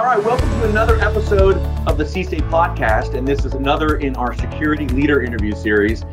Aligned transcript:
All 0.00 0.06
right, 0.06 0.24
welcome 0.24 0.48
to 0.48 0.70
another 0.70 0.98
episode 1.00 1.58
of 1.86 1.98
the 1.98 2.04
CSA 2.04 2.48
podcast, 2.48 3.12
and 3.12 3.28
this 3.28 3.44
is 3.44 3.52
another 3.52 3.98
in 3.98 4.16
our 4.16 4.32
security 4.32 4.88
leader 4.88 5.22
interview 5.22 5.54
series. 5.54 6.04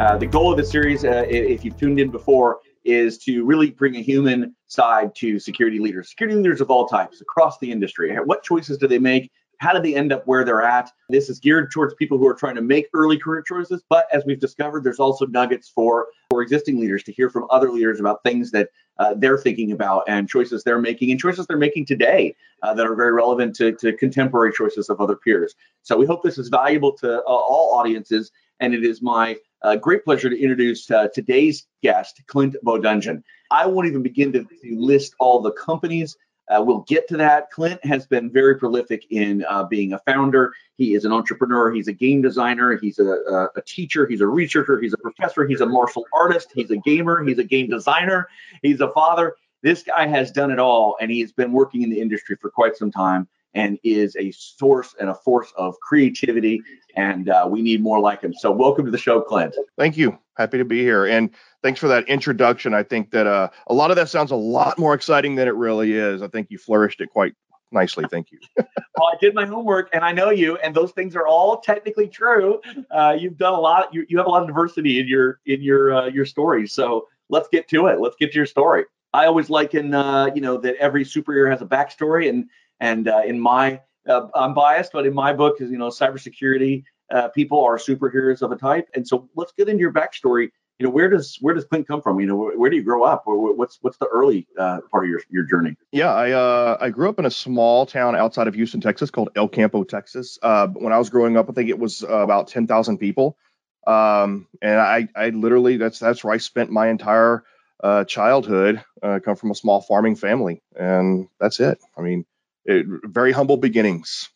Uh, 0.00 0.16
the 0.16 0.24
goal 0.24 0.50
of 0.50 0.56
the 0.56 0.64
series, 0.64 1.04
uh, 1.04 1.26
if 1.28 1.62
you've 1.62 1.76
tuned 1.76 2.00
in 2.00 2.10
before, 2.10 2.60
is 2.86 3.18
to 3.18 3.44
really 3.44 3.70
bring 3.70 3.96
a 3.96 4.00
human 4.00 4.56
side 4.68 5.14
to 5.16 5.38
security 5.38 5.78
leaders, 5.78 6.08
security 6.08 6.38
leaders 6.38 6.62
of 6.62 6.70
all 6.70 6.86
types 6.86 7.20
across 7.20 7.58
the 7.58 7.70
industry. 7.70 8.16
What 8.16 8.42
choices 8.42 8.78
do 8.78 8.88
they 8.88 8.98
make? 8.98 9.30
How 9.58 9.74
do 9.74 9.82
they 9.82 9.94
end 9.94 10.10
up 10.10 10.26
where 10.26 10.42
they're 10.46 10.62
at? 10.62 10.90
This 11.10 11.28
is 11.28 11.38
geared 11.38 11.70
towards 11.70 11.92
people 11.94 12.16
who 12.16 12.26
are 12.26 12.34
trying 12.34 12.54
to 12.54 12.62
make 12.62 12.88
early 12.94 13.18
career 13.18 13.42
choices, 13.42 13.84
but 13.90 14.06
as 14.10 14.24
we've 14.24 14.40
discovered, 14.40 14.84
there's 14.84 15.00
also 15.00 15.26
nuggets 15.26 15.68
for 15.68 16.06
for 16.30 16.40
existing 16.40 16.80
leaders 16.80 17.02
to 17.02 17.12
hear 17.12 17.28
from 17.28 17.46
other 17.50 17.70
leaders 17.70 18.00
about 18.00 18.22
things 18.22 18.50
that 18.52 18.70
uh, 18.98 19.14
they're 19.16 19.38
thinking 19.38 19.72
about 19.72 20.04
and 20.08 20.28
choices 20.28 20.62
they're 20.64 20.80
making 20.80 21.10
and 21.10 21.20
choices 21.20 21.46
they're 21.46 21.56
making 21.56 21.86
today 21.86 22.34
uh, 22.62 22.74
that 22.74 22.86
are 22.86 22.94
very 22.94 23.12
relevant 23.12 23.54
to, 23.56 23.72
to 23.72 23.92
contemporary 23.96 24.52
choices 24.52 24.88
of 24.88 25.00
other 25.00 25.16
peers. 25.16 25.54
So 25.82 25.96
we 25.96 26.06
hope 26.06 26.22
this 26.22 26.38
is 26.38 26.48
valuable 26.48 26.92
to 26.98 27.18
uh, 27.18 27.24
all 27.26 27.78
audiences, 27.78 28.30
and 28.60 28.74
it 28.74 28.84
is 28.84 29.02
my 29.02 29.36
uh, 29.62 29.76
great 29.76 30.04
pleasure 30.04 30.30
to 30.30 30.40
introduce 30.40 30.90
uh, 30.90 31.08
today's 31.14 31.66
guest, 31.82 32.22
Clint 32.26 32.56
Bodungen. 32.64 33.22
I 33.50 33.66
won't 33.66 33.88
even 33.88 34.02
begin 34.02 34.32
to 34.32 34.46
list 34.70 35.14
all 35.18 35.40
the 35.40 35.52
companies 35.52 36.16
uh, 36.48 36.62
we'll 36.62 36.80
get 36.80 37.08
to 37.08 37.16
that. 37.16 37.50
Clint 37.50 37.84
has 37.84 38.06
been 38.06 38.30
very 38.30 38.56
prolific 38.56 39.06
in 39.10 39.44
uh, 39.48 39.64
being 39.64 39.92
a 39.92 39.98
founder. 40.00 40.52
He 40.76 40.94
is 40.94 41.04
an 41.04 41.12
entrepreneur. 41.12 41.72
He's 41.72 41.88
a 41.88 41.92
game 41.92 42.20
designer. 42.20 42.76
He's 42.76 42.98
a, 42.98 43.04
a, 43.04 43.48
a, 43.56 43.62
teacher. 43.66 44.06
He's 44.06 44.20
a 44.20 44.26
researcher. 44.26 44.80
He's 44.80 44.92
a 44.92 44.98
professor. 44.98 45.46
He's 45.46 45.60
a 45.60 45.66
martial 45.66 46.04
artist. 46.12 46.48
He's 46.54 46.70
a 46.70 46.76
gamer. 46.76 47.24
He's 47.24 47.38
a 47.38 47.44
game 47.44 47.70
designer. 47.70 48.28
He's 48.62 48.80
a 48.80 48.92
father. 48.92 49.36
This 49.62 49.82
guy 49.82 50.06
has 50.06 50.30
done 50.30 50.50
it 50.50 50.58
all, 50.58 50.96
and 51.00 51.10
he 51.10 51.20
has 51.20 51.32
been 51.32 51.52
working 51.52 51.82
in 51.82 51.90
the 51.90 52.00
industry 52.00 52.36
for 52.38 52.50
quite 52.50 52.76
some 52.76 52.90
time 52.90 53.26
and 53.54 53.78
is 53.84 54.16
a 54.16 54.30
source 54.32 54.94
and 55.00 55.08
a 55.08 55.14
force 55.14 55.52
of 55.56 55.78
creativity. 55.80 56.62
And 56.96 57.28
uh, 57.28 57.46
we 57.48 57.62
need 57.62 57.82
more 57.82 58.00
like 58.00 58.22
him. 58.22 58.34
So, 58.34 58.50
welcome 58.50 58.84
to 58.84 58.90
the 58.90 58.98
show, 58.98 59.20
Clint. 59.20 59.56
Thank 59.78 59.96
you. 59.96 60.18
Happy 60.36 60.58
to 60.58 60.64
be 60.64 60.80
here. 60.80 61.06
And 61.06 61.30
thanks 61.62 61.80
for 61.80 61.88
that 61.88 62.08
introduction. 62.08 62.74
I 62.74 62.82
think 62.82 63.10
that 63.12 63.26
uh, 63.26 63.48
a 63.68 63.74
lot 63.74 63.90
of 63.90 63.96
that 63.96 64.08
sounds 64.08 64.30
a 64.30 64.36
lot 64.36 64.78
more 64.78 64.94
exciting 64.94 65.36
than 65.36 65.48
it 65.48 65.54
really 65.54 65.92
is. 65.92 66.22
I 66.22 66.28
think 66.28 66.50
you 66.50 66.58
flourished 66.58 67.00
it 67.00 67.10
quite 67.10 67.34
nicely. 67.74 68.06
Thank 68.10 68.32
you. 68.32 68.38
well, 68.56 69.10
I 69.12 69.16
did 69.20 69.34
my 69.34 69.44
homework, 69.44 69.90
and 69.92 70.04
I 70.04 70.12
know 70.12 70.30
you, 70.30 70.56
and 70.58 70.74
those 70.74 70.92
things 70.92 71.14
are 71.14 71.26
all 71.26 71.60
technically 71.60 72.08
true. 72.08 72.60
Uh, 72.90 73.16
you've 73.18 73.36
done 73.36 73.52
a 73.52 73.60
lot. 73.60 73.92
You, 73.92 74.06
you 74.08 74.16
have 74.18 74.26
a 74.26 74.30
lot 74.30 74.42
of 74.42 74.48
diversity 74.48 75.00
in 75.00 75.08
your 75.08 75.40
in 75.44 75.62
your 75.62 75.94
uh, 75.94 76.06
your 76.06 76.24
story. 76.24 76.66
So 76.66 77.08
let's 77.28 77.48
get 77.48 77.68
to 77.68 77.88
it. 77.88 78.00
Let's 78.00 78.16
get 78.18 78.32
to 78.32 78.36
your 78.36 78.46
story. 78.46 78.84
I 79.12 79.26
always 79.26 79.48
liken, 79.48 79.94
uh, 79.94 80.30
you 80.34 80.40
know, 80.40 80.56
that 80.58 80.74
every 80.76 81.04
superhero 81.04 81.48
has 81.50 81.62
a 81.62 81.66
backstory, 81.66 82.28
and 82.28 82.48
and 82.80 83.08
uh, 83.08 83.22
in 83.26 83.40
my, 83.40 83.80
uh, 84.08 84.28
I'm 84.34 84.54
biased, 84.54 84.92
but 84.92 85.06
in 85.06 85.14
my 85.14 85.32
book, 85.32 85.60
is 85.60 85.70
you 85.70 85.78
know, 85.78 85.88
cybersecurity 85.88 86.84
uh, 87.12 87.28
people 87.28 87.62
are 87.64 87.76
superheroes 87.76 88.42
of 88.42 88.52
a 88.52 88.56
type. 88.56 88.88
And 88.94 89.06
so 89.06 89.28
let's 89.36 89.52
get 89.56 89.68
into 89.68 89.80
your 89.80 89.92
backstory. 89.92 90.50
You 90.78 90.86
know, 90.86 90.90
where 90.90 91.08
does 91.08 91.38
where 91.40 91.54
does 91.54 91.64
Clint 91.64 91.86
come 91.86 92.02
from? 92.02 92.18
You 92.18 92.26
know, 92.26 92.34
where, 92.34 92.58
where 92.58 92.68
do 92.68 92.76
you 92.76 92.82
grow 92.82 93.04
up, 93.04 93.24
or 93.26 93.54
what's 93.54 93.78
what's 93.80 93.96
the 93.98 94.06
early 94.06 94.48
uh, 94.58 94.80
part 94.90 95.04
of 95.04 95.10
your 95.10 95.20
your 95.30 95.44
journey? 95.44 95.76
Yeah, 95.92 96.12
I 96.12 96.32
uh, 96.32 96.76
I 96.80 96.90
grew 96.90 97.08
up 97.08 97.20
in 97.20 97.26
a 97.26 97.30
small 97.30 97.86
town 97.86 98.16
outside 98.16 98.48
of 98.48 98.54
Houston, 98.54 98.80
Texas, 98.80 99.12
called 99.12 99.28
El 99.36 99.48
Campo, 99.48 99.84
Texas. 99.84 100.36
Uh, 100.42 100.66
when 100.66 100.92
I 100.92 100.98
was 100.98 101.10
growing 101.10 101.36
up, 101.36 101.48
I 101.48 101.52
think 101.52 101.70
it 101.70 101.78
was 101.78 102.02
uh, 102.02 102.08
about 102.08 102.48
ten 102.48 102.66
thousand 102.66 102.98
people, 102.98 103.38
um, 103.86 104.48
and 104.60 104.80
I 104.80 105.08
I 105.14 105.28
literally 105.28 105.76
that's 105.76 106.00
that's 106.00 106.24
where 106.24 106.34
I 106.34 106.38
spent 106.38 106.72
my 106.72 106.88
entire 106.88 107.44
uh, 107.80 108.02
childhood. 108.04 108.82
Uh, 109.00 109.20
come 109.24 109.36
from 109.36 109.52
a 109.52 109.54
small 109.54 109.80
farming 109.80 110.16
family, 110.16 110.60
and 110.74 111.28
that's 111.38 111.60
it. 111.60 111.78
I 111.96 112.00
mean, 112.00 112.26
it, 112.64 112.86
very 113.04 113.32
humble 113.32 113.56
beginnings. 113.56 114.28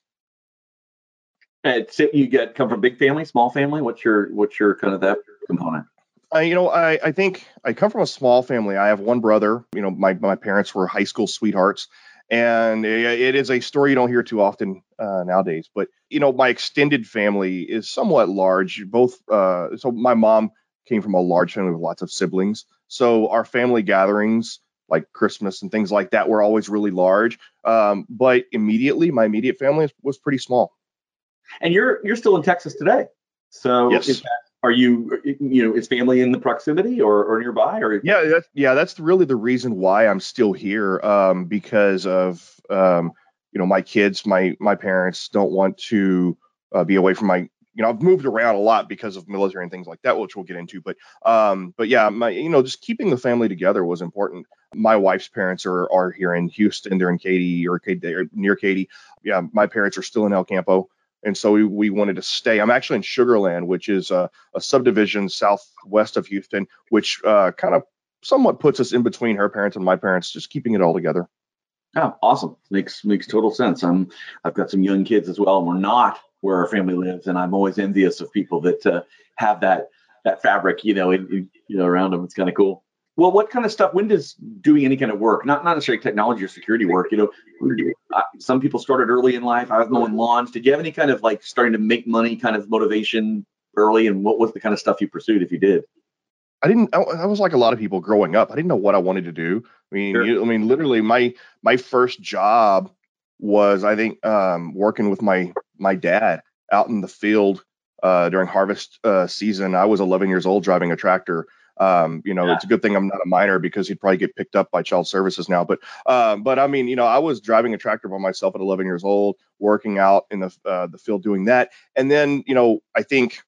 And 1.64 1.86
so 1.90 2.08
you 2.12 2.26
get 2.28 2.54
come 2.54 2.68
from 2.68 2.80
big 2.80 2.98
family, 2.98 3.24
small 3.24 3.50
family. 3.50 3.82
What's 3.82 4.04
your 4.04 4.32
what's 4.32 4.58
your 4.58 4.74
kind 4.76 4.94
of 4.94 5.00
that 5.00 5.18
component? 5.46 5.86
Uh, 6.34 6.40
you 6.40 6.54
know, 6.54 6.68
I, 6.68 6.98
I 7.02 7.12
think 7.12 7.46
I 7.64 7.72
come 7.72 7.90
from 7.90 8.02
a 8.02 8.06
small 8.06 8.42
family. 8.42 8.76
I 8.76 8.88
have 8.88 9.00
one 9.00 9.20
brother. 9.20 9.64
You 9.74 9.82
know, 9.82 9.90
my 9.90 10.14
my 10.14 10.36
parents 10.36 10.74
were 10.74 10.86
high 10.86 11.04
school 11.04 11.26
sweethearts, 11.26 11.88
and 12.30 12.84
it 12.84 13.34
is 13.34 13.50
a 13.50 13.60
story 13.60 13.90
you 13.90 13.94
don't 13.96 14.08
hear 14.08 14.22
too 14.22 14.40
often 14.40 14.82
uh, 14.98 15.24
nowadays. 15.24 15.68
But 15.74 15.88
you 16.10 16.20
know, 16.20 16.32
my 16.32 16.48
extended 16.48 17.06
family 17.06 17.62
is 17.62 17.90
somewhat 17.90 18.28
large. 18.28 18.84
Both, 18.86 19.18
uh, 19.30 19.76
so 19.76 19.90
my 19.90 20.14
mom 20.14 20.50
came 20.86 21.02
from 21.02 21.14
a 21.14 21.20
large 21.20 21.54
family 21.54 21.72
with 21.72 21.80
lots 21.80 22.02
of 22.02 22.10
siblings. 22.10 22.64
So 22.88 23.28
our 23.28 23.44
family 23.44 23.82
gatherings 23.82 24.60
like 24.88 25.12
Christmas 25.12 25.62
and 25.62 25.70
things 25.70 25.92
like 25.92 26.10
that 26.10 26.28
were 26.28 26.42
always 26.42 26.68
really 26.68 26.90
large. 26.90 27.38
Um, 27.64 28.06
but 28.08 28.44
immediately, 28.52 29.10
my 29.10 29.24
immediate 29.24 29.58
family 29.58 29.90
was 30.02 30.18
pretty 30.18 30.38
small. 30.38 30.72
And 31.60 31.72
you're 31.72 32.04
you're 32.04 32.16
still 32.16 32.36
in 32.36 32.42
Texas 32.42 32.74
today, 32.74 33.06
so 33.50 33.90
yes. 33.90 34.06
That, 34.06 34.30
are 34.62 34.70
you 34.70 35.20
you 35.24 35.68
know 35.68 35.76
is 35.76 35.86
family 35.86 36.20
in 36.20 36.32
the 36.32 36.38
proximity 36.38 37.00
or, 37.00 37.24
or 37.24 37.40
nearby 37.40 37.78
or 37.78 38.00
yeah 38.02 38.22
that's, 38.24 38.48
yeah 38.54 38.74
that's 38.74 38.98
really 38.98 39.24
the 39.24 39.36
reason 39.36 39.76
why 39.76 40.08
I'm 40.08 40.20
still 40.20 40.52
here 40.52 41.00
um, 41.00 41.44
because 41.44 42.06
of 42.06 42.44
um, 42.68 43.12
you 43.52 43.60
know 43.60 43.66
my 43.66 43.82
kids 43.82 44.26
my 44.26 44.56
my 44.58 44.74
parents 44.74 45.28
don't 45.28 45.52
want 45.52 45.78
to 45.88 46.36
uh, 46.74 46.84
be 46.84 46.96
away 46.96 47.14
from 47.14 47.28
my 47.28 47.48
you 47.78 47.84
know, 47.84 47.90
I've 47.90 48.02
moved 48.02 48.26
around 48.26 48.56
a 48.56 48.58
lot 48.58 48.88
because 48.88 49.14
of 49.14 49.28
military 49.28 49.62
and 49.62 49.70
things 49.70 49.86
like 49.86 50.02
that, 50.02 50.18
which 50.18 50.34
we'll 50.34 50.44
get 50.44 50.56
into. 50.56 50.80
But, 50.80 50.96
um, 51.24 51.72
but 51.76 51.86
yeah, 51.86 52.08
my, 52.08 52.30
you 52.30 52.48
know, 52.48 52.60
just 52.60 52.82
keeping 52.82 53.08
the 53.08 53.16
family 53.16 53.48
together 53.48 53.84
was 53.84 54.02
important. 54.02 54.46
My 54.74 54.96
wife's 54.96 55.28
parents 55.28 55.64
are 55.64 55.88
are 55.92 56.10
here 56.10 56.34
in 56.34 56.48
Houston. 56.48 56.98
They're 56.98 57.08
in 57.08 57.18
Katy 57.18 57.68
or 57.68 57.78
Katy, 57.78 58.28
near 58.32 58.56
Katy. 58.56 58.88
Yeah, 59.22 59.42
my 59.52 59.68
parents 59.68 59.96
are 59.96 60.02
still 60.02 60.26
in 60.26 60.32
El 60.32 60.44
Campo, 60.44 60.88
and 61.22 61.38
so 61.38 61.52
we, 61.52 61.64
we 61.64 61.90
wanted 61.90 62.16
to 62.16 62.22
stay. 62.22 62.60
I'm 62.60 62.70
actually 62.70 62.96
in 62.96 63.02
Sugarland, 63.02 63.68
which 63.68 63.88
is 63.88 64.10
a, 64.10 64.28
a 64.56 64.60
subdivision 64.60 65.28
southwest 65.28 66.16
of 66.16 66.26
Houston, 66.26 66.66
which 66.88 67.20
uh, 67.24 67.52
kind 67.52 67.76
of 67.76 67.84
somewhat 68.22 68.58
puts 68.58 68.80
us 68.80 68.92
in 68.92 69.04
between 69.04 69.36
her 69.36 69.48
parents 69.48 69.76
and 69.76 69.84
my 69.84 69.94
parents, 69.94 70.32
just 70.32 70.50
keeping 70.50 70.74
it 70.74 70.82
all 70.82 70.94
together. 70.94 71.28
Oh, 71.96 72.16
awesome! 72.22 72.56
Makes 72.72 73.04
makes 73.04 73.28
total 73.28 73.52
sense. 73.52 73.84
I'm 73.84 74.10
I've 74.44 74.54
got 74.54 74.68
some 74.68 74.82
young 74.82 75.04
kids 75.04 75.28
as 75.28 75.38
well, 75.38 75.58
and 75.58 75.66
we're 75.68 75.78
not 75.78 76.18
where 76.40 76.56
our 76.56 76.68
family 76.68 76.94
lives, 76.94 77.26
and 77.26 77.38
I'm 77.38 77.54
always 77.54 77.78
envious 77.78 78.20
of 78.20 78.32
people 78.32 78.60
that 78.62 78.86
uh, 78.86 79.02
have 79.36 79.60
that 79.60 79.88
that 80.24 80.42
fabric, 80.42 80.84
you 80.84 80.94
know, 80.94 81.10
in, 81.10 81.26
in, 81.32 81.50
you 81.68 81.76
know, 81.76 81.84
around 81.84 82.10
them. 82.12 82.24
It's 82.24 82.34
kind 82.34 82.48
of 82.48 82.54
cool. 82.54 82.84
Well, 83.16 83.32
what 83.32 83.50
kind 83.50 83.64
of 83.64 83.72
stuff? 83.72 83.94
When 83.94 84.06
does 84.06 84.34
doing 84.34 84.84
any 84.84 84.96
kind 84.96 85.10
of 85.10 85.18
work, 85.18 85.44
not 85.44 85.64
not 85.64 85.74
necessarily 85.74 86.02
technology 86.02 86.44
or 86.44 86.48
security 86.48 86.84
work, 86.84 87.08
you 87.10 87.18
know, 87.18 87.30
some 88.38 88.60
people 88.60 88.78
started 88.78 89.10
early 89.10 89.34
in 89.34 89.42
life. 89.42 89.72
I 89.72 89.78
was 89.78 89.88
mowing 89.90 90.14
lawns. 90.14 90.52
Did 90.52 90.64
you 90.64 90.70
have 90.70 90.80
any 90.80 90.92
kind 90.92 91.10
of 91.10 91.22
like 91.22 91.42
starting 91.42 91.72
to 91.72 91.78
make 91.78 92.06
money 92.06 92.36
kind 92.36 92.54
of 92.54 92.70
motivation 92.70 93.44
early? 93.76 94.06
And 94.06 94.22
what 94.22 94.38
was 94.38 94.52
the 94.52 94.60
kind 94.60 94.72
of 94.72 94.78
stuff 94.78 95.00
you 95.00 95.08
pursued 95.08 95.42
if 95.42 95.50
you 95.50 95.58
did? 95.58 95.82
I 96.62 96.68
didn't. 96.68 96.94
I, 96.94 96.98
I 96.98 97.26
was 97.26 97.40
like 97.40 97.52
a 97.52 97.58
lot 97.58 97.72
of 97.72 97.80
people 97.80 98.00
growing 98.00 98.36
up. 98.36 98.52
I 98.52 98.54
didn't 98.54 98.68
know 98.68 98.76
what 98.76 98.94
I 98.94 98.98
wanted 98.98 99.24
to 99.24 99.32
do. 99.32 99.64
I 99.90 99.94
mean, 99.94 100.14
sure. 100.14 100.24
you, 100.24 100.42
I 100.42 100.44
mean, 100.44 100.68
literally, 100.68 101.00
my 101.00 101.34
my 101.62 101.76
first 101.76 102.20
job 102.20 102.90
was 103.38 103.84
I 103.84 103.96
think 103.96 104.24
um, 104.26 104.74
working 104.74 105.10
with 105.10 105.22
my 105.22 105.52
my 105.78 105.94
dad 105.94 106.42
out 106.72 106.88
in 106.88 107.00
the 107.00 107.08
field 107.08 107.64
uh, 108.02 108.28
during 108.28 108.46
harvest 108.46 108.98
uh, 109.04 109.26
season. 109.26 109.74
I 109.74 109.84
was 109.84 110.00
11 110.00 110.28
years 110.28 110.46
old 110.46 110.64
driving 110.64 110.92
a 110.92 110.96
tractor. 110.96 111.46
Um, 111.80 112.22
you 112.24 112.34
know, 112.34 112.46
yeah. 112.46 112.54
it's 112.54 112.64
a 112.64 112.66
good 112.66 112.82
thing 112.82 112.96
I'm 112.96 113.06
not 113.06 113.20
a 113.24 113.28
minor 113.28 113.58
because 113.60 113.86
he'd 113.86 114.00
probably 114.00 114.16
get 114.16 114.34
picked 114.34 114.56
up 114.56 114.70
by 114.72 114.82
child 114.82 115.06
services 115.06 115.48
now. 115.48 115.64
But, 115.64 115.78
um, 116.06 116.42
but 116.42 116.58
I 116.58 116.66
mean, 116.66 116.88
you 116.88 116.96
know, 116.96 117.06
I 117.06 117.18
was 117.18 117.40
driving 117.40 117.72
a 117.72 117.78
tractor 117.78 118.08
by 118.08 118.18
myself 118.18 118.56
at 118.56 118.60
11 118.60 118.84
years 118.84 119.04
old, 119.04 119.36
working 119.60 119.98
out 119.98 120.26
in 120.30 120.40
the 120.40 120.56
uh, 120.64 120.88
the 120.88 120.98
field 120.98 121.22
doing 121.22 121.44
that. 121.44 121.70
And 121.94 122.10
then, 122.10 122.42
you 122.46 122.54
know, 122.54 122.80
I 122.96 123.02
think 123.02 123.42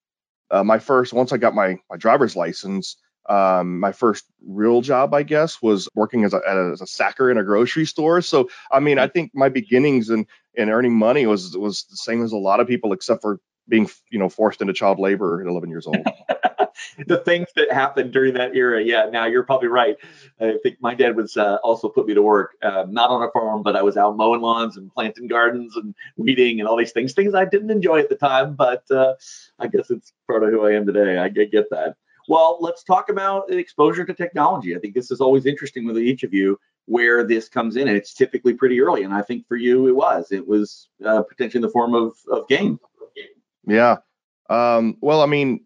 uh, 0.51 0.63
my 0.63 0.79
first 0.79 1.13
once 1.13 1.33
I 1.33 1.39
got 1.39 1.55
my 1.55 1.79
my 1.91 1.97
driver's 1.97 2.37
license, 2.37 2.97
um, 3.29 3.81
my 3.81 3.93
first 3.93 4.25
real 4.47 4.81
job, 4.81 5.15
I 5.15 5.23
guess, 5.23 5.61
was 5.63 5.89
working 5.95 6.25
as 6.25 6.35
a, 6.35 6.41
as 6.47 6.81
a 6.81 6.87
sacker 6.87 7.31
in 7.31 7.39
a 7.39 7.45
grocery 7.45 7.87
store. 7.87 8.23
So, 8.23 8.49
I 8.71 8.81
mean, 8.81 8.99
I 8.99 9.09
think 9.09 9.33
my 9.35 9.49
beginnings 9.49 10.11
in, 10.11 10.27
in 10.55 10.71
earning 10.71 10.97
money 10.97 11.27
was 11.27 11.57
was 11.57 11.85
the 11.85 11.97
same 11.97 12.25
as 12.25 12.33
a 12.33 12.37
lot 12.37 12.61
of 12.61 12.67
people, 12.67 12.93
except 12.93 13.23
for 13.23 13.41
being, 13.69 13.89
you 14.11 14.19
know, 14.19 14.29
forced 14.29 14.61
into 14.61 14.73
child 14.73 14.99
labor 14.99 15.41
at 15.41 15.47
11 15.47 15.71
years 15.71 15.87
old. 15.87 15.97
the 17.07 17.19
things 17.19 17.47
that 17.57 17.73
happened 17.73 18.13
during 18.13 18.35
that 18.35 18.57
era, 18.57 18.83
yeah. 18.83 19.09
Now 19.11 19.27
you're 19.27 19.45
probably 19.45 19.69
right. 19.69 19.97
I 20.41 20.57
think 20.63 20.79
my 20.81 20.95
dad 20.95 21.17
was 21.17 21.37
uh, 21.37 21.59
also 21.63 21.89
put 21.89 22.07
me 22.07 22.15
to 22.15 22.23
work, 22.23 22.57
uh, 22.63 22.85
not 22.89 23.11
on 23.11 23.23
a 23.23 23.31
farm, 23.31 23.63
but 23.63 23.77
I 23.77 23.83
was 23.83 23.97
out 23.97 24.17
mowing 24.17 24.41
lawns 24.41 24.77
and 24.77 24.93
planting 24.93 25.29
gardens 25.29 25.77
and 25.77 25.95
weeding 26.17 26.61
and 26.61 26.69
all 26.69 26.77
these 26.77 26.93
things. 26.93 27.13
Things 27.13 27.35
I 27.35 27.45
didn't 27.45 27.71
enjoy 27.71 28.01
at 28.01 28.09
the 28.09 28.17
time, 28.17 28.55
but 28.55 28.91
uh, 28.91 29.15
I 29.59 29.69
guess 29.69 29.91
it's 29.91 30.13
part 30.27 30.43
of 30.43 30.51
who 30.51 30.67
I 30.67 30.73
am 30.73 30.87
today. 30.87 31.19
I 31.19 31.29
get 31.29 31.71
that. 31.71 31.97
Well, 32.31 32.59
let's 32.61 32.85
talk 32.85 33.09
about 33.09 33.53
exposure 33.53 34.05
to 34.05 34.15
technology. 34.15 34.77
I 34.77 34.79
think 34.79 34.95
this 34.95 35.11
is 35.11 35.21
always 35.21 35.47
interesting 35.47 35.85
with 35.85 35.99
each 35.99 36.23
of 36.23 36.33
you 36.33 36.61
where 36.87 37.27
this 37.27 37.49
comes 37.49 37.75
in, 37.75 37.89
and 37.89 37.97
it's 37.97 38.15
typically 38.15 38.55
pretty 38.55 38.81
early. 38.81 39.03
And 39.03 39.13
I 39.13 39.21
think 39.21 39.49
for 39.49 39.57
you, 39.57 39.89
it 39.89 39.97
was. 39.97 40.31
It 40.31 40.47
was 40.47 40.89
uh, 41.05 41.25
potentially 41.25 41.59
in 41.59 41.63
the 41.63 41.73
form 41.73 41.93
of 41.93 42.13
of 42.31 42.47
game. 42.47 42.79
Yeah. 43.67 43.97
Um, 44.49 44.97
well, 45.01 45.23
I 45.23 45.27
mean, 45.27 45.65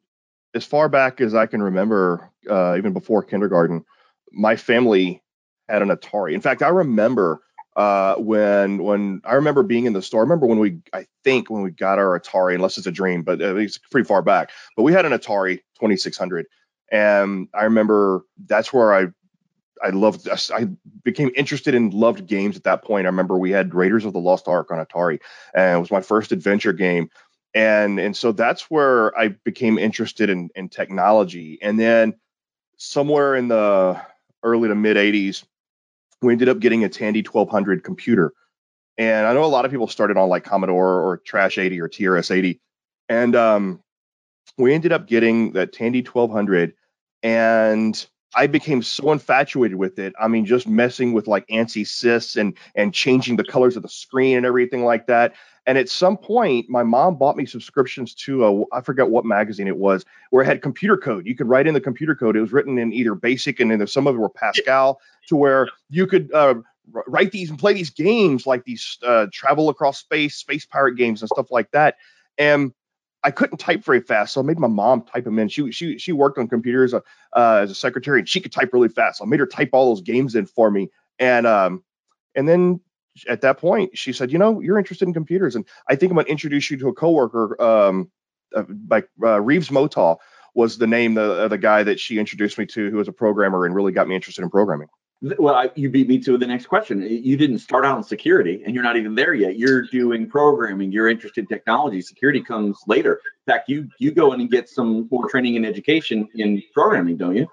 as 0.55 0.64
far 0.64 0.88
back 0.88 1.20
as 1.20 1.34
I 1.34 1.44
can 1.44 1.62
remember, 1.62 2.31
uh, 2.49 2.76
even 2.78 2.94
before 2.94 3.22
kindergarten, 3.22 3.84
my 4.32 4.56
family 4.56 5.22
had 5.69 5.82
an 5.82 5.90
Atari. 5.90 6.32
In 6.32 6.40
fact, 6.40 6.62
I 6.62 6.69
remember 6.69 7.43
uh, 7.76 8.15
when 8.17 8.82
when 8.82 9.21
I 9.25 9.35
remember 9.35 9.62
being 9.62 9.87
in 9.87 9.93
the 9.93 10.03
store. 10.03 10.21
I 10.21 10.23
remember 10.23 10.47
when 10.47 10.59
we 10.59 10.79
I 10.93 11.06
think 11.25 11.50
when 11.50 11.62
we 11.62 11.71
got 11.71 11.99
our 11.99 12.19
Atari, 12.19 12.55
unless 12.55 12.79
it's 12.79 12.87
a 12.87 12.93
dream, 12.93 13.23
but 13.23 13.41
it's 13.41 13.79
pretty 13.79 14.06
far 14.06 14.23
back. 14.23 14.50
But 14.76 14.85
we 14.85 14.93
had 14.93 15.05
an 15.05 15.12
Atari 15.12 15.61
2600, 15.79 16.47
and 16.91 17.49
I 17.55 17.65
remember 17.65 18.23
that's 18.47 18.73
where 18.73 18.94
I 18.94 19.06
I 19.82 19.91
loved 19.91 20.29
I 20.29 20.69
became 21.03 21.31
interested 21.35 21.75
in 21.75 21.91
loved 21.91 22.26
games 22.26 22.56
at 22.56 22.65
that 22.65 22.85
point. 22.85 23.06
I 23.06 23.11
remember 23.11 23.37
we 23.37 23.50
had 23.50 23.75
Raiders 23.75 24.05
of 24.05 24.12
the 24.12 24.21
Lost 24.21 24.49
Ark 24.49 24.71
on 24.71 24.85
Atari, 24.85 25.21
and 25.55 25.76
it 25.76 25.81
was 25.81 25.91
my 25.91 26.00
first 26.00 26.32
adventure 26.32 26.73
game. 26.73 27.11
And 27.55 27.99
and 27.99 28.17
so 28.17 28.32
that's 28.32 28.71
where 28.71 29.17
I 29.19 29.29
became 29.29 29.79
interested 29.79 30.31
in 30.31 30.50
in 30.55 30.69
technology. 30.69 31.59
And 31.61 31.79
then 31.79 32.15
somewhere 32.79 33.37
in 33.37 33.49
the 33.49 34.00
early 34.43 34.69
to 34.69 34.75
mid 34.75 34.97
80s, 34.97 35.44
we 36.25 36.32
ended 36.32 36.49
up 36.49 36.61
getting 36.61 36.85
a 36.85 36.88
Tandy 36.88 37.23
1200 37.23 37.85
computer. 37.85 38.32
And 38.97 39.26
I 39.26 39.32
know 39.35 39.44
a 39.44 39.47
lot 39.47 39.65
of 39.65 39.71
people 39.71 39.88
started 39.88 40.17
on 40.17 40.29
like 40.29 40.44
Commodore 40.44 41.03
or 41.03 41.19
Trash 41.19 41.59
80 41.59 41.81
or 41.81 41.88
TRS 41.88 42.31
80. 42.31 42.61
And 43.09 43.35
um, 43.35 43.82
we 44.56 44.73
ended 44.73 44.93
up 44.93 45.06
getting 45.06 45.53
that 45.53 45.73
Tandy 45.73 46.03
1200. 46.03 46.75
And 47.23 48.06
I 48.36 48.46
became 48.46 48.82
so 48.82 49.12
infatuated 49.12 49.78
with 49.78 49.98
it. 49.98 50.12
I 50.20 50.28
mean, 50.28 50.44
just 50.44 50.66
messing 50.69 51.12
with 51.12 51.26
like 51.26 51.46
ANSI 51.48 51.82
sys 51.82 52.36
and 52.36 52.56
and 52.75 52.92
changing 52.92 53.36
the 53.36 53.44
colors 53.44 53.76
of 53.76 53.82
the 53.82 53.88
screen 53.88 54.36
and 54.36 54.46
everything 54.46 54.84
like 54.84 55.06
that. 55.06 55.34
And 55.66 55.78
at 55.78 55.88
some 55.88 56.16
point, 56.19 56.69
my 56.69 56.82
mom 56.82 57.16
bought 57.16 57.36
me 57.36 57.46
subscriptions 57.46 58.14
to 58.16 58.44
a 58.44 58.76
I 58.76 58.81
forget 58.81 59.08
what 59.08 59.25
magazine 59.25 59.69
it 59.69 59.76
was, 59.76 60.04
where 60.31 60.42
it 60.42 60.46
had 60.46 60.62
computer 60.62 60.96
code. 60.96 61.26
You 61.26 61.34
could 61.34 61.48
write 61.48 61.66
in 61.66 61.75
the 61.75 61.81
computer 61.81 62.14
code. 62.14 62.36
It 62.36 62.40
was 62.40 62.52
written 62.52 62.78
in 62.78 62.92
either 62.92 63.14
BASIC 63.14 63.60
and 63.60 63.70
then 63.70 63.86
some 63.86 64.06
of 64.06 64.14
it 64.14 64.19
were 64.19 64.28
Pascal, 64.28 65.00
to 65.28 65.37
where 65.37 65.69
you 65.88 66.06
could 66.06 66.32
uh, 66.32 66.54
write 67.06 67.32
these 67.32 67.50
and 67.50 67.58
play 67.58 67.72
these 67.72 67.90
games 67.90 68.46
like 68.46 68.64
these 68.64 68.98
uh, 69.06 69.26
travel 69.32 69.69
across 69.69 69.98
space, 69.98 70.37
space 70.37 70.66
pirate 70.66 70.96
games 70.96 71.22
and 71.22 71.28
stuff 71.28 71.50
like 71.50 71.70
that. 71.70 71.96
And 72.37 72.72
I 73.25 73.31
couldn't 73.31 73.56
type 73.56 73.82
very 73.82 74.00
fast, 74.00 74.35
so 74.35 74.41
I 74.41 74.44
made 74.44 74.59
my 74.59 74.69
mom 74.69 75.03
type 75.03 75.25
them 75.25 75.38
in. 75.38 75.49
She 75.49 75.73
she 75.73 75.99
she 75.99 76.12
worked 76.12 76.38
on 76.38 76.47
computers 76.47 76.93
uh, 76.93 77.00
uh, 77.35 77.61
as 77.62 77.71
a 77.71 77.75
secretary, 77.75 78.21
and 78.21 78.29
she 78.29 78.41
could 78.41 78.53
type 78.53 78.71
really 78.73 78.91
fast. 78.91 79.19
So 79.19 79.25
I 79.25 79.29
made 79.29 79.41
her 79.41 79.47
type 79.47 79.71
all 79.73 79.94
those 79.94 80.03
games 80.03 80.35
in 80.35 80.44
for 80.44 80.71
me, 80.71 80.91
and 81.19 81.47
um, 81.47 81.82
and 82.35 82.47
then 82.47 82.81
at 83.29 83.41
that 83.41 83.59
point, 83.59 83.97
she 83.97 84.12
said, 84.12 84.31
"You 84.31 84.38
know, 84.38 84.61
you're 84.61 84.79
interested 84.79 85.09
in 85.09 85.15
computers, 85.15 85.56
and 85.56 85.65
I 85.88 85.97
think 85.97 86.12
I'm 86.12 86.19
to 86.19 86.31
introduce 86.31 86.71
you 86.71 86.76
to 86.79 86.88
a 86.88 86.93
coworker, 86.93 87.61
um, 87.62 88.11
uh, 88.55 88.65
like 88.91 89.09
uh, 89.23 89.41
Reeves 89.41 89.71
Motal 89.71 90.21
was 90.55 90.76
the 90.76 90.87
name 90.87 91.15
the 91.15 91.49
the 91.49 91.59
guy 91.59 91.82
that 91.82 91.99
she 91.99 92.19
introduced 92.19 92.59
me 92.59 92.67
to, 92.67 92.91
who 92.91 92.99
was 92.99 93.09
a 93.09 93.12
programmer 93.12 93.65
and 93.65 93.75
really 93.75 93.93
got 93.93 94.06
me 94.06 94.15
interested 94.15 94.43
in 94.43 94.50
programming." 94.50 94.88
Well, 95.38 95.55
I, 95.55 95.71
you 95.75 95.88
beat 95.88 96.06
me 96.06 96.19
to 96.21 96.37
the 96.37 96.47
next 96.47 96.67
question. 96.67 97.00
You 97.00 97.37
didn't 97.37 97.61
start 97.61 97.87
out 97.87 97.97
in 97.97 98.03
security, 98.03 98.62
and 98.65 98.75
you're 98.75 98.85
not 98.85 98.97
even 98.97 99.15
there 99.15 99.32
yet. 99.32 99.59
You're 99.59 99.82
doing 99.82 100.29
programming. 100.29 100.93
You're 100.93 101.09
interested 101.09 101.41
in 101.41 101.47
technology. 101.47 102.03
Security 102.03 102.43
comes 102.43 102.79
later. 102.87 103.15
In 103.47 103.53
fact, 103.53 103.69
you 103.71 103.88
you 103.99 104.11
go 104.11 104.32
in 104.35 104.41
and 104.41 104.50
get 104.50 104.69
some 104.69 105.09
more 105.11 105.29
training 105.31 105.56
and 105.56 105.65
education 105.65 106.29
in 106.35 106.62
programming, 106.75 107.17
don't 107.17 107.37
you? 107.37 107.49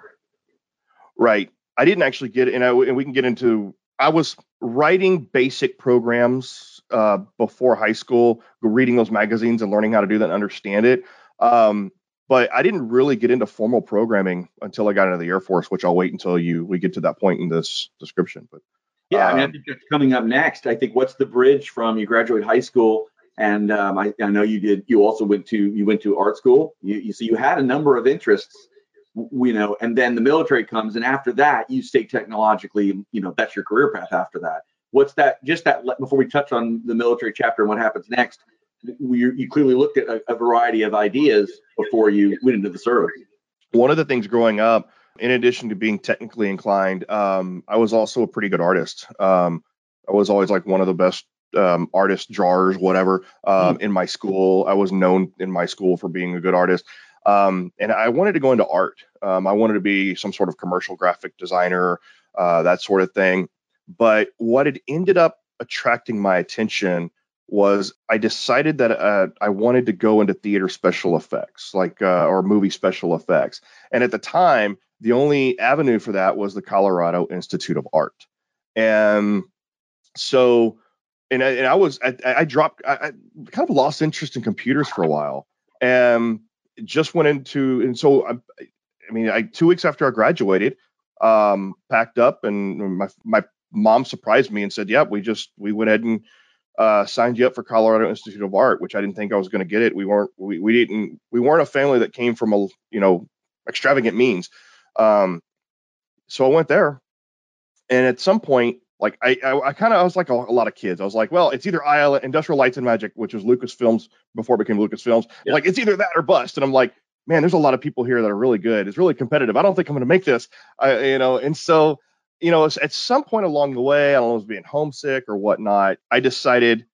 Right. 1.18 1.50
I 1.78 1.86
didn't 1.86 2.04
actually 2.04 2.30
get, 2.30 2.50
and, 2.50 2.64
I, 2.64 2.70
and 2.70 2.96
we 2.96 3.04
can 3.04 3.14
get 3.14 3.24
into. 3.24 3.74
I 3.98 4.10
was 4.10 4.36
writing 4.60 5.20
basic 5.20 5.78
programs 5.78 6.82
uh, 6.92 7.20
before 7.38 7.76
high 7.76 7.94
school, 7.94 8.42
reading 8.62 8.98
those 8.98 9.12
magazines 9.12 9.62
and 9.62 9.72
learning 9.72 9.94
how 9.94 10.02
to 10.02 10.08
do 10.08 10.18
that 10.18 10.26
and 10.26 10.34
understand 10.34 10.86
it. 10.86 11.04
Um, 11.40 11.92
but 12.32 12.50
I 12.54 12.62
didn't 12.62 12.88
really 12.88 13.18
get 13.18 13.30
into 13.30 13.46
formal 13.46 13.82
programming 13.82 14.48
until 14.62 14.88
I 14.88 14.94
got 14.94 15.08
into 15.08 15.18
the 15.18 15.28
Air 15.28 15.42
Force, 15.42 15.70
which 15.70 15.84
I'll 15.84 15.98
wait 15.98 16.14
until 16.14 16.40
you 16.40 16.64
we 16.64 16.80
get 16.80 16.94
to 16.94 17.02
that 17.02 17.20
point 17.20 17.42
in 17.42 17.50
this 17.50 17.90
description. 18.00 18.48
But 18.50 18.62
yeah, 19.10 19.28
um, 19.28 19.32
I 19.32 19.34
mean, 19.34 19.42
I 19.42 19.44
um, 19.44 19.52
think 19.52 19.66
that's 19.68 19.84
coming 19.92 20.14
up 20.14 20.24
next. 20.24 20.66
I 20.66 20.74
think 20.74 20.96
what's 20.96 21.16
the 21.16 21.26
bridge 21.26 21.72
from 21.72 21.98
you 21.98 22.06
graduate 22.06 22.46
high 22.46 22.62
school, 22.62 23.08
and 23.38 23.70
um, 23.70 23.98
I, 23.98 24.14
I, 24.22 24.30
know 24.30 24.44
you 24.44 24.62
did. 24.62 24.86
You 24.88 25.06
also 25.06 25.26
went 25.26 25.46
to 25.48 25.58
you 25.58 25.84
went 25.84 26.02
to 26.04 26.18
art 26.18 26.38
school. 26.38 26.74
You, 26.82 27.00
you 27.00 27.12
so 27.12 27.26
you 27.26 27.36
had 27.36 27.60
a 27.60 27.64
number 27.64 27.98
of 27.98 28.08
interests, 28.08 28.56
you 29.14 29.52
know, 29.52 29.76
and 29.82 29.98
then 29.98 30.16
the 30.16 30.22
military 30.22 30.64
comes, 30.64 30.96
and 30.96 31.04
after 31.04 31.34
that, 31.34 31.70
you 31.70 31.84
stay 31.84 32.06
technologically. 32.06 32.98
You 33.12 33.20
know, 33.20 33.34
that's 33.36 33.58
your 33.58 33.66
career 33.66 33.92
path 33.92 34.14
after 34.14 34.40
that. 34.40 34.62
What's 34.92 35.16
that? 35.16 35.44
Just 35.44 35.66
that 35.66 35.84
before 36.00 36.18
we 36.18 36.28
touch 36.28 36.54
on 36.54 36.82
the 36.86 36.96
military 36.96 37.34
chapter 37.34 37.64
and 37.64 37.68
what 37.68 37.78
happens 37.78 38.10
next 38.10 38.40
you, 38.84 39.32
you 39.32 39.50
clearly 39.50 39.76
looked 39.76 39.98
at 39.98 40.08
a, 40.08 40.22
a 40.28 40.36
variety 40.36 40.84
of 40.84 40.94
ideas 40.94 41.52
before 41.78 42.10
you 42.10 42.38
went 42.44 42.56
into 42.56 42.70
the 42.70 42.80
service. 42.80 43.12
One 43.72 43.92
of 43.92 43.98
the 43.98 44.06
things 44.06 44.28
growing 44.28 44.60
up, 44.60 44.90
in 45.20 45.32
addition 45.32 45.70
to 45.70 45.76
being 45.76 46.00
technically 46.00 46.50
inclined, 46.50 47.10
um, 47.10 47.64
I 47.68 47.78
was 47.78 47.94
also 47.94 48.24
a 48.24 48.28
pretty 48.28 48.50
good 48.50 48.62
artist. 48.62 49.08
Um, 49.20 49.64
I 50.08 50.14
was 50.14 50.30
always 50.30 50.50
like 50.50 50.66
one 50.66 50.82
of 50.82 50.88
the 50.88 50.94
best 50.94 51.26
um, 51.56 51.90
artists, 51.94 52.32
drawers, 52.32 52.78
whatever, 52.78 53.24
um, 53.46 53.78
mm. 53.78 53.82
in 53.82 53.92
my 53.92 54.06
school. 54.06 54.66
I 54.68 54.74
was 54.74 54.92
known 54.92 55.32
in 55.40 55.52
my 55.52 55.66
school 55.66 55.98
for 55.98 56.10
being 56.10 56.36
a 56.36 56.42
good 56.42 56.54
artist. 56.54 56.86
Um, 57.26 57.72
and 57.80 57.92
I 57.92 58.10
wanted 58.10 58.34
to 58.34 58.40
go 58.40 58.52
into 58.52 58.68
art. 58.68 59.04
Um, 59.22 59.46
I 59.46 59.52
wanted 59.52 59.76
to 59.76 59.82
be 59.82 60.16
some 60.16 60.34
sort 60.34 60.50
of 60.50 60.58
commercial 60.58 60.96
graphic 60.96 61.38
designer, 61.38 62.00
uh, 62.38 62.64
that 62.64 62.82
sort 62.82 63.02
of 63.02 63.12
thing. 63.14 63.48
But 63.88 64.30
what 64.38 64.66
had 64.66 64.80
ended 64.88 65.18
up 65.18 65.38
attracting 65.60 66.20
my 66.20 66.38
attention 66.38 67.12
was 67.52 67.94
I 68.10 68.18
decided 68.18 68.78
that 68.78 68.92
uh, 68.92 69.28
I 69.42 69.50
wanted 69.50 69.86
to 69.88 69.94
go 69.94 70.22
into 70.22 70.34
theater 70.34 70.70
special 70.70 71.18
effects, 71.18 71.74
like 71.74 72.02
uh, 72.02 72.26
or 72.26 72.42
movie 72.42 72.70
special 72.70 73.14
effects. 73.14 73.60
And 73.92 74.04
at 74.04 74.12
the 74.12 74.18
time, 74.18 74.78
the 75.02 75.12
only 75.12 75.60
avenue 75.60 76.00
for 76.00 76.14
that 76.14 76.38
was 76.38 76.54
the 76.54 76.62
Colorado 76.62 77.28
Institute 77.30 77.76
of 77.76 77.88
Art. 77.92 78.26
And 78.76 79.44
so, 80.16 80.80
and 81.30 81.44
I, 81.44 81.50
and 81.50 81.68
I 81.68 81.76
was 81.76 82.00
I, 82.02 82.16
I 82.26 82.46
dropped 82.46 82.84
I, 82.88 82.94
I, 82.94 83.12
kind 83.52 83.70
of 83.70 83.76
lost 83.76 84.02
interest 84.02 84.38
in 84.38 84.44
computers 84.44 84.88
for 84.88 85.04
a 85.04 85.08
while, 85.08 85.46
and 85.82 86.40
just 86.86 87.14
went 87.14 87.28
into 87.28 87.82
and 87.82 88.00
so 88.00 88.26
I, 88.26 88.32
I 88.62 89.12
mean, 89.12 89.30
I 89.30 89.42
two 89.42 89.68
weeks 89.68 89.84
after 89.84 90.08
I 90.08 90.12
graduated, 90.12 90.78
um, 91.20 91.74
packed 91.90 92.18
up, 92.18 92.46
and 92.46 92.98
my 92.98 93.10
my 93.26 93.44
mom 93.74 94.06
surprised 94.06 94.52
me 94.52 94.64
and 94.64 94.72
said, 94.72 94.90
"Yeah, 94.90 95.04
we 95.04 95.20
just 95.20 95.52
we 95.58 95.74
went 95.74 95.90
ahead 95.90 96.04
and." 96.04 96.22
Uh, 96.78 97.06
signed 97.06 97.38
you 97.38 97.48
up 97.48 97.56
for 97.56 97.64
Colorado 97.64 98.10
Institute 98.10 98.42
of 98.42 98.54
Art, 98.56 98.82
which 98.82 98.96
I 98.96 99.02
didn't 99.02 99.16
think 99.16 99.34
I 99.34 99.38
was 99.38 99.50
going 99.50 99.60
to 99.60 99.66
get 99.66 99.82
it. 99.82 99.96
We 99.96 100.06
weren't 100.06 100.32
we, 100.38 100.60
we 100.60 100.74
didn't 100.74 101.20
we 101.32 101.40
weren't 101.40 101.62
a 101.62 101.66
family 101.66 102.00
that 102.00 102.14
came 102.14 102.36
from 102.36 102.54
a 102.54 102.68
you 102.90 103.00
know 103.00 103.28
extravagant 103.68 104.16
means. 104.16 104.50
Um, 104.98 105.42
so 106.28 106.46
I 106.46 106.50
went 106.50 106.68
there, 106.68 107.02
and 107.90 108.06
at 108.06 108.20
some 108.20 108.40
point, 108.40 108.78
like 109.00 109.18
I 109.22 109.38
I, 109.44 109.60
I 109.68 109.74
kind 109.74 109.94
of 109.94 110.00
I 110.00 110.04
was 110.04 110.16
like 110.16 110.30
a, 110.30 110.34
a, 110.34 110.54
lot 110.54 110.68
of 110.68 110.76
kids. 110.76 111.02
I 111.02 111.06
was 111.06 111.16
like, 111.16 111.32
well, 111.32 111.50
it's 111.50 111.66
either 111.66 111.82
IL 111.84 112.16
Industrial 112.16 112.58
Lights 112.58 112.78
and 112.78 112.86
Magic, 112.86 113.12
which 113.16 113.34
was 113.34 113.44
Lucasfilms 113.44 114.08
before 114.36 114.56
it 114.56 114.60
became 114.60 114.78
Lucasfilms. 114.78 115.26
Yeah. 115.46 115.54
Like 115.54 115.66
it's 115.66 115.80
either 115.80 115.98
that 115.98 116.10
or 116.16 116.22
bust. 116.22 116.58
And 116.58 116.64
I'm 116.64 116.74
like, 116.74 116.94
man, 117.28 117.42
there's 117.42 117.54
a 117.54 117.58
lot 117.58 117.74
of 117.74 117.82
people 117.82 118.04
here 118.04 118.22
that 118.22 118.32
are 118.32 118.38
really 118.38 118.58
good. 118.58 118.88
It's 118.88 118.98
really 118.98 119.14
competitive. 119.14 119.58
I 119.58 119.62
don't 119.62 119.76
think 119.76 119.90
I'm 119.90 119.96
going 119.96 120.02
to 120.02 120.06
make 120.06 120.26
this. 120.26 120.48
I, 120.80 121.00
you 121.12 121.18
know, 121.18 121.38
and 121.38 121.56
so 121.56 122.00
you 122.42 122.52
know, 122.52 122.66
at 122.66 122.92
some 122.92 123.24
point 123.24 123.46
along 123.46 123.74
the 123.74 123.82
way, 123.82 124.16
I 124.16 124.20
don't 124.20 124.30
know, 124.30 124.34
was 124.34 124.46
being 124.46 124.64
homesick 124.64 125.26
or 125.28 125.38
whatnot, 125.38 125.98
I 126.10 126.20
decided 126.20 126.86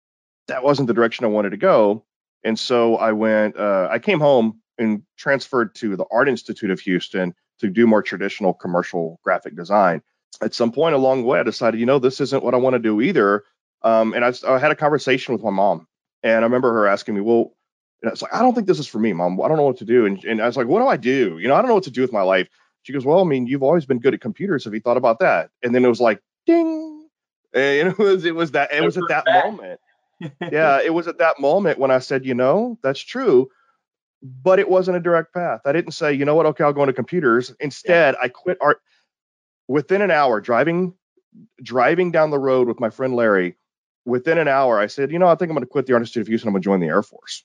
that 0.47 0.63
wasn't 0.63 0.87
the 0.87 0.93
direction 0.93 1.25
I 1.25 1.29
wanted 1.29 1.51
to 1.51 1.57
go. 1.57 2.05
And 2.43 2.59
so 2.59 2.97
I 2.97 3.13
went, 3.13 3.57
uh, 3.57 3.87
I 3.89 3.99
came 3.99 4.19
home 4.19 4.61
and 4.77 5.03
transferred 5.17 5.73
to 5.75 5.95
the 5.95 6.05
Art 6.11 6.29
Institute 6.29 6.69
of 6.69 6.79
Houston 6.81 7.33
to 7.59 7.69
do 7.69 7.87
more 7.87 8.03
traditional 8.03 8.53
commercial 8.53 9.19
graphic 9.23 9.55
design. 9.55 10.01
At 10.41 10.53
some 10.53 10.71
point 10.71 10.95
along 10.95 11.21
the 11.21 11.27
way, 11.27 11.39
I 11.39 11.43
decided, 11.43 11.79
you 11.79 11.85
know, 11.85 11.97
this 11.97 12.21
isn't 12.21 12.43
what 12.43 12.53
I 12.53 12.57
want 12.57 12.73
to 12.73 12.79
do 12.79 13.01
either. 13.01 13.43
Um, 13.81 14.13
and 14.13 14.23
I, 14.23 14.33
I, 14.47 14.59
had 14.59 14.71
a 14.71 14.75
conversation 14.75 15.33
with 15.33 15.43
my 15.43 15.49
mom, 15.49 15.87
and 16.23 16.39
I 16.39 16.43
remember 16.43 16.73
her 16.73 16.87
asking 16.87 17.15
me, 17.15 17.21
well, 17.21 17.53
and 18.01 18.09
I 18.09 18.11
was 18.11 18.21
like, 18.21 18.33
I 18.33 18.41
don't 18.41 18.53
think 18.53 18.67
this 18.67 18.79
is 18.79 18.87
for 18.87 18.99
me, 18.99 19.13
mom. 19.13 19.41
I 19.41 19.47
don't 19.47 19.57
know 19.57 19.63
what 19.63 19.77
to 19.77 19.85
do. 19.85 20.05
And, 20.05 20.23
and 20.23 20.41
I 20.41 20.45
was 20.45 20.57
like, 20.57 20.67
what 20.67 20.81
do 20.81 20.87
I 20.87 20.97
do? 20.97 21.39
You 21.39 21.47
know, 21.47 21.55
I 21.55 21.59
don't 21.59 21.67
know 21.67 21.75
what 21.75 21.83
to 21.85 21.91
do 21.91 22.01
with 22.01 22.13
my 22.13 22.21
life. 22.21 22.47
She 22.83 22.93
goes, 22.93 23.05
Well, 23.05 23.19
I 23.19 23.23
mean, 23.23 23.47
you've 23.47 23.63
always 23.63 23.85
been 23.85 23.99
good 23.99 24.13
at 24.13 24.21
computers. 24.21 24.63
Have 24.65 24.73
you 24.73 24.79
thought 24.79 24.97
about 24.97 25.19
that? 25.19 25.49
And 25.63 25.73
then 25.73 25.83
it 25.83 25.89
was 25.89 26.01
like, 26.01 26.21
ding. 26.45 27.07
And 27.53 27.89
it 27.89 27.97
was, 27.97 28.25
it 28.25 28.35
was 28.35 28.51
that, 28.51 28.73
it 28.73 28.83
was 28.83 28.97
at 28.97 29.03
that 29.09 29.25
moment. 29.27 29.79
yeah, 30.51 30.79
it 30.83 30.93
was 30.93 31.07
at 31.07 31.19
that 31.19 31.39
moment 31.39 31.79
when 31.79 31.91
I 31.91 31.99
said, 31.99 32.25
you 32.25 32.33
know, 32.33 32.79
that's 32.81 32.99
true. 32.99 33.49
But 34.23 34.57
it 34.59 34.67
wasn't 34.67 34.97
a 34.97 34.99
direct 34.99 35.33
path. 35.33 35.61
I 35.65 35.73
didn't 35.73 35.91
say, 35.91 36.13
you 36.13 36.25
know 36.25 36.33
what, 36.33 36.47
okay, 36.47 36.63
I'll 36.63 36.73
go 36.73 36.81
into 36.81 36.93
computers. 36.93 37.53
Instead, 37.59 38.15
yeah. 38.15 38.25
I 38.25 38.29
quit 38.29 38.57
art 38.61 38.81
within 39.67 40.01
an 40.01 40.09
hour, 40.09 40.41
driving, 40.41 40.95
driving 41.61 42.11
down 42.11 42.31
the 42.31 42.39
road 42.39 42.67
with 42.67 42.79
my 42.79 42.89
friend 42.89 43.15
Larry. 43.15 43.57
Within 44.05 44.37
an 44.37 44.47
hour, 44.47 44.79
I 44.79 44.87
said, 44.87 45.11
you 45.11 45.19
know, 45.19 45.27
I 45.27 45.35
think 45.35 45.49
I'm 45.49 45.55
going 45.55 45.65
to 45.65 45.69
quit 45.69 45.85
the 45.85 45.93
Art 45.93 46.01
Institute 46.01 46.21
of 46.21 46.27
Houston. 46.29 46.47
I'm 46.47 46.53
going 46.53 46.61
to 46.61 46.65
join 46.65 46.79
the 46.79 46.87
Air 46.87 47.03
Force 47.03 47.43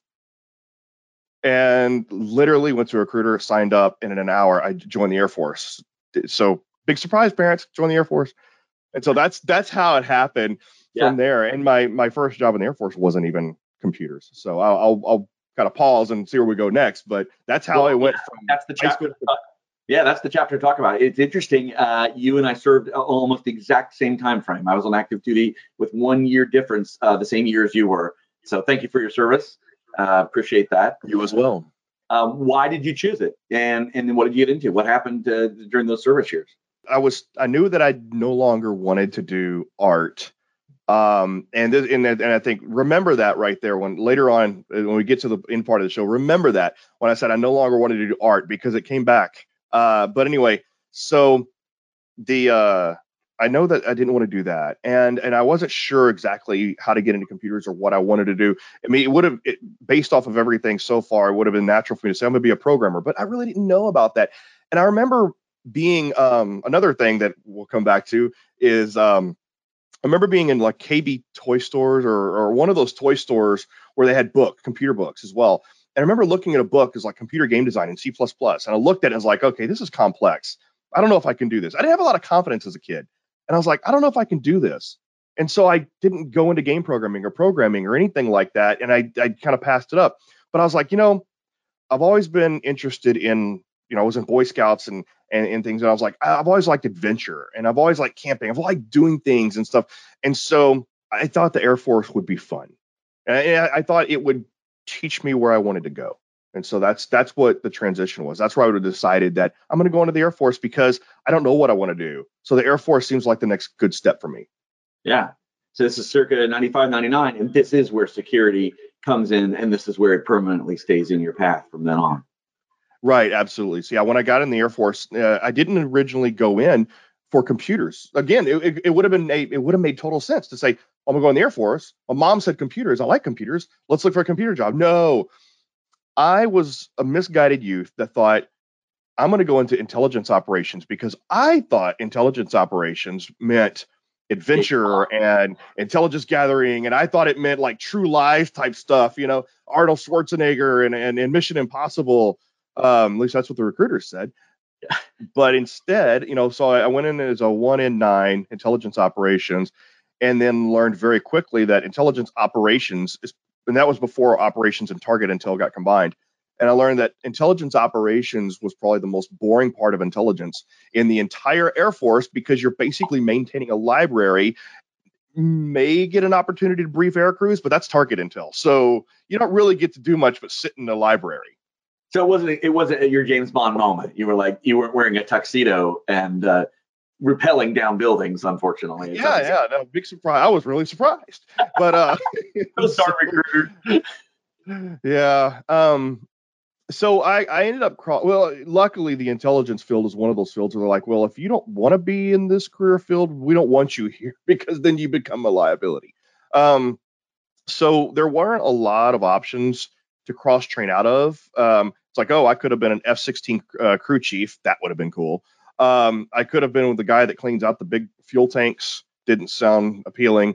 and 1.43 2.07
literally 2.11 2.73
went 2.73 2.89
to 2.91 2.97
a 2.99 3.01
recruiter, 3.01 3.39
signed 3.39 3.73
up, 3.73 3.99
and 4.03 4.13
in 4.13 4.19
an 4.19 4.29
hour 4.29 4.63
I 4.63 4.75
joined 4.75 5.13
the 5.13 5.17
Air 5.17 5.29
Force. 5.29 5.83
So 6.27 6.63
big 6.87 6.99
surprise, 6.99 7.33
parents, 7.33 7.67
join 7.75 7.89
the 7.89 7.95
Air 7.95 8.05
Force. 8.05 8.33
And 8.95 9.05
so 9.05 9.15
that's 9.15 9.41
that's 9.41 9.71
how 9.71 9.97
it 9.97 10.05
happened 10.05 10.59
yeah. 10.95 11.09
from 11.09 11.17
there. 11.17 11.45
And 11.45 11.65
my 11.65 11.87
my 11.87 12.11
first 12.11 12.39
job 12.39 12.55
in 12.55 12.61
the 12.61 12.67
Air 12.67 12.75
Force 12.75 12.97
wasn't 12.97 13.27
even 13.27 13.57
computers. 13.81 14.31
So 14.33 14.61
I'll 14.61 14.77
I'll, 14.77 15.03
I'll 15.07 15.29
kind 15.57 15.67
of 15.67 15.75
pause 15.75 16.11
and 16.11 16.29
see 16.29 16.39
where 16.39 16.47
we 16.47 16.55
go 16.55 16.69
next. 16.69 17.09
But 17.09 17.29
that's 17.47 17.67
how 17.67 17.83
well, 17.83 17.89
I 17.89 17.95
went 17.95 18.17
yeah, 18.17 18.25
from 18.29 18.39
that's 18.49 18.65
the 18.67 18.75
chapter. 18.75 19.17
Yeah, 19.89 20.05
that's 20.05 20.21
the 20.21 20.29
chapter 20.29 20.57
to 20.57 20.63
talk 20.63 20.79
about. 20.79 21.03
It's 21.03 21.19
interesting. 21.19 21.75
Uh, 21.75 22.09
you 22.15 22.39
and 22.39 22.47
I 22.47 22.55
served 22.55 22.89
almost 22.91 23.45
the 23.45 23.51
exact 23.51 23.95
same 23.95 24.17
time 24.17 24.41
frame. 24.41 24.69
I 24.69 24.75
was 24.75 24.87
on 24.87 24.95
active 24.95 25.23
duty 25.23 25.57
with 25.77 25.93
one 25.93 26.25
year 26.25 26.47
difference, 26.47 26.99
uh, 27.03 27.17
the 27.17 27.25
same 27.25 27.47
year 27.47 27.65
as 27.65 27.75
you 27.75 27.89
were. 27.89 28.15
So 28.45 28.63
thank 28.63 28.83
you 28.83 28.89
for 28.89 29.01
your 29.01 29.11
service. 29.11 29.59
Uh, 29.99 30.25
appreciate 30.27 30.71
that. 30.71 30.99
You 31.05 31.23
as 31.23 31.33
well. 31.33 31.65
Um, 32.11 32.41
why 32.41 32.69
did 32.69 32.85
you 32.85 32.95
choose 32.95 33.21
it, 33.21 33.35
and 33.51 33.91
and 33.95 34.17
what 34.17 34.25
did 34.25 34.37
you 34.37 34.45
get 34.45 34.53
into? 34.53 34.71
What 34.73 34.87
happened 34.87 35.27
uh, 35.29 35.49
during 35.71 35.87
those 35.87 36.05
service 36.05 36.31
years? 36.31 36.49
I 36.91 36.99
was 36.99 37.25
I 37.39 37.47
knew 37.47 37.69
that 37.69 37.81
I 37.81 37.99
no 38.11 38.33
longer 38.33 38.73
wanted 38.75 39.13
to 39.15 39.23
do 39.23 39.67
art. 39.79 40.33
Um, 40.89 41.47
and 41.55 41.73
this, 41.73 41.91
and 41.91 42.05
and 42.05 42.23
I 42.23 42.39
think 42.39 42.61
remember 42.65 43.17
that 43.17 43.39
right 43.39 43.59
there 43.63 43.79
when 43.79 43.97
later 43.97 44.29
on 44.29 44.65
when 44.69 44.95
we 44.95 45.05
get 45.05 45.21
to 45.21 45.29
the 45.29 45.39
in 45.49 45.63
part 45.63 45.81
of 45.81 45.87
the 45.87 45.91
show, 45.91 46.05
remember 46.05 46.53
that 46.53 46.75
when 46.99 47.11
I 47.11 47.15
said 47.15 47.31
I 47.31 47.37
no 47.37 47.53
longer 47.53 47.79
wanted 47.79 47.99
to 47.99 48.09
do 48.09 48.17
art 48.21 48.49
because 48.49 48.75
it 48.75 48.83
came 48.83 49.05
back. 49.05 49.47
Uh, 49.73 50.07
but 50.09 50.27
anyway, 50.27 50.63
so 50.91 51.47
the 52.19 52.51
uh, 52.51 52.95
I 53.43 53.49
know 53.49 53.67
that 53.67 53.87
I 53.87 53.95
didn't 53.95 54.13
want 54.13 54.23
to 54.23 54.37
do 54.37 54.43
that, 54.45 54.79
and 54.85 55.19
and 55.19 55.35
I 55.35 55.43
wasn't 55.43 55.73
sure 55.73 56.09
exactly 56.09 56.77
how 56.79 56.95
to 56.95 57.03
get 57.03 57.15
into 57.15 57.27
computers 57.27 57.67
or 57.67 57.73
what 57.73 57.93
I 57.93 57.99
wanted 57.99 58.27
to 58.27 58.35
do. 58.35 58.57
I 58.85 58.89
mean, 58.89 59.03
it 59.03 59.11
would 59.11 59.25
have 59.25 59.41
based 59.85 60.13
off 60.13 60.27
of 60.27 60.37
everything 60.37 60.79
so 60.79 61.03
far, 61.03 61.29
it 61.29 61.35
would 61.35 61.47
have 61.47 61.55
been 61.55 61.67
natural 61.67 61.99
for 61.99 62.07
me 62.07 62.13
to 62.13 62.15
say 62.15 62.27
I'm 62.27 62.33
going 62.33 62.43
to 62.43 62.47
be 62.47 62.51
a 62.51 62.57
programmer, 62.57 63.01
but 63.01 63.19
I 63.19 63.25
really 63.25 63.47
didn't 63.47 63.67
know 63.67 63.89
about 63.89 64.15
that. 64.15 64.31
And 64.71 64.79
I 64.79 64.85
remember 64.85 65.33
being 65.71 66.13
um, 66.17 66.63
another 66.65 66.95
thing 66.95 67.19
that 67.19 67.35
we'll 67.45 67.67
come 67.67 67.85
back 67.85 68.07
to 68.07 68.33
is 68.61 68.97
um, 68.97 69.37
I 70.03 70.07
remember 70.07 70.27
being 70.27 70.49
in 70.49 70.59
like 70.59 70.79
KB 70.79 71.23
toy 71.35 71.59
stores 71.59 72.05
or, 72.05 72.11
or 72.11 72.53
one 72.53 72.69
of 72.69 72.77
those 72.77 72.93
toy 72.93 73.15
stores 73.15 73.67
where 73.95 74.07
they 74.07 74.15
had 74.15 74.33
book 74.33 74.63
computer 74.63 74.95
books 74.95 75.25
as 75.25 75.33
well. 75.35 75.63
And 75.95 76.03
I 76.03 76.05
remember 76.05 76.27
looking 76.27 76.55
at 76.55 76.61
a 76.61 76.65
book 76.65 76.97
as 76.97 77.05
like 77.05 77.17
computer 77.17 77.47
game 77.47 77.65
design 77.65 77.89
in 77.89 77.97
C++, 77.97 78.13
and 78.19 78.61
I 78.67 78.75
looked 78.75 79.05
at 79.05 79.13
it 79.13 79.15
and 79.15 79.17
was 79.17 79.25
like, 79.25 79.45
okay, 79.45 79.67
this 79.67 79.81
is 79.81 79.91
complex. 79.91 80.57
I 80.95 81.01
don't 81.01 81.11
know 81.11 81.17
if 81.17 81.27
I 81.27 81.35
can 81.35 81.49
do 81.49 81.61
this. 81.61 81.75
I 81.75 81.79
didn't 81.79 81.91
have 81.91 82.01
a 82.01 82.05
lot 82.05 82.15
of 82.15 82.23
confidence 82.23 82.67
as 82.67 82.75
a 82.75 82.81
kid, 82.81 83.07
and 83.49 83.55
I 83.55 83.59
was 83.59 83.67
like, 83.67 83.81
I 83.87 83.93
don't 83.93 84.01
know 84.01 84.09
if 84.09 84.17
I 84.17 84.25
can 84.25 84.39
do 84.39 84.61
this. 84.61 84.99
And 85.39 85.51
so 85.51 85.67
I 85.67 85.87
didn't 86.01 86.31
go 86.31 86.51
into 86.51 86.63
game 86.63 86.83
programming 86.83 87.25
or 87.25 87.31
programming 87.31 87.87
or 87.87 87.97
anything 87.97 88.31
like 88.31 88.53
that, 88.55 88.83
and 88.83 88.93
I 88.93 89.11
I 89.21 89.31
kind 89.31 89.55
of 89.55 89.61
passed 89.61 89.93
it 89.93 89.99
up. 89.99 90.19
But 90.53 90.61
I 90.61 90.65
was 90.65 90.75
like, 90.75 90.93
you 90.93 90.99
know, 90.99 91.25
I've 91.91 92.03
always 92.03 92.29
been 92.29 92.61
interested 92.61 93.17
in 93.17 93.63
you 93.89 93.97
know, 93.97 94.03
I 94.03 94.07
was 94.07 94.17
in 94.17 94.25
Boy 94.25 94.45
Scouts 94.45 94.89
and 94.89 95.05
and, 95.31 95.47
and 95.47 95.65
things. 95.65 95.83
And 95.83 95.89
I 95.89 95.93
was 95.93 96.01
like, 96.01 96.17
I've 96.21 96.49
always 96.49 96.67
liked 96.67 96.87
adventure 96.87 97.49
and 97.57 97.69
I've 97.69 97.79
always 97.79 97.99
liked 97.99 98.21
camping. 98.21 98.51
I've 98.51 98.59
liked 98.59 98.91
doing 98.91 99.21
things 99.21 99.57
and 99.57 99.67
stuff. 99.67 99.87
And 100.23 100.37
so 100.37 100.87
I 101.11 101.27
thought 101.27 101.53
the 101.53 101.63
Air 101.63 101.77
Force 101.77 102.11
would 102.11 102.27
be 102.27 102.37
fun. 102.37 102.69
And 103.27 103.37
I, 103.37 103.77
I 103.77 103.83
thought 103.83 104.11
it 104.11 104.23
would 104.23 104.45
teach 104.87 105.23
me 105.23 105.35
where 105.35 105.53
I 105.53 105.59
wanted 105.59 105.85
to 105.85 105.91
go. 105.91 106.19
And 106.54 106.64
so 106.66 106.80
that's 106.80 107.06
that's 107.06 107.37
what 107.37 107.62
the 107.62 107.71
transition 107.71 108.25
was. 108.25 108.38
That's 108.38 108.56
where 108.56 108.64
I 108.64 108.66
would 108.66 108.75
have 108.75 108.92
decided 108.92 109.37
that 109.37 109.54
I'm 109.71 109.78
going 109.78 109.90
to 109.90 109.92
go 109.92 110.02
into 110.02 110.12
the 110.12 110.21
Air 110.21 110.30
Force 110.30 110.59
because 110.59 111.00
I 111.26 111.30
don't 111.30 111.42
know 111.42 111.54
what 111.54 111.71
I 111.71 111.75
want 111.75 111.90
to 111.90 111.94
do. 111.94 112.25
So 112.42 112.56
the 112.56 112.64
Air 112.64 112.78
Force 112.78 113.06
seems 113.06 113.26
like 113.26 113.40
the 113.40 113.47
next 113.47 113.78
good 113.78 113.94
step 113.94 114.21
for 114.21 114.28
me. 114.28 114.49
Yeah. 115.04 115.30
So 115.73 115.85
this 115.85 115.97
is 115.97 116.11
circa 116.11 116.47
95, 116.47 116.90
99, 116.90 117.37
and 117.37 117.52
this 117.54 117.73
is 117.73 117.90
where 117.90 118.06
security 118.06 118.75
comes 119.04 119.32
in, 119.32 119.56
and 119.56 119.73
this 119.73 119.88
is 119.88 119.99
where 119.99 120.12
it 120.12 120.26
permanently 120.26 120.76
stays 120.76 121.11
in 121.11 121.21
your 121.21 121.32
path 121.32 121.64
from 121.71 121.85
then 121.85 121.99
on. 121.99 122.25
Right, 123.02 123.32
absolutely. 123.32 123.82
So 123.82 123.94
yeah, 123.94 124.02
when 124.02 124.18
I 124.18 124.23
got 124.23 124.42
in 124.42 124.50
the 124.50 124.59
Air 124.59 124.68
Force, 124.68 125.09
uh, 125.12 125.38
I 125.42 125.50
didn't 125.50 125.78
originally 125.78 126.30
go 126.30 126.59
in 126.59 126.88
for 127.32 127.42
computers. 127.42 128.11
Again, 128.14 128.47
it, 128.47 128.62
it, 128.62 128.80
it 128.85 128.90
would 128.90 129.06
have 129.06 129.11
been 129.11 129.30
a, 129.30 129.42
it 129.50 129.62
would 129.62 129.75
have 129.75 129.80
made 129.80 129.97
total 129.97 130.21
sense 130.21 130.49
to 130.49 130.59
say 130.59 130.78
I'm 131.06 131.14
gonna 131.14 131.21
go 131.21 131.30
in 131.30 131.35
the 131.35 131.40
Air 131.40 131.50
Force. 131.50 131.94
My 132.09 132.14
mom 132.14 132.40
said 132.40 132.59
computers. 132.59 133.00
I 133.00 133.06
like 133.06 133.25
computers. 133.25 133.66
Let's 133.88 134.04
look 134.04 134.14
for 134.14 134.21
a 134.21 134.25
computer 134.25 134.54
job. 134.54 134.75
No, 134.75 135.28
I 136.16 136.47
was 136.47 136.90
a 136.99 137.04
misguided 137.04 137.62
youth 137.62 137.92
that 137.97 138.14
thought 138.14 138.45
I'm 139.19 139.31
going 139.31 139.38
to 139.38 139.45
go 139.45 139.61
into 139.61 139.78
intelligence 139.78 140.31
operations 140.31 140.85
because 140.85 141.14
I 141.31 141.61
thought 141.61 141.97
intelligence 142.00 142.54
operations 142.54 143.31
meant 143.40 143.87
adventure 144.31 145.02
and 145.12 145.59
intelligence 145.76 146.25
gathering 146.25 146.87
and 146.87 146.95
i 146.95 147.07
thought 147.07 147.28
it 147.28 147.38
meant 147.38 147.61
like 147.61 147.78
true 147.78 148.09
lies 148.09 148.50
type 148.50 148.75
stuff 148.75 149.19
you 149.19 149.26
know 149.26 149.45
arnold 149.69 149.99
schwarzenegger 149.99 150.87
and, 150.87 150.95
and, 150.95 151.19
and 151.19 151.33
mission 151.33 151.59
impossible 151.59 152.38
um, 152.76 153.16
at 153.16 153.21
least 153.21 153.35
that's 153.35 153.50
what 153.50 153.57
the 153.57 153.64
recruiters 153.64 154.09
said. 154.09 154.33
but 155.35 155.54
instead, 155.54 156.28
you 156.28 156.35
know, 156.35 156.50
so 156.50 156.71
I 156.71 156.87
went 156.87 157.07
in 157.07 157.21
as 157.21 157.40
a 157.40 157.50
one 157.50 157.81
in 157.81 157.99
nine 157.99 158.47
intelligence 158.50 158.99
operations, 158.99 159.71
and 160.21 160.40
then 160.40 160.73
learned 160.73 160.97
very 160.97 161.21
quickly 161.21 161.64
that 161.66 161.85
intelligence 161.85 162.31
operations 162.37 163.19
is, 163.23 163.35
and 163.66 163.76
that 163.76 163.88
was 163.88 163.99
before 163.99 164.40
operations 164.40 164.90
and 164.90 165.00
target 165.00 165.31
intel 165.31 165.59
got 165.59 165.73
combined. 165.73 166.16
And 166.61 166.69
I 166.69 166.73
learned 166.73 167.00
that 167.00 167.14
intelligence 167.25 167.75
operations 167.75 168.61
was 168.62 168.75
probably 168.75 169.00
the 169.00 169.07
most 169.07 169.37
boring 169.37 169.73
part 169.73 169.95
of 169.95 170.00
intelligence 170.00 170.64
in 170.92 171.09
the 171.09 171.19
entire 171.19 171.73
Air 171.76 171.90
Force 171.90 172.28
because 172.28 172.62
you're 172.62 172.76
basically 172.76 173.21
maintaining 173.21 173.71
a 173.71 173.76
library 173.76 174.57
may 175.35 176.07
get 176.07 176.25
an 176.25 176.35
opportunity 176.35 176.83
to 176.83 176.88
brief 176.88 177.16
air 177.16 177.33
crews, 177.33 177.61
but 177.61 177.71
that's 177.71 177.88
target 177.88 178.19
intel. 178.19 178.54
So 178.54 179.07
you 179.28 179.38
don't 179.38 179.52
really 179.52 179.75
get 179.75 179.95
to 179.95 180.00
do 180.00 180.16
much 180.16 180.40
but 180.40 180.52
sit 180.52 180.73
in 180.76 180.85
the 180.85 180.95
library. 180.95 181.59
So 182.11 182.23
it 182.23 182.28
wasn't 182.28 182.61
it 182.62 182.69
wasn't 182.69 183.11
your 183.11 183.25
James 183.25 183.50
Bond 183.50 183.76
moment. 183.76 184.19
You 184.19 184.26
were 184.26 184.35
like 184.35 184.61
you 184.62 184.76
weren't 184.76 184.95
wearing 184.95 185.16
a 185.16 185.25
tuxedo 185.25 186.02
and 186.07 186.45
uh, 186.45 186.66
repelling 187.23 187.73
down 187.73 187.97
buildings. 187.97 188.45
Unfortunately. 188.45 189.14
Yeah, 189.14 189.41
yeah, 189.41 189.67
no 189.71 189.85
big 189.85 190.05
surprise. 190.05 190.45
I 190.45 190.49
was 190.49 190.67
really 190.67 190.85
surprised, 190.85 191.47
but 191.79 191.95
uh, 191.95 192.17
star 192.87 193.17
recruiter. 193.23 193.73
yeah. 195.05 195.61
Um. 195.69 196.26
So 196.91 197.23
I 197.23 197.45
I 197.45 197.64
ended 197.67 197.83
up. 197.83 197.97
Well, 198.07 198.55
luckily 198.67 199.14
the 199.14 199.31
intelligence 199.31 199.83
field 199.83 200.05
is 200.05 200.17
one 200.17 200.29
of 200.29 200.37
those 200.37 200.52
fields 200.52 200.75
where 200.75 200.81
they're 200.81 200.88
like, 200.88 201.07
well, 201.07 201.25
if 201.25 201.38
you 201.38 201.49
don't 201.49 201.67
want 201.69 201.93
to 201.93 201.99
be 201.99 202.33
in 202.33 202.49
this 202.49 202.69
career 202.69 202.99
field, 202.99 203.33
we 203.33 203.55
don't 203.55 203.71
want 203.71 203.97
you 203.97 204.07
here 204.19 204.35
because 204.47 204.81
then 204.81 204.99
you 204.99 205.09
become 205.09 205.47
a 205.47 205.50
liability. 205.50 206.14
Um. 206.52 206.99
So 207.69 208.11
there 208.17 208.29
weren't 208.29 208.62
a 208.62 208.69
lot 208.69 209.14
of 209.14 209.23
options 209.23 209.88
to 210.26 210.35
cross 210.35 210.67
train 210.67 210.91
out 210.91 211.07
of. 211.07 211.41
Um, 211.57 211.95
it's 212.11 212.19
like, 212.19 212.31
oh, 212.31 212.45
I 212.45 212.55
could 212.55 212.73
have 212.73 212.81
been 212.81 212.93
an 212.93 213.00
F 213.05 213.19
16 213.19 213.62
uh, 213.81 213.97
crew 213.99 214.21
chief. 214.21 214.59
That 214.64 214.79
would 214.83 214.91
have 214.91 214.99
been 214.99 215.11
cool. 215.11 215.45
Um, 215.79 216.29
I 216.33 216.45
could 216.45 216.62
have 216.62 216.73
been 216.73 216.88
with 216.88 216.97
the 216.97 217.05
guy 217.05 217.26
that 217.26 217.38
cleans 217.38 217.64
out 217.64 217.79
the 217.79 217.85
big 217.85 218.09
fuel 218.25 218.49
tanks. 218.49 219.05
Didn't 219.26 219.49
sound 219.49 220.02
appealing. 220.07 220.55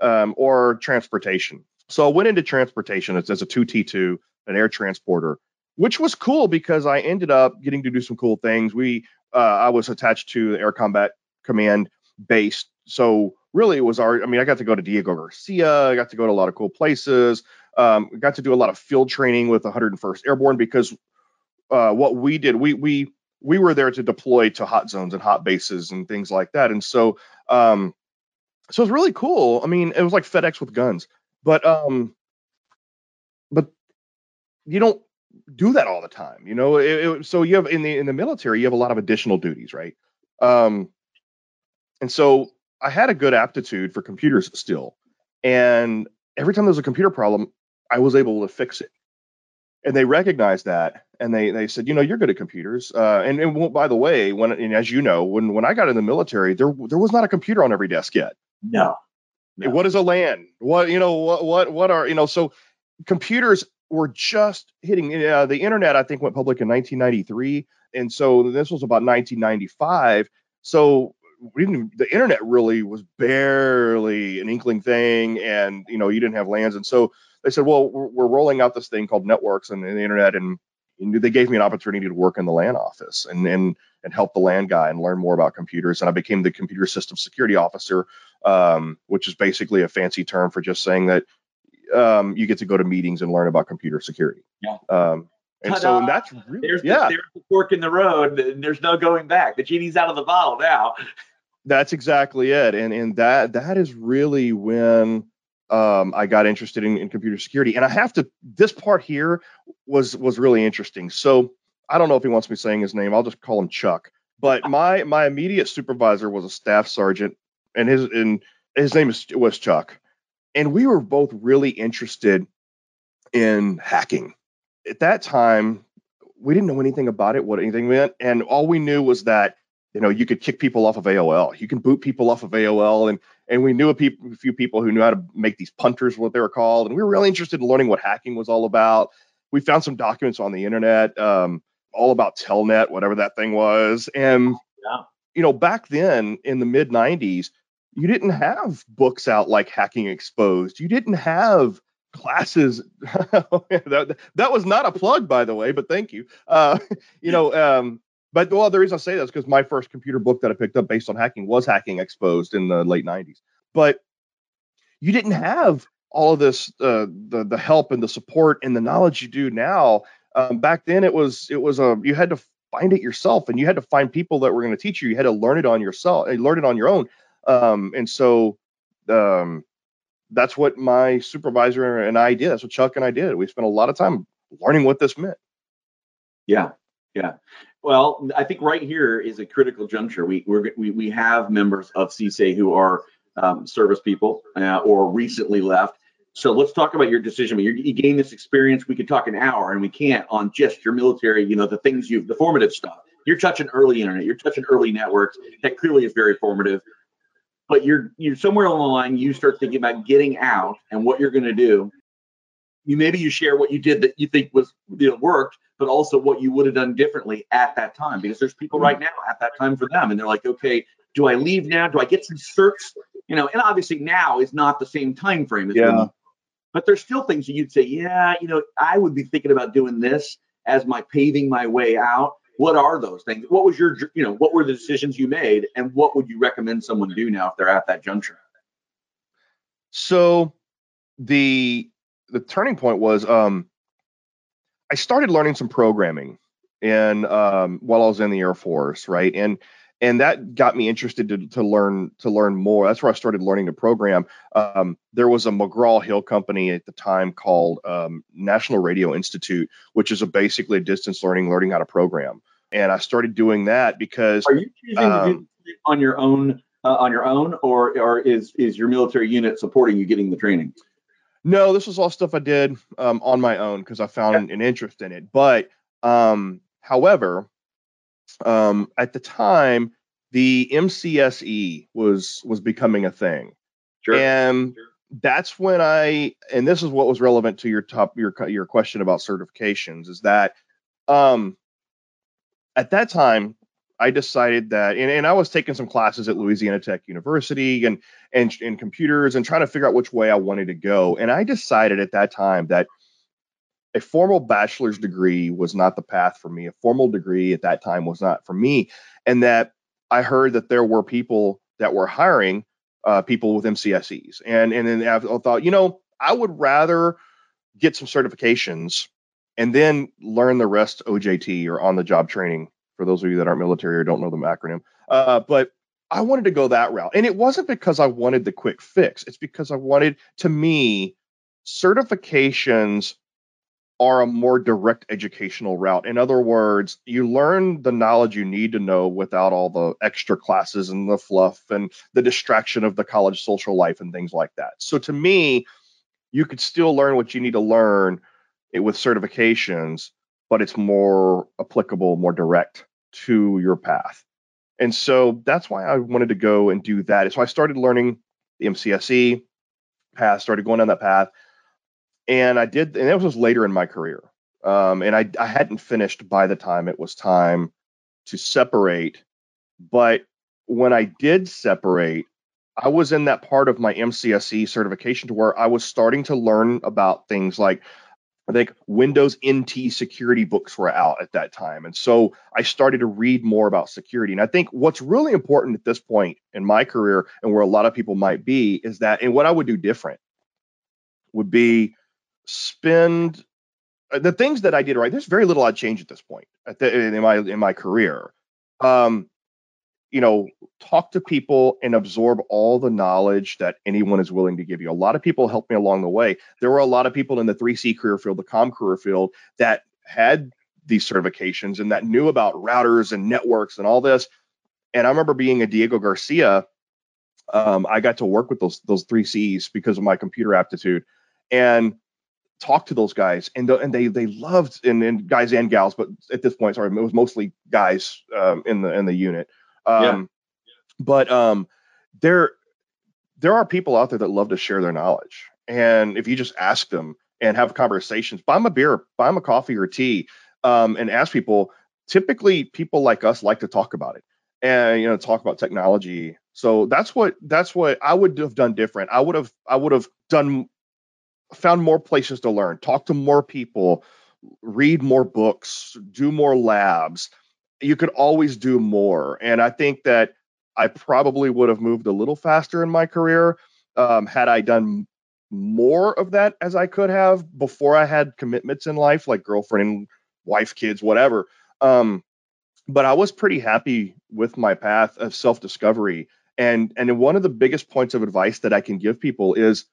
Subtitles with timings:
[0.00, 1.64] Um, or transportation.
[1.88, 5.38] So I went into transportation as, as a 2T2, an air transporter,
[5.74, 8.72] which was cool because I ended up getting to do some cool things.
[8.74, 11.12] We, uh, I was attached to the Air Combat
[11.44, 11.88] Command
[12.28, 12.66] base.
[12.84, 15.88] So really it was our, I mean, I got to go to Diego Garcia.
[15.88, 17.42] I got to go to a lot of cool places.
[17.76, 20.96] Um, got to do a lot of field training with 101st Airborne because
[21.70, 25.22] uh, what we did, we we we were there to deploy to hot zones and
[25.22, 26.70] hot bases and things like that.
[26.70, 27.18] And so,
[27.48, 27.94] um,
[28.70, 29.60] so it was really cool.
[29.62, 31.08] I mean, it was like FedEx with guns,
[31.42, 32.14] but um,
[33.50, 33.72] but
[34.66, 35.00] you don't
[35.54, 36.76] do that all the time, you know.
[36.76, 38.98] It, it, so you have in the in the military, you have a lot of
[38.98, 39.94] additional duties, right?
[40.42, 40.90] Um,
[42.00, 42.50] and so
[42.82, 44.96] I had a good aptitude for computers still,
[45.42, 47.52] and every time there was a computer problem,
[47.90, 48.90] I was able to fix it.
[49.84, 52.90] And they recognized that, and they they said, you know, you're good at computers.
[52.94, 55.88] Uh, and, and by the way, when and as you know, when when I got
[55.88, 58.34] in the military, there there was not a computer on every desk yet.
[58.62, 58.96] No.
[59.56, 59.70] no.
[59.70, 60.48] What is a LAN?
[60.58, 61.14] What you know?
[61.14, 62.26] What what what are you know?
[62.26, 62.52] So
[63.06, 65.96] computers were just hitting uh, the internet.
[65.96, 70.28] I think went public in 1993, and so this was about 1995.
[70.62, 71.14] So
[71.58, 76.48] even the internet really was barely an inkling thing, and you know you didn't have
[76.48, 77.12] LANs and so
[77.48, 80.34] they said, well, we're, we're rolling out this thing called networks and, and the internet,
[80.34, 80.58] and
[81.00, 83.74] they gave me an opportunity to work in the LAN office and and
[84.04, 86.02] and help the LAN guy and learn more about computers.
[86.02, 88.06] And I became the computer system security officer,
[88.44, 91.24] um, which is basically a fancy term for just saying that
[91.94, 94.42] um, you get to go to meetings and learn about computer security.
[94.60, 94.76] Yeah.
[94.90, 95.30] Um,
[95.62, 95.80] And Ta-da!
[95.80, 97.08] so and that's really there's yeah.
[97.08, 98.38] The, there's the fork in the road.
[98.38, 99.56] And there's no going back.
[99.56, 100.94] The genie's out of the bottle now.
[101.64, 102.74] That's exactly it.
[102.74, 105.24] And and that that is really when
[105.70, 107.76] um, I got interested in, in computer security.
[107.76, 109.42] And I have to this part here
[109.86, 111.10] was was really interesting.
[111.10, 111.52] So
[111.88, 113.14] I don't know if he wants me saying his name.
[113.14, 114.10] I'll just call him Chuck.
[114.40, 117.36] But my my immediate supervisor was a staff sergeant,
[117.74, 118.42] and his and
[118.76, 119.98] his name is, was Chuck,
[120.54, 122.46] and we were both really interested
[123.32, 124.34] in hacking.
[124.88, 125.84] At that time,
[126.40, 129.56] we didn't know anything about it, what anything meant, and all we knew was that
[129.94, 132.50] you know you could kick people off of AOL, you can boot people off of
[132.50, 133.18] AOL, and
[133.48, 136.18] and we knew a, pe- a few people who knew how to make these punters,
[136.18, 138.64] what they were called, and we were really interested in learning what hacking was all
[138.64, 139.10] about.
[139.50, 141.18] We found some documents on the internet.
[141.18, 144.08] Um, all about Telnet, whatever that thing was.
[144.14, 144.54] And,
[144.84, 145.02] yeah.
[145.34, 147.50] you know, back then in the mid 90s,
[147.94, 150.78] you didn't have books out like Hacking Exposed.
[150.78, 151.80] You didn't have
[152.12, 152.82] classes.
[153.00, 156.26] that, that was not a plug, by the way, but thank you.
[156.46, 156.78] Uh,
[157.20, 158.00] you know, um,
[158.32, 160.54] but well, the reason I say that is because my first computer book that I
[160.54, 163.40] picked up based on hacking was Hacking Exposed in the late 90s.
[163.72, 164.00] But
[165.00, 168.80] you didn't have all of this, uh, the the help and the support and the
[168.80, 170.02] knowledge you do now.
[170.34, 172.38] Um, back then it was it was a you had to
[172.70, 175.08] find it yourself and you had to find people that were going to teach you.
[175.08, 177.08] You had to learn it on yourself and learn it on your own.
[177.46, 178.58] Um, and so
[179.08, 179.64] um,
[180.30, 182.50] that's what my supervisor and i did.
[182.50, 183.34] That's what chuck and i did.
[183.36, 184.26] We spent a lot of time
[184.60, 185.38] learning what this meant.
[186.46, 186.72] Yeah
[187.18, 187.32] yeah
[187.88, 190.44] well i think right here is a critical juncture we
[190.76, 193.02] we, we have members of CSA who are
[193.36, 195.98] um, service people uh, or recently left
[196.38, 197.58] so let's talk about your decision.
[197.58, 198.86] You, you gain this experience.
[198.86, 201.44] We could talk an hour, and we can't on just your military.
[201.44, 202.98] You know the things you've the formative stuff.
[203.26, 204.24] You're touching early internet.
[204.24, 205.36] You're touching early networks.
[205.64, 206.80] That clearly is very formative.
[207.68, 209.16] But you're you're somewhere along the line.
[209.16, 211.90] You start thinking about getting out and what you're going to do.
[212.88, 215.88] You maybe you share what you did that you think was you know worked, but
[215.88, 218.20] also what you would have done differently at that time.
[218.20, 221.26] Because there's people right now at that time for them, and they're like, okay, do
[221.26, 221.86] I leave now?
[221.86, 222.94] Do I get some certs?
[223.26, 225.94] You know, and obviously now is not the same time frame as yeah.
[225.94, 226.10] when
[226.72, 229.74] but there's still things that you'd say, yeah, you know, I would be thinking about
[229.74, 232.34] doing this as my paving my way out.
[232.56, 233.46] What are those things?
[233.48, 236.38] What was your, you know, what were the decisions you made, and what would you
[236.38, 238.38] recommend someone do now if they're at that juncture?
[239.90, 240.52] So,
[241.18, 241.88] the
[242.30, 243.66] the turning point was um,
[244.90, 246.38] I started learning some programming
[246.80, 249.34] and um, while I was in the Air Force, right?
[249.34, 249.58] And
[250.00, 252.86] and that got me interested to, to learn to learn more.
[252.86, 254.26] That's where I started learning to program.
[254.54, 259.68] Um, there was a McGraw Hill company at the time called um, National Radio Institute,
[259.94, 262.42] which is a basically a distance learning, learning how to program.
[262.70, 264.46] And I started doing that because.
[264.46, 265.48] Are you choosing to do um,
[265.86, 266.62] on your own?
[266.84, 270.36] Uh, on your own, or or is is your military unit supporting you getting the
[270.36, 270.72] training?
[271.44, 274.60] No, this was all stuff I did um, on my own because I found an
[274.60, 275.30] interest in it.
[275.32, 275.68] But
[276.02, 277.48] um, however,
[278.44, 279.92] um, at the time,
[280.32, 283.52] the MCSE was was becoming a thing,
[284.02, 284.16] sure.
[284.16, 284.84] and sure.
[285.22, 289.00] that's when I and this is what was relevant to your top your your question
[289.00, 290.52] about certifications is that
[291.06, 291.56] um,
[292.76, 293.54] at that time
[294.00, 298.00] I decided that, and, and I was taking some classes at Louisiana Tech University and
[298.32, 301.30] and in computers and trying to figure out which way I wanted to go, and
[301.30, 302.86] I decided at that time that
[303.94, 306.66] a formal bachelor's degree was not the path for me.
[306.66, 308.90] A formal degree at that time was not for me.
[309.26, 309.72] And that
[310.10, 312.64] I heard that there were people that were hiring
[313.04, 314.42] uh, people with MCSEs.
[314.44, 317.16] And, and then I thought, you know, I would rather
[317.78, 319.08] get some certifications
[319.56, 323.38] and then learn the rest OJT or on the job training for those of you
[323.38, 324.80] that aren't military or don't know the acronym.
[325.08, 325.70] Uh, but
[326.10, 327.12] I wanted to go that route.
[327.14, 331.14] And it wasn't because I wanted the quick fix, it's because I wanted, to me,
[331.66, 333.14] certifications
[334.00, 336.06] are a more direct educational route.
[336.06, 340.36] In other words, you learn the knowledge you need to know without all the extra
[340.36, 344.50] classes and the fluff and the distraction of the college social life and things like
[344.56, 344.74] that.
[344.78, 345.66] So to me,
[346.30, 348.20] you could still learn what you need to learn
[348.72, 350.10] with certifications,
[350.48, 354.24] but it's more applicable, more direct to your path.
[354.78, 357.32] And so that's why I wanted to go and do that.
[357.32, 358.18] So I started learning
[358.60, 359.42] the MCSE
[360.16, 361.28] path, started going down that path
[362.28, 364.22] and I did, and that was later in my career.
[364.62, 367.72] Um, and I, I hadn't finished by the time it was time
[368.26, 369.24] to separate.
[369.90, 370.22] But
[370.66, 372.26] when I did separate,
[372.76, 376.36] I was in that part of my MCSE certification to where I was starting to
[376.36, 377.82] learn about things like
[378.48, 381.84] I think Windows NT security books were out at that time.
[381.84, 384.32] And so I started to read more about security.
[384.32, 387.66] And I think what's really important at this point in my career and where a
[387.66, 390.18] lot of people might be is that, and what I would do different
[391.34, 391.94] would be
[392.46, 393.44] spend
[394.10, 395.12] uh, the things that I did right.
[395.12, 396.48] There's very little I'd change at this point
[396.80, 398.32] in my in my career.
[398.80, 399.28] Um,
[400.10, 400.48] you know,
[400.80, 404.90] talk to people and absorb all the knowledge that anyone is willing to give you.
[404.90, 406.36] A lot of people helped me along the way.
[406.60, 409.34] There were a lot of people in the 3C career field, the com career field,
[409.58, 410.52] that had
[410.86, 414.28] these certifications and that knew about routers and networks and all this.
[414.94, 416.66] And I remember being a Diego Garcia.
[417.52, 421.04] Um, I got to work with those those three C's because of my computer aptitude,
[421.50, 421.94] and
[422.60, 423.50] talk to those guys.
[423.54, 426.74] And the, and they they loved and, and guys and gals, but at this point,
[426.74, 429.48] sorry, it was mostly guys um, in the in the unit
[429.88, 430.24] um, yeah.
[431.00, 431.66] But um,
[432.20, 432.52] there
[433.38, 436.54] there are people out there that love to share their knowledge, and if you just
[436.58, 440.28] ask them and have conversations, buy them a beer, buy them a coffee or tea,
[440.64, 441.72] um, and ask people.
[442.08, 444.24] Typically, people like us like to talk about it,
[444.62, 446.38] and you know, talk about technology.
[446.54, 449.10] So that's what that's what I would have done different.
[449.12, 450.68] I would have I would have done
[451.54, 454.04] found more places to learn, talk to more people,
[454.62, 457.30] read more books, do more labs,
[457.80, 459.38] you could always do more.
[459.40, 460.34] And I think that
[460.76, 463.58] I probably would have moved a little faster in my career
[463.96, 465.06] um, had I done
[465.50, 470.08] more of that as I could have before I had commitments in life, like girlfriend,
[470.44, 471.46] wife, kids, whatever.
[471.80, 472.22] Um,
[472.86, 476.28] but I was pretty happy with my path of self discovery.
[476.56, 479.84] And and one of the biggest points of advice that I can give people is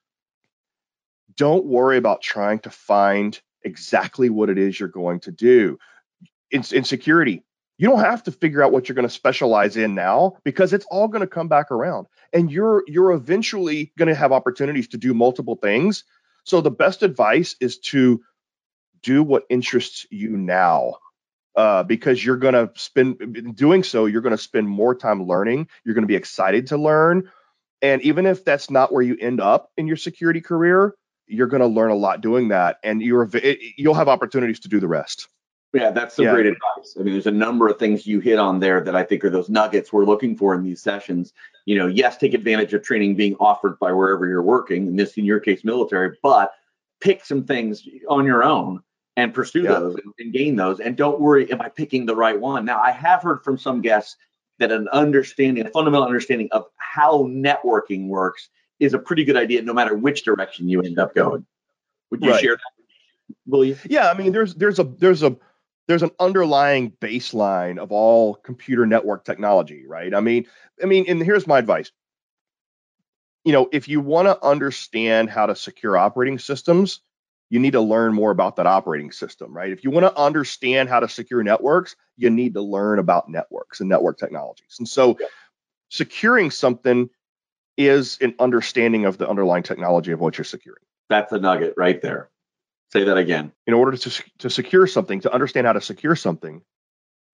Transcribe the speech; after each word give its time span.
don't 1.36 1.66
worry 1.66 1.96
about 1.96 2.22
trying 2.22 2.58
to 2.60 2.70
find 2.70 3.38
exactly 3.62 4.30
what 4.30 4.48
it 4.48 4.58
is 4.58 4.78
you're 4.78 4.88
going 4.88 5.20
to 5.20 5.32
do. 5.32 5.78
In, 6.50 6.62
in 6.72 6.84
security, 6.84 7.44
you 7.78 7.88
don't 7.88 8.00
have 8.00 8.22
to 8.24 8.32
figure 8.32 8.62
out 8.62 8.72
what 8.72 8.88
you're 8.88 8.94
going 8.94 9.08
to 9.08 9.14
specialize 9.14 9.76
in 9.76 9.94
now 9.94 10.36
because 10.44 10.72
it's 10.72 10.86
all 10.90 11.08
going 11.08 11.20
to 11.20 11.26
come 11.26 11.48
back 11.48 11.70
around. 11.70 12.06
And 12.32 12.50
you're 12.50 12.84
you're 12.86 13.12
eventually 13.12 13.92
going 13.98 14.08
to 14.08 14.14
have 14.14 14.32
opportunities 14.32 14.88
to 14.88 14.96
do 14.96 15.14
multiple 15.14 15.56
things. 15.56 16.04
So 16.44 16.60
the 16.60 16.70
best 16.70 17.02
advice 17.02 17.56
is 17.60 17.78
to 17.78 18.22
do 19.02 19.22
what 19.22 19.44
interests 19.50 20.06
you 20.10 20.36
now 20.36 20.94
uh, 21.54 21.82
because 21.82 22.24
you're 22.24 22.36
going 22.36 22.54
to 22.54 22.70
spend 22.74 23.54
doing 23.56 23.82
so 23.82 24.06
you're 24.06 24.22
going 24.22 24.36
to 24.36 24.42
spend 24.42 24.68
more 24.68 24.94
time 24.94 25.26
learning. 25.26 25.68
You're 25.84 25.94
going 25.94 26.02
to 26.02 26.08
be 26.08 26.16
excited 26.16 26.68
to 26.68 26.76
learn. 26.76 27.30
And 27.82 28.00
even 28.02 28.26
if 28.26 28.44
that's 28.44 28.70
not 28.70 28.92
where 28.92 29.02
you 29.02 29.16
end 29.20 29.40
up 29.40 29.70
in 29.76 29.86
your 29.86 29.96
security 29.96 30.40
career 30.40 30.94
you're 31.26 31.48
going 31.48 31.60
to 31.60 31.66
learn 31.66 31.90
a 31.90 31.96
lot 31.96 32.20
doing 32.20 32.48
that 32.48 32.78
and 32.82 33.02
you're 33.02 33.28
you'll 33.76 33.94
have 33.94 34.08
opportunities 34.08 34.60
to 34.60 34.68
do 34.68 34.80
the 34.80 34.88
rest 34.88 35.28
yeah, 35.76 35.90
that's 35.90 36.16
some 36.16 36.24
yeah. 36.24 36.32
great 36.32 36.46
advice. 36.46 36.96
I 36.98 37.02
mean, 37.02 37.12
there's 37.12 37.26
a 37.26 37.30
number 37.30 37.68
of 37.68 37.78
things 37.78 38.06
you 38.06 38.20
hit 38.20 38.38
on 38.38 38.60
there 38.60 38.80
that 38.80 38.96
I 38.96 39.02
think 39.02 39.24
are 39.24 39.30
those 39.30 39.48
nuggets 39.48 39.92
we're 39.92 40.04
looking 40.04 40.36
for 40.36 40.54
in 40.54 40.62
these 40.62 40.82
sessions. 40.82 41.32
You 41.66 41.78
know, 41.78 41.86
yes, 41.86 42.16
take 42.16 42.34
advantage 42.34 42.72
of 42.74 42.82
training 42.82 43.16
being 43.16 43.36
offered 43.40 43.78
by 43.78 43.92
wherever 43.92 44.26
you're 44.26 44.42
working, 44.42 44.86
in 44.86 44.96
this 44.96 45.16
in 45.16 45.24
your 45.24 45.40
case, 45.40 45.64
military, 45.64 46.16
but 46.22 46.52
pick 47.00 47.24
some 47.24 47.44
things 47.44 47.86
on 48.08 48.24
your 48.24 48.42
own 48.42 48.80
and 49.16 49.34
pursue 49.34 49.62
yeah. 49.62 49.72
those 49.72 49.94
and, 49.96 50.12
and 50.18 50.32
gain 50.32 50.56
those. 50.56 50.80
And 50.80 50.96
don't 50.96 51.20
worry, 51.20 51.50
am 51.52 51.60
I 51.60 51.68
picking 51.68 52.06
the 52.06 52.16
right 52.16 52.38
one? 52.38 52.64
Now, 52.64 52.80
I 52.80 52.90
have 52.92 53.22
heard 53.22 53.42
from 53.42 53.58
some 53.58 53.82
guests 53.82 54.16
that 54.58 54.72
an 54.72 54.88
understanding, 54.92 55.66
a 55.66 55.70
fundamental 55.70 56.06
understanding 56.06 56.48
of 56.52 56.66
how 56.76 57.24
networking 57.24 58.08
works 58.08 58.48
is 58.80 58.94
a 58.94 58.98
pretty 58.98 59.24
good 59.24 59.36
idea, 59.36 59.62
no 59.62 59.74
matter 59.74 59.94
which 59.94 60.24
direction 60.24 60.68
you 60.68 60.82
end 60.82 60.98
up 60.98 61.14
going. 61.14 61.44
Would 62.10 62.22
you 62.22 62.30
right. 62.30 62.40
share 62.40 62.56
that? 62.56 63.34
Will 63.46 63.64
you? 63.64 63.76
Yeah, 63.84 64.10
I 64.10 64.14
mean, 64.14 64.32
there's 64.32 64.54
there's 64.54 64.78
a 64.78 64.84
there's 64.84 65.22
a 65.22 65.36
there's 65.88 66.02
an 66.02 66.10
underlying 66.18 66.90
baseline 67.00 67.78
of 67.78 67.92
all 67.92 68.34
computer 68.34 68.86
network 68.86 69.24
technology, 69.24 69.84
right? 69.86 70.14
I 70.14 70.20
mean, 70.20 70.46
I 70.82 70.86
mean, 70.86 71.04
and 71.08 71.22
here's 71.22 71.46
my 71.46 71.58
advice. 71.58 71.92
You 73.44 73.52
know, 73.52 73.68
if 73.72 73.88
you 73.88 74.00
want 74.00 74.26
to 74.26 74.44
understand 74.44 75.30
how 75.30 75.46
to 75.46 75.54
secure 75.54 75.96
operating 75.96 76.38
systems, 76.38 77.00
you 77.48 77.60
need 77.60 77.72
to 77.72 77.80
learn 77.80 78.12
more 78.12 78.32
about 78.32 78.56
that 78.56 78.66
operating 78.66 79.12
system, 79.12 79.56
right? 79.56 79.70
If 79.70 79.84
you 79.84 79.90
want 79.92 80.04
to 80.04 80.20
understand 80.20 80.88
how 80.88 80.98
to 80.98 81.08
secure 81.08 81.44
networks, 81.44 81.94
you 82.16 82.28
need 82.28 82.54
to 82.54 82.62
learn 82.62 82.98
about 82.98 83.28
networks 83.28 83.78
and 83.78 83.88
network 83.88 84.18
technologies. 84.18 84.76
And 84.78 84.88
so, 84.88 85.16
yeah. 85.20 85.26
securing 85.88 86.50
something 86.50 87.08
is 87.76 88.18
an 88.20 88.34
understanding 88.40 89.04
of 89.04 89.18
the 89.18 89.28
underlying 89.28 89.62
technology 89.62 90.10
of 90.10 90.18
what 90.18 90.36
you're 90.36 90.44
securing. 90.44 90.82
That's 91.08 91.30
a 91.30 91.38
nugget 91.38 91.74
right 91.76 92.02
there. 92.02 92.30
Say 92.92 93.04
that 93.04 93.16
again. 93.16 93.52
In 93.66 93.74
order 93.74 93.96
to, 93.96 94.22
to 94.38 94.50
secure 94.50 94.86
something, 94.86 95.20
to 95.20 95.32
understand 95.32 95.66
how 95.66 95.72
to 95.72 95.80
secure 95.80 96.16
something, 96.16 96.62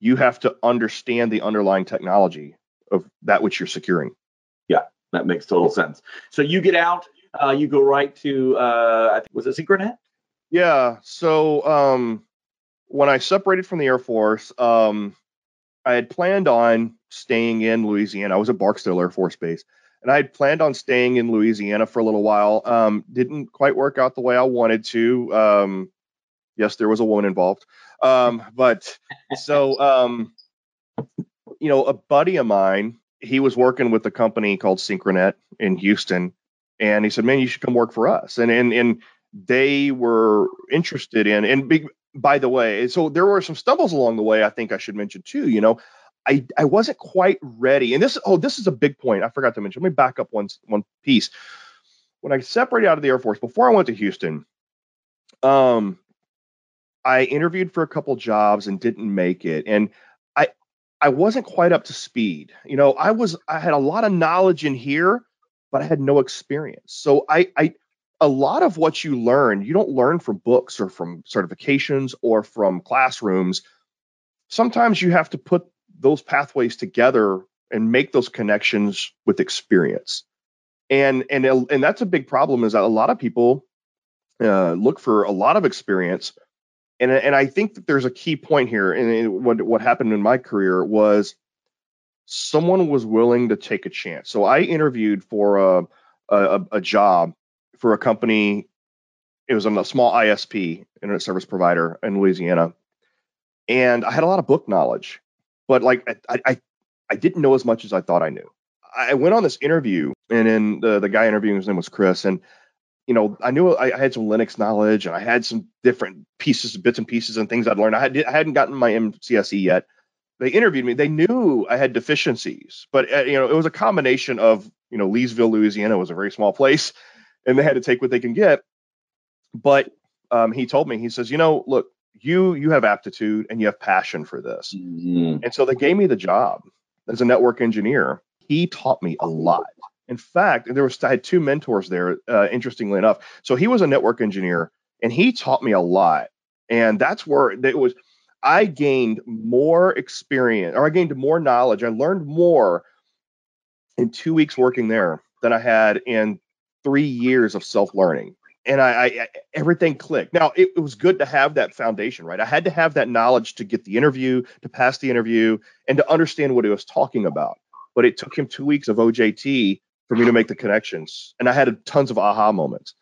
you 0.00 0.16
have 0.16 0.40
to 0.40 0.56
understand 0.62 1.30
the 1.30 1.42
underlying 1.42 1.84
technology 1.84 2.56
of 2.90 3.08
that 3.22 3.42
which 3.42 3.60
you're 3.60 3.66
securing. 3.66 4.12
Yeah, 4.68 4.82
that 5.12 5.26
makes 5.26 5.46
total 5.46 5.70
sense. 5.70 6.02
So 6.30 6.42
you 6.42 6.60
get 6.60 6.74
out, 6.74 7.06
uh, 7.40 7.50
you 7.50 7.68
go 7.68 7.82
right 7.82 8.14
to, 8.16 8.56
uh, 8.56 9.10
I 9.12 9.20
think, 9.20 9.28
was 9.32 9.46
it 9.46 9.56
Syncronet? 9.56 9.96
Yeah. 10.50 10.96
So 11.02 11.64
um, 11.66 12.24
when 12.86 13.08
I 13.08 13.18
separated 13.18 13.66
from 13.66 13.78
the 13.78 13.86
Air 13.86 13.98
Force, 13.98 14.52
um, 14.58 15.14
I 15.84 15.94
had 15.94 16.10
planned 16.10 16.48
on 16.48 16.94
staying 17.10 17.62
in 17.62 17.86
Louisiana. 17.86 18.34
I 18.34 18.38
was 18.38 18.50
at 18.50 18.58
Barksdale 18.58 19.00
Air 19.00 19.10
Force 19.10 19.36
Base 19.36 19.64
and 20.02 20.10
I 20.10 20.16
had 20.16 20.34
planned 20.34 20.60
on 20.60 20.74
staying 20.74 21.16
in 21.16 21.30
Louisiana 21.30 21.86
for 21.86 22.00
a 22.00 22.04
little 22.04 22.22
while. 22.22 22.62
Um, 22.64 23.04
didn't 23.10 23.52
quite 23.52 23.76
work 23.76 23.98
out 23.98 24.14
the 24.14 24.20
way 24.20 24.36
I 24.36 24.42
wanted 24.42 24.84
to. 24.86 25.34
Um, 25.34 25.92
yes, 26.56 26.76
there 26.76 26.88
was 26.88 27.00
a 27.00 27.04
woman 27.04 27.24
involved, 27.24 27.64
um, 28.02 28.42
but 28.54 28.98
so 29.36 29.78
um, 29.80 30.34
you 31.60 31.68
know, 31.68 31.84
a 31.84 31.94
buddy 31.94 32.36
of 32.36 32.46
mine, 32.46 32.98
he 33.20 33.40
was 33.40 33.56
working 33.56 33.90
with 33.90 34.04
a 34.06 34.10
company 34.10 34.56
called 34.56 34.78
Syncronet 34.78 35.34
in 35.60 35.76
Houston, 35.76 36.32
and 36.80 37.04
he 37.04 37.10
said, 37.10 37.24
"Man, 37.24 37.38
you 37.38 37.46
should 37.46 37.62
come 37.62 37.74
work 37.74 37.92
for 37.92 38.08
us." 38.08 38.38
And 38.38 38.50
and 38.50 38.72
and 38.72 39.02
they 39.32 39.90
were 39.90 40.48
interested 40.70 41.26
in 41.26 41.44
and. 41.44 41.88
By 42.14 42.38
the 42.38 42.48
way, 42.50 42.88
so 42.88 43.08
there 43.08 43.24
were 43.24 43.40
some 43.40 43.56
stumbles 43.56 43.94
along 43.94 44.16
the 44.16 44.22
way. 44.22 44.44
I 44.44 44.50
think 44.50 44.70
I 44.70 44.76
should 44.76 44.94
mention 44.94 45.22
too. 45.24 45.48
You 45.48 45.62
know, 45.62 45.78
I 46.26 46.44
I 46.56 46.64
wasn't 46.64 46.98
quite 46.98 47.38
ready. 47.42 47.94
And 47.94 48.02
this 48.02 48.18
oh 48.24 48.36
this 48.36 48.58
is 48.58 48.66
a 48.66 48.72
big 48.72 48.98
point 48.98 49.24
I 49.24 49.28
forgot 49.28 49.54
to 49.54 49.60
mention. 49.60 49.82
Let 49.82 49.90
me 49.90 49.94
back 49.94 50.18
up 50.18 50.28
one 50.30 50.48
one 50.66 50.84
piece. 51.02 51.30
When 52.20 52.32
I 52.32 52.40
separated 52.40 52.88
out 52.88 52.98
of 52.98 53.02
the 53.02 53.08
Air 53.08 53.18
Force 53.18 53.38
before 53.38 53.68
I 53.68 53.74
went 53.74 53.86
to 53.88 53.94
Houston, 53.94 54.46
um, 55.42 55.98
I 57.04 57.24
interviewed 57.24 57.72
for 57.72 57.82
a 57.82 57.88
couple 57.88 58.14
jobs 58.16 58.68
and 58.68 58.78
didn't 58.78 59.12
make 59.12 59.44
it, 59.44 59.64
and 59.66 59.90
I 60.36 60.48
I 61.00 61.08
wasn't 61.08 61.46
quite 61.46 61.72
up 61.72 61.84
to 61.84 61.92
speed. 61.92 62.52
You 62.64 62.76
know, 62.76 62.92
I 62.92 63.10
was 63.10 63.36
I 63.48 63.58
had 63.58 63.72
a 63.72 63.78
lot 63.78 64.04
of 64.04 64.12
knowledge 64.12 64.64
in 64.64 64.74
here, 64.74 65.22
but 65.72 65.82
I 65.82 65.86
had 65.86 66.00
no 66.00 66.20
experience. 66.20 66.92
So 66.94 67.24
I 67.28 67.48
I 67.56 67.74
a 68.20 68.28
lot 68.28 68.62
of 68.62 68.76
what 68.76 69.02
you 69.02 69.18
learn, 69.20 69.62
you 69.62 69.74
don't 69.74 69.88
learn 69.88 70.20
from 70.20 70.36
books 70.36 70.78
or 70.78 70.88
from 70.88 71.24
certifications 71.24 72.14
or 72.22 72.44
from 72.44 72.80
classrooms. 72.80 73.62
Sometimes 74.48 75.02
you 75.02 75.10
have 75.10 75.30
to 75.30 75.38
put 75.38 75.64
those 76.02 76.20
pathways 76.20 76.76
together 76.76 77.40
and 77.70 77.90
make 77.90 78.12
those 78.12 78.28
connections 78.28 79.12
with 79.24 79.40
experience. 79.40 80.24
And 80.90 81.24
and 81.30 81.46
and 81.46 81.82
that's 81.82 82.02
a 82.02 82.06
big 82.06 82.26
problem 82.26 82.64
is 82.64 82.72
that 82.72 82.82
a 82.82 82.86
lot 82.86 83.08
of 83.08 83.18
people 83.18 83.64
uh, 84.42 84.72
look 84.72 84.98
for 84.98 85.22
a 85.22 85.30
lot 85.30 85.56
of 85.56 85.64
experience. 85.64 86.32
And, 87.00 87.10
and 87.10 87.34
I 87.34 87.46
think 87.46 87.74
that 87.74 87.86
there's 87.86 88.04
a 88.04 88.10
key 88.10 88.36
point 88.36 88.68
here. 88.68 88.92
And 88.92 89.44
what, 89.44 89.62
what 89.62 89.80
happened 89.80 90.12
in 90.12 90.22
my 90.22 90.38
career 90.38 90.84
was 90.84 91.34
someone 92.26 92.88
was 92.88 93.06
willing 93.06 93.48
to 93.48 93.56
take 93.56 93.86
a 93.86 93.90
chance. 93.90 94.30
So 94.30 94.44
I 94.44 94.60
interviewed 94.60 95.24
for 95.24 95.78
a, 95.78 95.86
a, 96.28 96.60
a 96.72 96.80
job 96.80 97.34
for 97.78 97.92
a 97.92 97.98
company. 97.98 98.68
It 99.48 99.54
was 99.54 99.66
a 99.66 99.84
small 99.84 100.12
ISP, 100.12 100.84
internet 101.02 101.22
service 101.22 101.44
provider 101.44 101.98
in 102.02 102.18
Louisiana. 102.18 102.74
And 103.68 104.04
I 104.04 104.10
had 104.10 104.24
a 104.24 104.26
lot 104.26 104.38
of 104.38 104.46
book 104.46 104.68
knowledge 104.68 105.21
but 105.72 105.82
like 105.82 106.06
I, 106.28 106.38
I 106.44 106.58
I 107.08 107.16
didn't 107.16 107.40
know 107.40 107.54
as 107.54 107.64
much 107.64 107.86
as 107.86 107.94
I 107.94 108.02
thought 108.02 108.22
I 108.22 108.28
knew. 108.28 108.46
I 108.94 109.14
went 109.14 109.34
on 109.34 109.42
this 109.42 109.56
interview, 109.62 110.12
and 110.28 110.46
then 110.46 110.80
the 110.80 111.00
the 111.00 111.08
guy 111.08 111.26
interviewing 111.26 111.56
his 111.56 111.66
name 111.66 111.78
was 111.78 111.88
Chris, 111.88 112.26
and 112.26 112.40
you 113.06 113.14
know, 113.14 113.38
I 113.40 113.52
knew 113.52 113.70
I, 113.70 113.94
I, 113.94 113.98
had 113.98 114.12
some 114.12 114.24
Linux 114.24 114.58
knowledge 114.58 115.06
and 115.06 115.16
I 115.16 115.20
had 115.20 115.46
some 115.46 115.68
different 115.82 116.26
pieces, 116.38 116.76
bits 116.76 116.98
and 116.98 117.08
pieces 117.08 117.38
and 117.38 117.48
things 117.48 117.66
I'd 117.66 117.78
learned. 117.78 117.96
I, 117.96 118.00
had, 118.00 118.22
I 118.22 118.30
hadn't 118.30 118.52
gotten 118.52 118.74
my 118.74 118.92
MCSE 118.92 119.60
yet. 119.60 119.86
They 120.38 120.50
interviewed 120.50 120.84
me. 120.84 120.92
They 120.92 121.08
knew 121.08 121.66
I 121.68 121.78
had 121.78 121.94
deficiencies, 121.94 122.86
but 122.92 123.10
uh, 123.10 123.22
you 123.22 123.32
know, 123.32 123.48
it 123.48 123.56
was 123.56 123.66
a 123.66 123.70
combination 123.70 124.38
of 124.38 124.70
you 124.90 124.98
know, 124.98 125.08
Leesville, 125.08 125.50
Louisiana 125.50 125.96
was 125.96 126.10
a 126.10 126.14
very 126.14 126.30
small 126.30 126.52
place, 126.52 126.92
and 127.46 127.58
they 127.58 127.62
had 127.62 127.76
to 127.76 127.80
take 127.80 128.02
what 128.02 128.10
they 128.10 128.20
can 128.20 128.34
get. 128.34 128.60
But 129.54 129.90
um, 130.30 130.52
he 130.52 130.66
told 130.66 130.86
me, 130.86 130.98
he 130.98 131.08
says, 131.08 131.30
you 131.30 131.38
know, 131.38 131.64
look, 131.66 131.86
you 132.14 132.54
you 132.54 132.70
have 132.70 132.84
aptitude 132.84 133.46
and 133.50 133.60
you 133.60 133.66
have 133.66 133.80
passion 133.80 134.24
for 134.24 134.40
this, 134.40 134.74
mm-hmm. 134.76 135.42
and 135.42 135.54
so 135.54 135.64
they 135.64 135.74
gave 135.74 135.96
me 135.96 136.06
the 136.06 136.16
job 136.16 136.62
as 137.08 137.20
a 137.20 137.24
network 137.24 137.60
engineer. 137.60 138.22
He 138.48 138.66
taught 138.66 139.02
me 139.02 139.16
a 139.20 139.26
lot. 139.26 139.66
In 140.08 140.16
fact, 140.16 140.72
there 140.72 140.82
was 140.82 141.02
I 141.02 141.10
had 141.10 141.24
two 141.24 141.40
mentors 141.40 141.88
there. 141.88 142.18
Uh, 142.28 142.48
interestingly 142.50 142.98
enough, 142.98 143.18
so 143.42 143.56
he 143.56 143.66
was 143.66 143.82
a 143.82 143.86
network 143.86 144.20
engineer, 144.20 144.70
and 145.02 145.12
he 145.12 145.32
taught 145.32 145.62
me 145.62 145.72
a 145.72 145.80
lot. 145.80 146.28
And 146.68 146.98
that's 146.98 147.26
where 147.26 147.50
it 147.50 147.78
was. 147.78 147.94
I 148.42 148.64
gained 148.64 149.20
more 149.26 149.92
experience, 149.92 150.76
or 150.76 150.86
I 150.86 150.90
gained 150.90 151.14
more 151.16 151.38
knowledge. 151.38 151.84
I 151.84 151.88
learned 151.88 152.26
more 152.26 152.82
in 153.96 154.10
two 154.10 154.34
weeks 154.34 154.58
working 154.58 154.88
there 154.88 155.22
than 155.42 155.52
I 155.52 155.58
had 155.58 156.00
in 156.06 156.40
three 156.82 157.04
years 157.04 157.54
of 157.54 157.64
self 157.64 157.94
learning. 157.94 158.36
And 158.64 158.80
I, 158.80 159.06
I, 159.06 159.28
everything 159.54 159.96
clicked. 159.96 160.32
Now 160.32 160.52
it, 160.54 160.70
it, 160.76 160.80
was 160.80 160.94
good 160.94 161.18
to 161.18 161.26
have 161.26 161.54
that 161.54 161.74
foundation, 161.74 162.26
right? 162.26 162.38
I 162.38 162.44
had 162.44 162.64
to 162.64 162.70
have 162.70 162.94
that 162.94 163.08
knowledge 163.08 163.56
to 163.56 163.64
get 163.64 163.84
the 163.84 163.96
interview, 163.96 164.42
to 164.62 164.68
pass 164.68 164.98
the 164.98 165.10
interview, 165.10 165.58
and 165.88 165.98
to 165.98 166.10
understand 166.10 166.54
what 166.54 166.64
he 166.64 166.70
was 166.70 166.84
talking 166.84 167.26
about. 167.26 167.58
But 167.94 168.04
it 168.04 168.16
took 168.16 168.38
him 168.38 168.46
two 168.46 168.64
weeks 168.64 168.86
of 168.88 168.98
OJT 168.98 169.80
for 170.08 170.16
me 170.16 170.26
to 170.26 170.32
make 170.32 170.46
the 170.46 170.54
connections. 170.54 171.34
And 171.40 171.48
I 171.48 171.52
had 171.52 171.84
tons 171.84 172.10
of 172.10 172.18
aha 172.18 172.52
moments. 172.52 172.94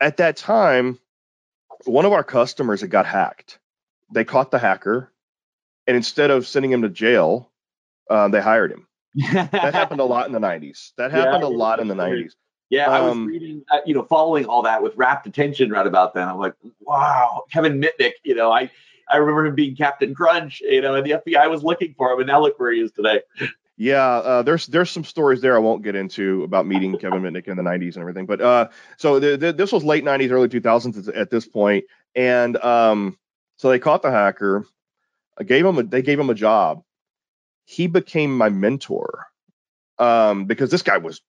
At 0.00 0.16
that 0.16 0.36
time, 0.36 0.98
one 1.84 2.04
of 2.04 2.12
our 2.12 2.24
customers 2.24 2.80
had 2.80 2.90
got 2.90 3.06
hacked. 3.06 3.58
They 4.12 4.24
caught 4.24 4.50
the 4.50 4.58
hacker, 4.58 5.12
and 5.86 5.96
instead 5.96 6.30
of 6.30 6.46
sending 6.46 6.72
him 6.72 6.82
to 6.82 6.88
jail, 6.88 7.50
uh, 8.10 8.28
they 8.28 8.40
hired 8.40 8.72
him. 8.72 8.86
that 9.14 9.74
happened 9.74 10.00
a 10.00 10.04
lot 10.04 10.26
in 10.26 10.32
the 10.32 10.40
90s. 10.40 10.92
That 10.96 11.10
happened 11.12 11.42
yeah, 11.42 11.48
a 11.48 11.50
lot 11.50 11.80
in 11.80 11.88
the 11.88 11.94
90s. 11.94 12.32
Yeah, 12.72 12.88
I 12.88 13.02
was 13.02 13.12
um, 13.12 13.26
reading, 13.26 13.62
uh, 13.70 13.80
you 13.84 13.92
know, 13.92 14.02
following 14.02 14.46
all 14.46 14.62
that 14.62 14.82
with 14.82 14.96
rapt 14.96 15.26
attention 15.26 15.68
right 15.68 15.86
about 15.86 16.14
then. 16.14 16.26
I'm 16.26 16.38
like, 16.38 16.54
wow, 16.80 17.44
Kevin 17.52 17.82
Mitnick, 17.82 18.12
you 18.24 18.34
know, 18.34 18.50
I 18.50 18.70
I 19.06 19.18
remember 19.18 19.44
him 19.44 19.54
being 19.54 19.76
Captain 19.76 20.14
Crunch, 20.14 20.62
you 20.62 20.80
know, 20.80 20.94
and 20.94 21.04
the 21.04 21.10
FBI 21.10 21.50
was 21.50 21.62
looking 21.62 21.94
for 21.98 22.10
him, 22.10 22.20
and 22.20 22.28
now 22.28 22.40
look 22.40 22.58
where 22.58 22.72
he 22.72 22.80
is 22.80 22.90
today. 22.92 23.20
Yeah, 23.76 24.06
uh, 24.06 24.42
there's 24.42 24.66
there's 24.68 24.90
some 24.90 25.04
stories 25.04 25.42
there 25.42 25.54
I 25.54 25.58
won't 25.58 25.82
get 25.82 25.96
into 25.96 26.44
about 26.44 26.66
meeting 26.66 26.96
Kevin 26.96 27.20
Mitnick 27.20 27.46
in 27.46 27.58
the 27.58 27.62
90s 27.62 27.96
and 27.96 27.98
everything. 27.98 28.24
But 28.24 28.40
uh, 28.40 28.68
so 28.96 29.20
the, 29.20 29.36
the, 29.36 29.52
this 29.52 29.70
was 29.70 29.84
late 29.84 30.02
90s, 30.02 30.30
early 30.30 30.48
2000s 30.48 31.14
at 31.14 31.28
this 31.28 31.46
point, 31.46 31.84
and 32.14 32.56
um, 32.56 33.18
so 33.56 33.68
they 33.68 33.80
caught 33.80 34.00
the 34.00 34.10
hacker. 34.10 34.64
I 35.38 35.44
gave 35.44 35.66
him 35.66 35.76
a, 35.76 35.82
they 35.82 36.00
gave 36.00 36.18
him 36.18 36.30
a 36.30 36.34
job. 36.34 36.84
He 37.66 37.86
became 37.86 38.34
my 38.34 38.48
mentor 38.48 39.26
um, 39.98 40.46
because 40.46 40.70
this 40.70 40.82
guy 40.82 40.96
was 40.96 41.20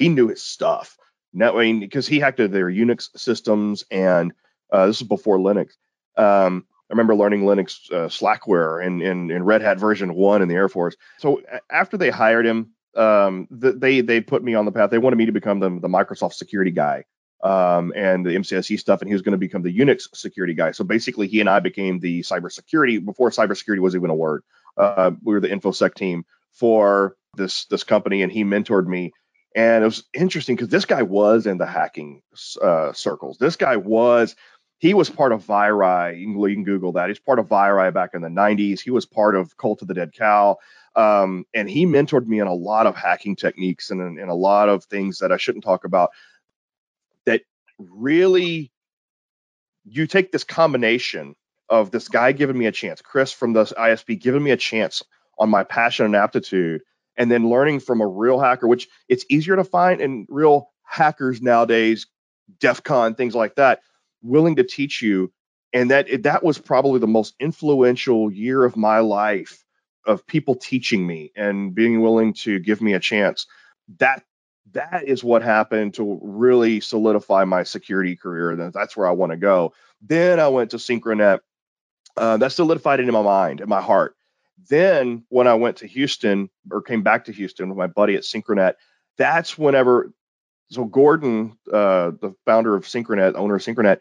he 0.00 0.08
knew 0.08 0.28
his 0.28 0.42
stuff. 0.42 0.96
Now, 1.32 1.58
I 1.58 1.62
mean, 1.62 1.80
because 1.80 2.08
he 2.08 2.18
hacked 2.18 2.38
their 2.38 2.70
Unix 2.70 3.16
systems, 3.16 3.84
and 3.90 4.32
uh, 4.72 4.86
this 4.86 5.00
is 5.00 5.06
before 5.06 5.38
Linux. 5.38 5.72
Um, 6.16 6.66
I 6.90 6.92
remember 6.94 7.14
learning 7.14 7.42
Linux 7.42 7.92
uh, 7.92 8.08
Slackware 8.08 8.84
in, 8.84 9.00
in, 9.02 9.30
in 9.30 9.44
Red 9.44 9.62
Hat 9.62 9.78
version 9.78 10.14
one 10.14 10.42
in 10.42 10.48
the 10.48 10.54
Air 10.54 10.68
Force. 10.68 10.96
So 11.18 11.42
after 11.70 11.96
they 11.96 12.10
hired 12.10 12.46
him, 12.46 12.70
um, 12.96 13.46
the, 13.50 13.72
they 13.72 14.00
they 14.00 14.20
put 14.20 14.42
me 14.42 14.54
on 14.54 14.64
the 14.64 14.72
path. 14.72 14.90
They 14.90 14.98
wanted 14.98 15.16
me 15.16 15.26
to 15.26 15.32
become 15.32 15.60
the, 15.60 15.68
the 15.68 15.86
Microsoft 15.88 16.32
security 16.32 16.72
guy 16.72 17.04
um, 17.44 17.92
and 17.94 18.26
the 18.26 18.30
MCSE 18.30 18.80
stuff, 18.80 19.02
and 19.02 19.08
he 19.08 19.14
was 19.14 19.22
going 19.22 19.32
to 19.32 19.38
become 19.38 19.62
the 19.62 19.78
Unix 19.78 20.08
security 20.14 20.54
guy. 20.54 20.72
So 20.72 20.82
basically, 20.82 21.28
he 21.28 21.38
and 21.40 21.48
I 21.48 21.60
became 21.60 22.00
the 22.00 22.22
cybersecurity 22.22 23.04
before 23.04 23.30
cybersecurity 23.30 23.78
was 23.78 23.94
even 23.94 24.10
a 24.10 24.14
word. 24.14 24.42
Uh, 24.76 25.12
we 25.22 25.34
were 25.34 25.40
the 25.40 25.48
infosec 25.48 25.94
team 25.94 26.24
for 26.52 27.16
this 27.36 27.66
this 27.66 27.84
company, 27.84 28.22
and 28.22 28.32
he 28.32 28.44
mentored 28.44 28.86
me. 28.86 29.12
And 29.54 29.82
it 29.82 29.86
was 29.86 30.04
interesting 30.14 30.56
because 30.56 30.68
this 30.68 30.84
guy 30.84 31.02
was 31.02 31.46
in 31.46 31.58
the 31.58 31.66
hacking 31.66 32.22
uh, 32.62 32.92
circles. 32.92 33.38
This 33.38 33.56
guy 33.56 33.76
was 33.76 34.36
he 34.78 34.94
was 34.94 35.10
part 35.10 35.32
of 35.32 35.44
Viri. 35.44 36.18
You 36.18 36.32
can, 36.32 36.64
Google 36.64 36.92
that. 36.92 37.08
He's 37.08 37.18
part 37.18 37.38
of 37.38 37.48
Viri 37.48 37.90
back 37.90 38.10
in 38.14 38.22
the 38.22 38.28
90s. 38.28 38.80
He 38.80 38.90
was 38.90 39.04
part 39.04 39.36
of 39.36 39.56
Cult 39.56 39.82
of 39.82 39.88
the 39.88 39.94
Dead 39.94 40.12
Cow. 40.14 40.56
Um, 40.96 41.44
and 41.52 41.68
he 41.68 41.84
mentored 41.84 42.26
me 42.26 42.40
in 42.40 42.46
a 42.46 42.54
lot 42.54 42.86
of 42.86 42.96
hacking 42.96 43.36
techniques 43.36 43.90
and 43.90 44.18
in 44.18 44.28
a 44.28 44.34
lot 44.34 44.70
of 44.70 44.84
things 44.84 45.18
that 45.18 45.32
I 45.32 45.36
shouldn't 45.36 45.64
talk 45.64 45.84
about 45.84 46.10
that 47.26 47.42
really 47.78 48.72
you 49.84 50.06
take 50.06 50.32
this 50.32 50.44
combination 50.44 51.36
of 51.68 51.90
this 51.90 52.08
guy 52.08 52.32
giving 52.32 52.58
me 52.58 52.66
a 52.66 52.72
chance, 52.72 53.02
Chris 53.02 53.32
from 53.32 53.52
the 53.52 53.64
ISP 53.64 54.18
giving 54.20 54.42
me 54.42 54.50
a 54.50 54.56
chance 54.56 55.02
on 55.38 55.50
my 55.50 55.62
passion 55.62 56.06
and 56.06 56.16
aptitude, 56.16 56.82
and 57.20 57.30
then 57.30 57.50
learning 57.50 57.80
from 57.80 58.00
a 58.00 58.06
real 58.06 58.40
hacker, 58.40 58.66
which 58.66 58.88
it's 59.10 59.26
easier 59.28 59.54
to 59.54 59.62
find 59.62 60.00
in 60.00 60.26
real 60.30 60.70
hackers 60.84 61.42
nowadays, 61.42 62.06
DEF 62.60 62.82
CON, 62.82 63.14
things 63.14 63.34
like 63.34 63.56
that 63.56 63.80
willing 64.22 64.56
to 64.56 64.64
teach 64.64 65.02
you. 65.02 65.30
And 65.74 65.90
that 65.90 66.22
that 66.22 66.42
was 66.42 66.56
probably 66.56 66.98
the 66.98 67.06
most 67.06 67.34
influential 67.38 68.32
year 68.32 68.64
of 68.64 68.74
my 68.74 69.00
life 69.00 69.62
of 70.06 70.26
people 70.26 70.54
teaching 70.54 71.06
me 71.06 71.30
and 71.36 71.74
being 71.74 72.00
willing 72.00 72.32
to 72.32 72.58
give 72.58 72.80
me 72.80 72.94
a 72.94 73.00
chance. 73.00 73.46
That 73.98 74.24
that 74.72 75.04
is 75.06 75.22
what 75.22 75.42
happened 75.42 75.94
to 75.94 76.18
really 76.22 76.80
solidify 76.80 77.44
my 77.44 77.64
security 77.64 78.16
career 78.16 78.50
and 78.50 78.72
that's 78.72 78.96
where 78.96 79.06
i 79.06 79.10
want 79.10 79.32
to 79.32 79.36
go. 79.36 79.74
Then 80.00 80.40
i 80.40 80.48
went 80.48 80.70
to 80.70 80.78
synchronet. 80.78 81.40
Uh, 82.16 82.38
that 82.38 82.50
solidified 82.52 82.98
it 82.98 83.06
in 83.06 83.12
my 83.12 83.22
mind 83.22 83.60
in 83.60 83.68
my 83.68 83.80
heart 83.80 84.16
then 84.68 85.24
when 85.28 85.46
i 85.46 85.54
went 85.54 85.76
to 85.76 85.86
houston 85.86 86.50
or 86.70 86.82
came 86.82 87.02
back 87.02 87.24
to 87.24 87.32
houston 87.32 87.68
with 87.68 87.78
my 87.78 87.86
buddy 87.86 88.14
at 88.14 88.22
synchronet 88.22 88.74
that's 89.16 89.58
whenever 89.58 90.12
so 90.70 90.84
Gordon, 90.84 91.58
uh, 91.72 92.12
the 92.20 92.34
founder 92.46 92.76
of 92.76 92.84
Synchronet, 92.84 93.34
owner 93.34 93.56
of 93.56 93.62
Synchronet, 93.62 93.98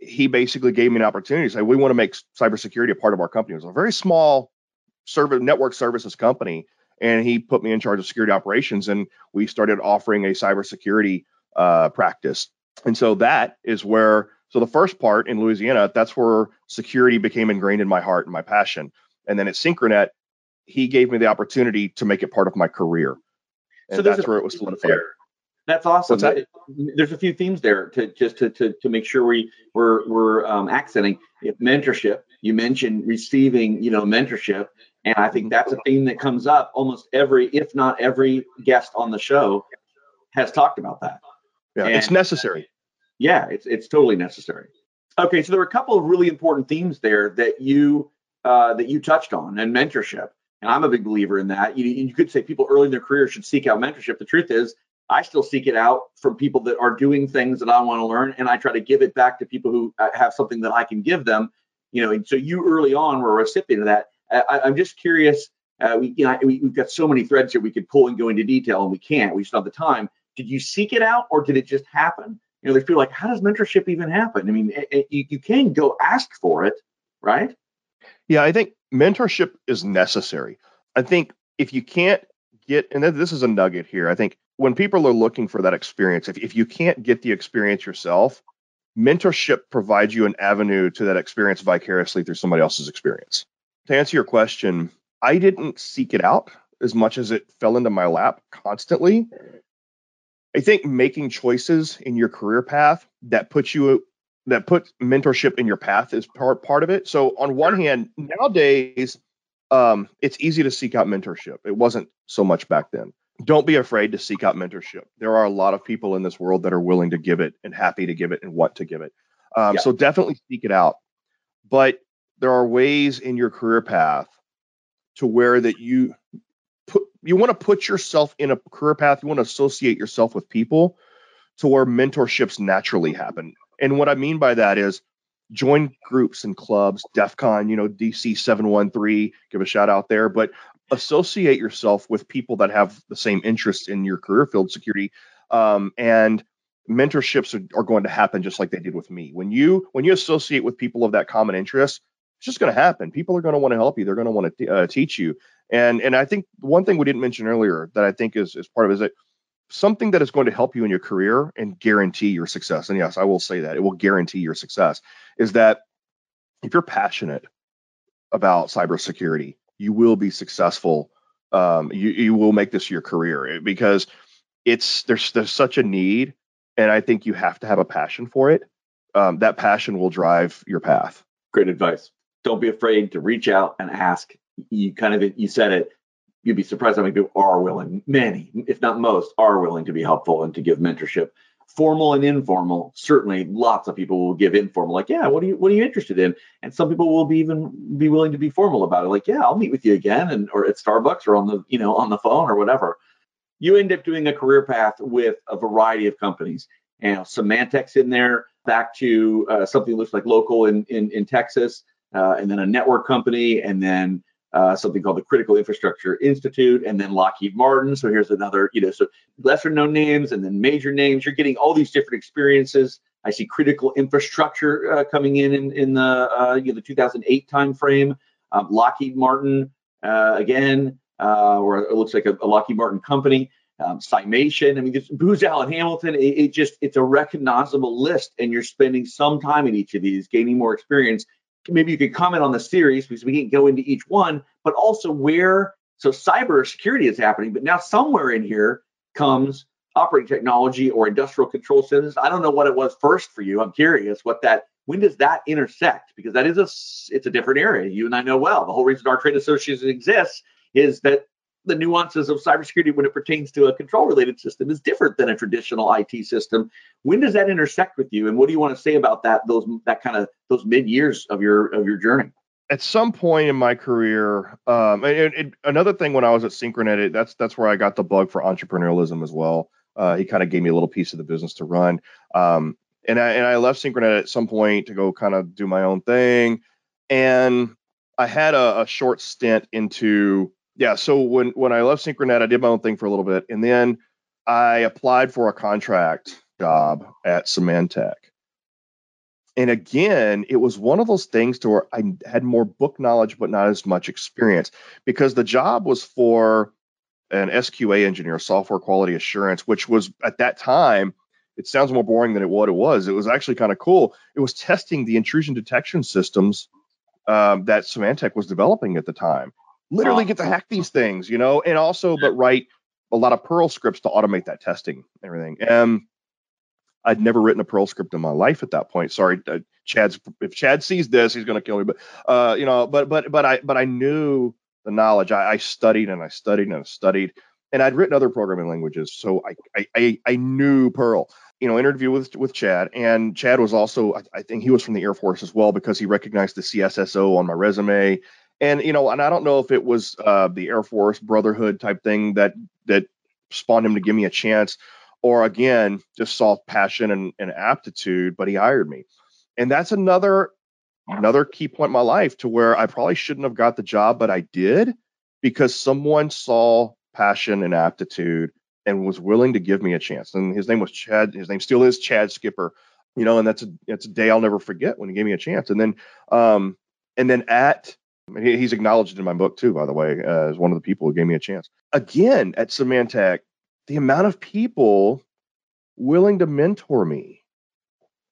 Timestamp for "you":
32.40-32.54, 33.80-33.92, 47.60-48.10, 48.88-49.00, 51.78-51.86, 51.86-52.14, 61.92-62.02, 62.36-62.64, 66.16-66.24, 70.48-70.60, 72.62-72.68, 75.10-75.24, 75.28-75.38, 81.72-81.82, 86.54-86.64, 90.14-90.26, 103.74-104.04, 125.78-126.14, 127.22-127.36, 129.22-129.28, 137.68-137.76, 149.50-149.88, 150.04-150.12, 153.98-154.04, 155.18-155.36, 160.76-160.84, 169.78-169.92, 171.92-172.10, 172.10-172.34, 177.26-177.32, 184.68-184.94, 185.38-185.48, 195.46-195.56, 195.74-195.84, 199.84-199.94, 201.68-201.78, 203.60-203.76, 218.72-218.80, 226.54-226.72, 241.92-241.98, 253.42-253.60, 257.90-258.06, 268.10-268.28, 268.52-268.60, 321.28-321.38, 332.58-332.66, 341.58-341.68, 348.82-348.92, 373.16-373.24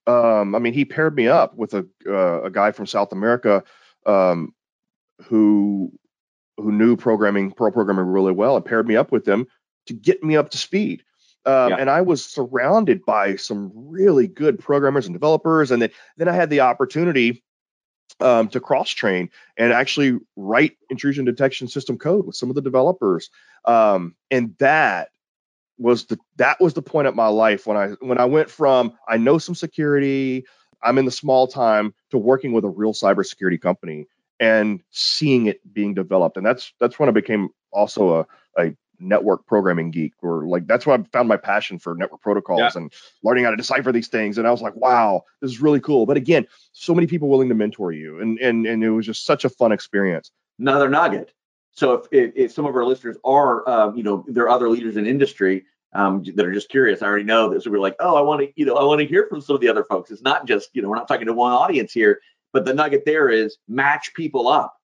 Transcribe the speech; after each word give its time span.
Um, 0.07 0.55
I 0.55 0.59
mean, 0.59 0.73
he 0.73 0.85
paired 0.85 1.15
me 1.15 1.27
up 1.27 1.55
with 1.55 1.73
a 1.73 1.87
uh, 2.07 2.43
a 2.43 2.49
guy 2.49 2.71
from 2.71 2.87
South 2.87 3.11
America 3.11 3.63
um, 4.05 4.53
who 5.25 5.91
who 6.57 6.71
knew 6.71 6.95
programming, 6.95 7.51
Perl 7.51 7.71
programming 7.71 8.05
really 8.05 8.31
well, 8.31 8.55
and 8.55 8.65
paired 8.65 8.87
me 8.87 8.95
up 8.95 9.11
with 9.11 9.25
them 9.25 9.45
to 9.87 9.93
get 9.93 10.23
me 10.23 10.35
up 10.35 10.49
to 10.51 10.57
speed. 10.57 11.03
Um, 11.45 11.69
yeah. 11.69 11.75
And 11.77 11.89
I 11.89 12.01
was 12.01 12.23
surrounded 12.23 13.05
by 13.05 13.35
some 13.37 13.71
really 13.73 14.27
good 14.27 14.59
programmers 14.59 15.05
and 15.05 15.15
developers. 15.15 15.71
And 15.71 15.81
then, 15.81 15.89
then 16.17 16.27
I 16.27 16.33
had 16.33 16.49
the 16.49 16.59
opportunity 16.61 17.43
um, 18.19 18.49
to 18.49 18.59
cross 18.59 18.89
train 18.89 19.29
and 19.57 19.71
actually 19.73 20.19
write 20.35 20.77
intrusion 20.89 21.25
detection 21.25 21.67
system 21.67 21.97
code 21.97 22.25
with 22.25 22.35
some 22.35 22.49
of 22.49 22.55
the 22.55 22.61
developers. 22.61 23.29
Um, 23.65 24.15
and 24.31 24.55
that 24.59 25.09
was 25.77 26.05
the 26.05 26.19
that 26.35 26.59
was 26.59 26.73
the 26.73 26.81
point 26.81 27.07
of 27.07 27.15
my 27.15 27.27
life 27.27 27.65
when 27.65 27.77
I 27.77 27.89
when 28.01 28.19
I 28.19 28.25
went 28.25 28.49
from 28.49 28.93
I 29.07 29.17
know 29.17 29.37
some 29.37 29.55
security, 29.55 30.45
I'm 30.83 30.97
in 30.97 31.05
the 31.05 31.11
small 31.11 31.47
time 31.47 31.93
to 32.11 32.17
working 32.17 32.51
with 32.51 32.65
a 32.65 32.69
real 32.69 32.93
cybersecurity 32.93 33.61
company 33.61 34.07
and 34.39 34.81
seeing 34.91 35.47
it 35.47 35.61
being 35.73 35.93
developed. 35.93 36.37
And 36.37 36.45
that's 36.45 36.73
that's 36.79 36.99
when 36.99 37.09
I 37.09 37.13
became 37.13 37.49
also 37.71 38.19
a, 38.19 38.25
a 38.57 38.75
network 38.99 39.45
programming 39.45 39.91
geek 39.91 40.13
or 40.21 40.45
like 40.45 40.67
that's 40.67 40.85
why 40.85 40.95
I 40.95 41.03
found 41.11 41.27
my 41.27 41.37
passion 41.37 41.79
for 41.79 41.95
network 41.95 42.21
protocols 42.21 42.59
yeah. 42.59 42.71
and 42.75 42.93
learning 43.23 43.45
how 43.45 43.51
to 43.51 43.57
decipher 43.57 43.91
these 43.91 44.07
things. 44.07 44.37
And 44.37 44.47
I 44.47 44.51
was 44.51 44.61
like, 44.61 44.75
wow, 44.75 45.23
this 45.41 45.51
is 45.51 45.61
really 45.61 45.79
cool. 45.79 46.05
But 46.05 46.17
again, 46.17 46.47
so 46.71 46.93
many 46.93 47.07
people 47.07 47.29
willing 47.29 47.49
to 47.49 47.55
mentor 47.55 47.91
you. 47.91 48.19
And 48.19 48.39
and 48.39 48.65
and 48.65 48.83
it 48.83 48.89
was 48.89 49.05
just 49.05 49.25
such 49.25 49.45
a 49.45 49.49
fun 49.49 49.71
experience. 49.71 50.31
Another 50.59 50.89
nugget. 50.89 51.33
So 51.71 51.93
if, 51.93 52.07
if, 52.11 52.33
if 52.35 52.51
some 52.51 52.65
of 52.65 52.75
our 52.75 52.85
listeners 52.85 53.17
are, 53.23 53.67
uh, 53.67 53.93
you 53.93 54.03
know, 54.03 54.25
there 54.27 54.43
are 54.43 54.49
other 54.49 54.69
leaders 54.69 54.97
in 54.97 55.05
industry 55.05 55.65
um, 55.93 56.23
that 56.35 56.45
are 56.45 56.53
just 56.53 56.69
curious. 56.69 57.01
I 57.01 57.07
already 57.07 57.23
know 57.23 57.49
this. 57.49 57.63
So 57.63 57.71
we're 57.71 57.79
like, 57.79 57.95
oh, 57.99 58.15
I 58.15 58.21
want 58.21 58.41
to, 58.41 58.51
you 58.55 58.65
know, 58.65 58.75
I 58.75 58.83
want 58.83 58.99
to 58.99 59.07
hear 59.07 59.27
from 59.27 59.41
some 59.41 59.55
of 59.55 59.61
the 59.61 59.69
other 59.69 59.83
folks. 59.83 60.11
It's 60.11 60.21
not 60.21 60.45
just, 60.45 60.69
you 60.73 60.81
know, 60.81 60.89
we're 60.89 60.97
not 60.97 61.07
talking 61.07 61.27
to 61.27 61.33
one 61.33 61.53
audience 61.53 61.93
here, 61.93 62.19
but 62.51 62.65
the 62.65 62.73
nugget 62.73 63.03
there 63.05 63.29
is 63.29 63.57
match 63.67 64.13
people 64.13 64.47
up 64.47 64.78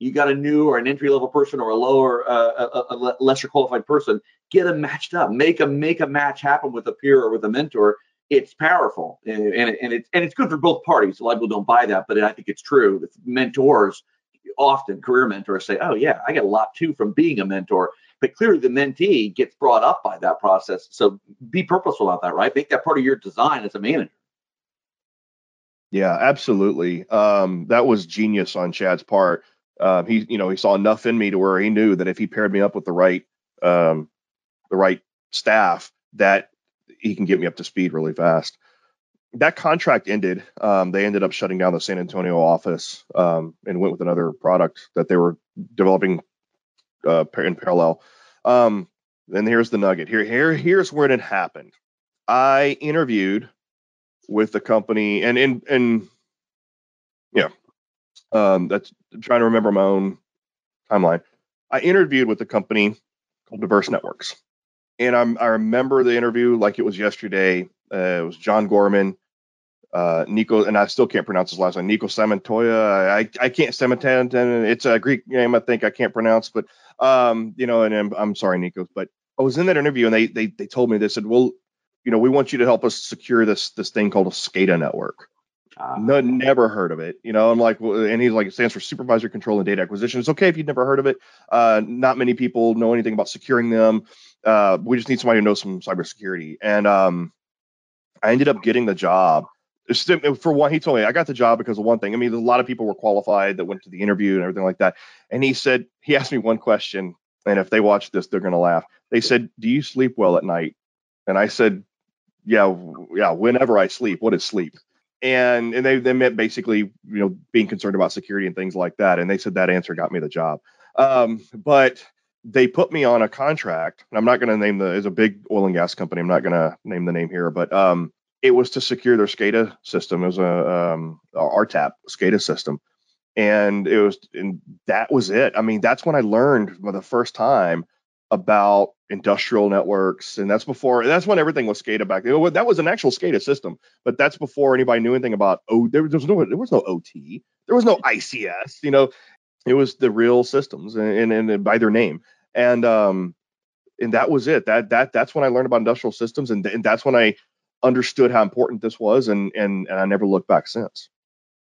you 0.00 0.10
got 0.10 0.30
a 0.30 0.34
new 0.34 0.66
or 0.66 0.78
an 0.78 0.88
entry 0.88 1.10
level 1.10 1.28
person 1.28 1.60
or 1.60 1.68
a 1.68 1.76
lower 1.76 2.28
uh, 2.28 2.68
a, 2.90 2.94
a, 2.94 3.16
lesser 3.20 3.46
qualified 3.46 3.86
person 3.86 4.20
get 4.50 4.64
them 4.64 4.80
matched 4.80 5.14
up. 5.14 5.30
Make 5.30 5.60
a 5.60 5.66
make 5.66 6.00
a 6.00 6.06
match 6.06 6.40
happen 6.40 6.72
with 6.72 6.88
a 6.88 6.92
peer 6.92 7.22
or 7.22 7.30
with 7.30 7.44
a 7.44 7.48
mentor. 7.48 7.96
It's 8.30 8.54
powerful 8.54 9.20
and, 9.26 9.54
and, 9.54 9.92
it's 9.92 10.08
and 10.12 10.24
it's 10.24 10.34
good 10.34 10.50
for 10.50 10.56
both 10.56 10.82
parties. 10.84 11.20
A 11.20 11.24
lot 11.24 11.32
of 11.32 11.36
people 11.38 11.48
don't 11.48 11.66
buy 11.66 11.86
that 11.86 12.06
but 12.08 12.18
i 12.18 12.32
think 12.32 12.48
it's 12.48 12.62
true 12.62 13.06
mentors 13.24 14.02
often 14.58 15.00
career 15.00 15.26
mentors 15.26 15.64
say 15.64 15.78
oh 15.80 15.94
yeah 15.94 16.20
i 16.26 16.32
get 16.32 16.44
a 16.44 16.46
lot 16.46 16.74
too 16.74 16.94
from 16.94 17.12
being 17.12 17.40
a 17.40 17.44
mentor. 17.44 17.90
But 18.20 18.34
clearly 18.34 18.58
the 18.58 18.68
mentee 18.68 19.34
gets 19.34 19.54
brought 19.54 19.82
up 19.82 20.02
by 20.04 20.18
that 20.18 20.40
process. 20.40 20.88
So 20.90 21.18
be 21.48 21.62
purposeful 21.62 22.06
about 22.08 22.20
that 22.22 22.34
right? 22.34 22.54
Make 22.54 22.68
that 22.68 22.84
part 22.84 22.98
of 22.98 23.04
your 23.04 23.16
design 23.16 23.64
as 23.64 23.74
a 23.74 23.80
manager. 23.80 24.10
Yeah 25.90 26.16
absolutely. 26.20 27.08
Um, 27.08 27.66
that 27.68 27.86
was 27.86 28.06
genius 28.06 28.56
on 28.56 28.72
chad's 28.72 29.02
part 29.02 29.44
um, 29.80 30.06
he 30.06 30.26
you 30.28 30.38
know 30.38 30.48
he 30.48 30.56
saw 30.56 30.74
enough 30.74 31.06
in 31.06 31.16
me 31.16 31.30
to 31.30 31.38
where 31.38 31.58
he 31.58 31.70
knew 31.70 31.96
that 31.96 32.08
if 32.08 32.18
he 32.18 32.26
paired 32.26 32.52
me 32.52 32.60
up 32.60 32.74
with 32.74 32.84
the 32.84 32.92
right 32.92 33.24
um, 33.62 34.08
the 34.70 34.76
right 34.76 35.00
staff 35.30 35.92
that 36.14 36.50
he 36.98 37.14
can 37.14 37.24
get 37.24 37.40
me 37.40 37.46
up 37.46 37.56
to 37.56 37.64
speed 37.64 37.92
really 37.92 38.12
fast. 38.12 38.58
That 39.34 39.56
contract 39.56 40.08
ended. 40.08 40.42
Um, 40.60 40.90
they 40.90 41.06
ended 41.06 41.22
up 41.22 41.32
shutting 41.32 41.58
down 41.58 41.72
the 41.72 41.80
san 41.80 41.98
antonio 41.98 42.38
office 42.40 43.04
um, 43.14 43.54
and 43.66 43.80
went 43.80 43.92
with 43.92 44.00
another 44.00 44.32
product 44.32 44.88
that 44.96 45.08
they 45.08 45.16
were 45.16 45.36
developing 45.74 46.20
uh, 47.06 47.24
in 47.38 47.54
parallel. 47.54 48.02
Um, 48.44 48.88
and 49.32 49.46
here's 49.46 49.70
the 49.70 49.78
nugget. 49.78 50.08
Here 50.08 50.24
here 50.24 50.52
here's 50.52 50.92
where 50.92 51.10
it 51.10 51.20
happened. 51.20 51.72
I 52.26 52.76
interviewed 52.80 53.48
with 54.28 54.52
the 54.52 54.60
company 54.60 55.22
and 55.22 55.38
in 55.38 55.62
and 55.68 56.08
yeah 57.32 57.48
um, 58.32 58.68
that's 58.68 58.92
I'm 59.12 59.20
trying 59.20 59.40
to 59.40 59.46
remember 59.46 59.72
my 59.72 59.82
own 59.82 60.18
timeline. 60.90 61.22
I 61.70 61.80
interviewed 61.80 62.28
with 62.28 62.40
a 62.40 62.46
company 62.46 62.96
called 63.48 63.60
Diverse 63.60 63.90
Networks, 63.90 64.36
and 64.98 65.16
I'm, 65.16 65.38
I 65.38 65.46
remember 65.46 66.04
the 66.04 66.16
interview 66.16 66.56
like 66.56 66.78
it 66.78 66.84
was 66.84 66.98
yesterday. 66.98 67.68
Uh, 67.92 67.96
it 68.20 68.26
was 68.26 68.36
John 68.36 68.68
Gorman, 68.68 69.16
uh, 69.92 70.24
Nico, 70.28 70.64
and 70.64 70.78
I 70.78 70.86
still 70.86 71.06
can't 71.06 71.26
pronounce 71.26 71.50
his 71.50 71.58
last 71.58 71.76
name. 71.76 71.86
Nico 71.86 72.06
Samantoya. 72.06 73.10
I 73.10 73.28
I 73.40 73.48
can't 73.48 73.72
Samantan. 73.72 74.64
It's 74.64 74.86
a 74.86 74.98
Greek 74.98 75.26
name. 75.26 75.54
I 75.54 75.60
think 75.60 75.84
I 75.84 75.90
can't 75.90 76.12
pronounce, 76.12 76.50
but 76.50 76.66
um, 76.98 77.54
you 77.56 77.66
know, 77.66 77.82
and 77.82 77.94
I'm, 77.94 78.12
I'm 78.16 78.36
sorry, 78.36 78.58
Nico, 78.58 78.88
but 78.94 79.08
I 79.38 79.42
was 79.42 79.58
in 79.58 79.66
that 79.66 79.76
interview 79.78 80.06
and 80.06 80.14
they 80.14 80.26
they 80.26 80.46
they 80.46 80.66
told 80.66 80.90
me 80.90 80.98
they 80.98 81.08
said, 81.08 81.26
well, 81.26 81.50
you 82.04 82.12
know, 82.12 82.18
we 82.18 82.28
want 82.28 82.52
you 82.52 82.58
to 82.58 82.64
help 82.66 82.84
us 82.84 82.96
secure 82.96 83.44
this 83.46 83.70
this 83.70 83.90
thing 83.90 84.10
called 84.10 84.26
a 84.26 84.30
SCADA 84.30 84.78
network. 84.78 85.28
Uh, 85.76 85.96
no, 85.98 86.20
never 86.20 86.68
heard 86.68 86.92
of 86.92 86.98
it. 86.98 87.16
You 87.22 87.32
know, 87.32 87.50
I'm 87.50 87.58
like, 87.58 87.80
and 87.80 88.20
he's 88.20 88.32
like, 88.32 88.48
it 88.48 88.52
stands 88.54 88.74
for 88.74 88.80
Supervisor 88.80 89.28
Control 89.28 89.58
and 89.58 89.66
Data 89.66 89.82
Acquisition. 89.82 90.20
It's 90.20 90.28
okay 90.30 90.48
if 90.48 90.56
you've 90.56 90.66
never 90.66 90.84
heard 90.84 90.98
of 90.98 91.06
it. 91.06 91.16
Uh, 91.50 91.80
not 91.84 92.18
many 92.18 92.34
people 92.34 92.74
know 92.74 92.92
anything 92.92 93.14
about 93.14 93.28
securing 93.28 93.70
them. 93.70 94.02
Uh, 94.44 94.78
we 94.82 94.96
just 94.96 95.08
need 95.08 95.20
somebody 95.20 95.38
who 95.38 95.44
knows 95.44 95.60
some 95.60 95.80
cybersecurity. 95.80 96.56
And 96.60 96.86
um, 96.86 97.32
I 98.22 98.32
ended 98.32 98.48
up 98.48 98.62
getting 98.62 98.86
the 98.86 98.94
job. 98.94 99.46
For 100.40 100.52
one, 100.52 100.72
he 100.72 100.80
told 100.80 100.98
me 100.98 101.04
I 101.04 101.12
got 101.12 101.26
the 101.26 101.34
job 101.34 101.58
because 101.58 101.78
of 101.78 101.84
one 101.84 101.98
thing. 101.98 102.14
I 102.14 102.16
mean, 102.16 102.32
a 102.32 102.38
lot 102.38 102.60
of 102.60 102.66
people 102.66 102.86
were 102.86 102.94
qualified 102.94 103.56
that 103.56 103.64
went 103.64 103.82
to 103.82 103.90
the 103.90 104.00
interview 104.02 104.34
and 104.34 104.42
everything 104.42 104.64
like 104.64 104.78
that. 104.78 104.96
And 105.30 105.42
he 105.42 105.52
said, 105.52 105.86
he 106.00 106.16
asked 106.16 106.30
me 106.30 106.38
one 106.38 106.58
question, 106.58 107.14
and 107.46 107.58
if 107.58 107.70
they 107.70 107.80
watch 107.80 108.10
this, 108.10 108.26
they're 108.28 108.40
going 108.40 108.52
to 108.52 108.58
laugh. 108.58 108.84
They 109.10 109.20
said, 109.20 109.50
"Do 109.58 109.68
you 109.68 109.82
sleep 109.82 110.14
well 110.16 110.36
at 110.36 110.44
night?" 110.44 110.76
And 111.26 111.36
I 111.38 111.48
said, 111.48 111.82
"Yeah, 112.44 112.74
yeah. 113.14 113.32
Whenever 113.32 113.78
I 113.78 113.88
sleep, 113.88 114.20
what 114.20 114.34
is 114.34 114.44
sleep?" 114.44 114.74
And 115.22 115.74
and 115.74 115.84
they 115.84 115.98
they 115.98 116.12
meant 116.12 116.36
basically 116.36 116.78
you 116.78 116.92
know 117.04 117.36
being 117.52 117.66
concerned 117.66 117.94
about 117.94 118.12
security 118.12 118.46
and 118.46 118.56
things 118.56 118.74
like 118.74 118.96
that. 118.96 119.18
And 119.18 119.28
they 119.28 119.38
said 119.38 119.54
that 119.54 119.70
answer 119.70 119.94
got 119.94 120.12
me 120.12 120.20
the 120.20 120.28
job. 120.28 120.60
Um, 120.96 121.40
but 121.54 122.04
they 122.44 122.66
put 122.66 122.92
me 122.92 123.04
on 123.04 123.22
a 123.22 123.28
contract. 123.28 124.04
I'm 124.12 124.24
not 124.24 124.40
going 124.40 124.48
to 124.48 124.56
name 124.56 124.78
the 124.78 124.86
it's 124.86 125.06
a 125.06 125.10
big 125.10 125.40
oil 125.50 125.66
and 125.66 125.74
gas 125.74 125.94
company. 125.94 126.20
I'm 126.20 126.28
not 126.28 126.42
going 126.42 126.52
to 126.52 126.76
name 126.84 127.04
the 127.04 127.12
name 127.12 127.28
here. 127.28 127.50
But 127.50 127.72
um, 127.72 128.12
it 128.42 128.52
was 128.52 128.70
to 128.70 128.80
secure 128.80 129.16
their 129.16 129.26
SCADA 129.26 129.76
system. 129.82 130.22
It 130.22 130.26
was 130.26 130.38
a 130.38 130.94
um, 130.94 131.20
RTAP 131.34 131.92
SCADA 132.08 132.40
system, 132.40 132.80
and 133.36 133.86
it 133.86 134.00
was 134.00 134.18
and 134.32 134.60
that 134.86 135.12
was 135.12 135.30
it. 135.30 135.52
I 135.56 135.62
mean, 135.62 135.80
that's 135.80 136.04
when 136.04 136.16
I 136.16 136.20
learned 136.20 136.78
for 136.78 136.92
the 136.92 137.02
first 137.02 137.34
time 137.34 137.84
about 138.30 138.90
industrial 139.08 139.68
networks, 139.70 140.38
and 140.38 140.50
that's 140.50 140.64
before 140.64 141.04
that's 141.04 141.26
when 141.26 141.38
everything 141.38 141.66
was 141.66 141.82
SCADA 141.82 142.06
back 142.06 142.22
then. 142.22 142.52
That 142.52 142.66
was 142.66 142.78
an 142.78 142.88
actual 142.88 143.10
SCADA 143.10 143.42
system, 143.42 143.78
but 144.04 144.16
that's 144.16 144.38
before 144.38 144.74
anybody 144.74 145.00
knew 145.00 145.14
anything 145.14 145.34
about 145.34 145.62
oh 145.68 145.88
there, 145.88 146.02
was 146.02 146.26
no 146.26 146.44
there 146.44 146.56
was 146.56 146.72
no 146.72 146.80
OT, 146.80 147.42
there 147.66 147.76
was 147.76 147.84
no 147.84 147.96
ICS, 147.98 148.82
you 148.82 148.90
know, 148.90 149.10
it 149.66 149.74
was 149.74 149.96
the 149.96 150.10
real 150.10 150.44
systems 150.44 150.96
and 150.96 151.32
and, 151.32 151.50
and 151.50 151.64
by 151.64 151.78
their 151.78 151.90
name, 151.90 152.22
and 152.54 152.84
um 152.84 153.34
and 154.00 154.14
that 154.14 154.30
was 154.30 154.48
it. 154.48 154.66
That 154.66 154.90
that 154.90 155.12
that's 155.12 155.34
when 155.34 155.44
I 155.44 155.48
learned 155.48 155.66
about 155.66 155.78
industrial 155.78 156.12
systems, 156.12 156.50
and, 156.50 156.64
and 156.66 156.82
that's 156.82 157.04
when 157.04 157.16
I 157.16 157.34
understood 157.82 158.30
how 158.30 158.42
important 158.42 158.80
this 158.80 158.98
was, 158.98 159.28
and 159.28 159.52
and 159.54 159.88
and 159.88 159.98
I 159.98 160.06
never 160.06 160.26
looked 160.26 160.48
back 160.48 160.68
since. 160.68 161.10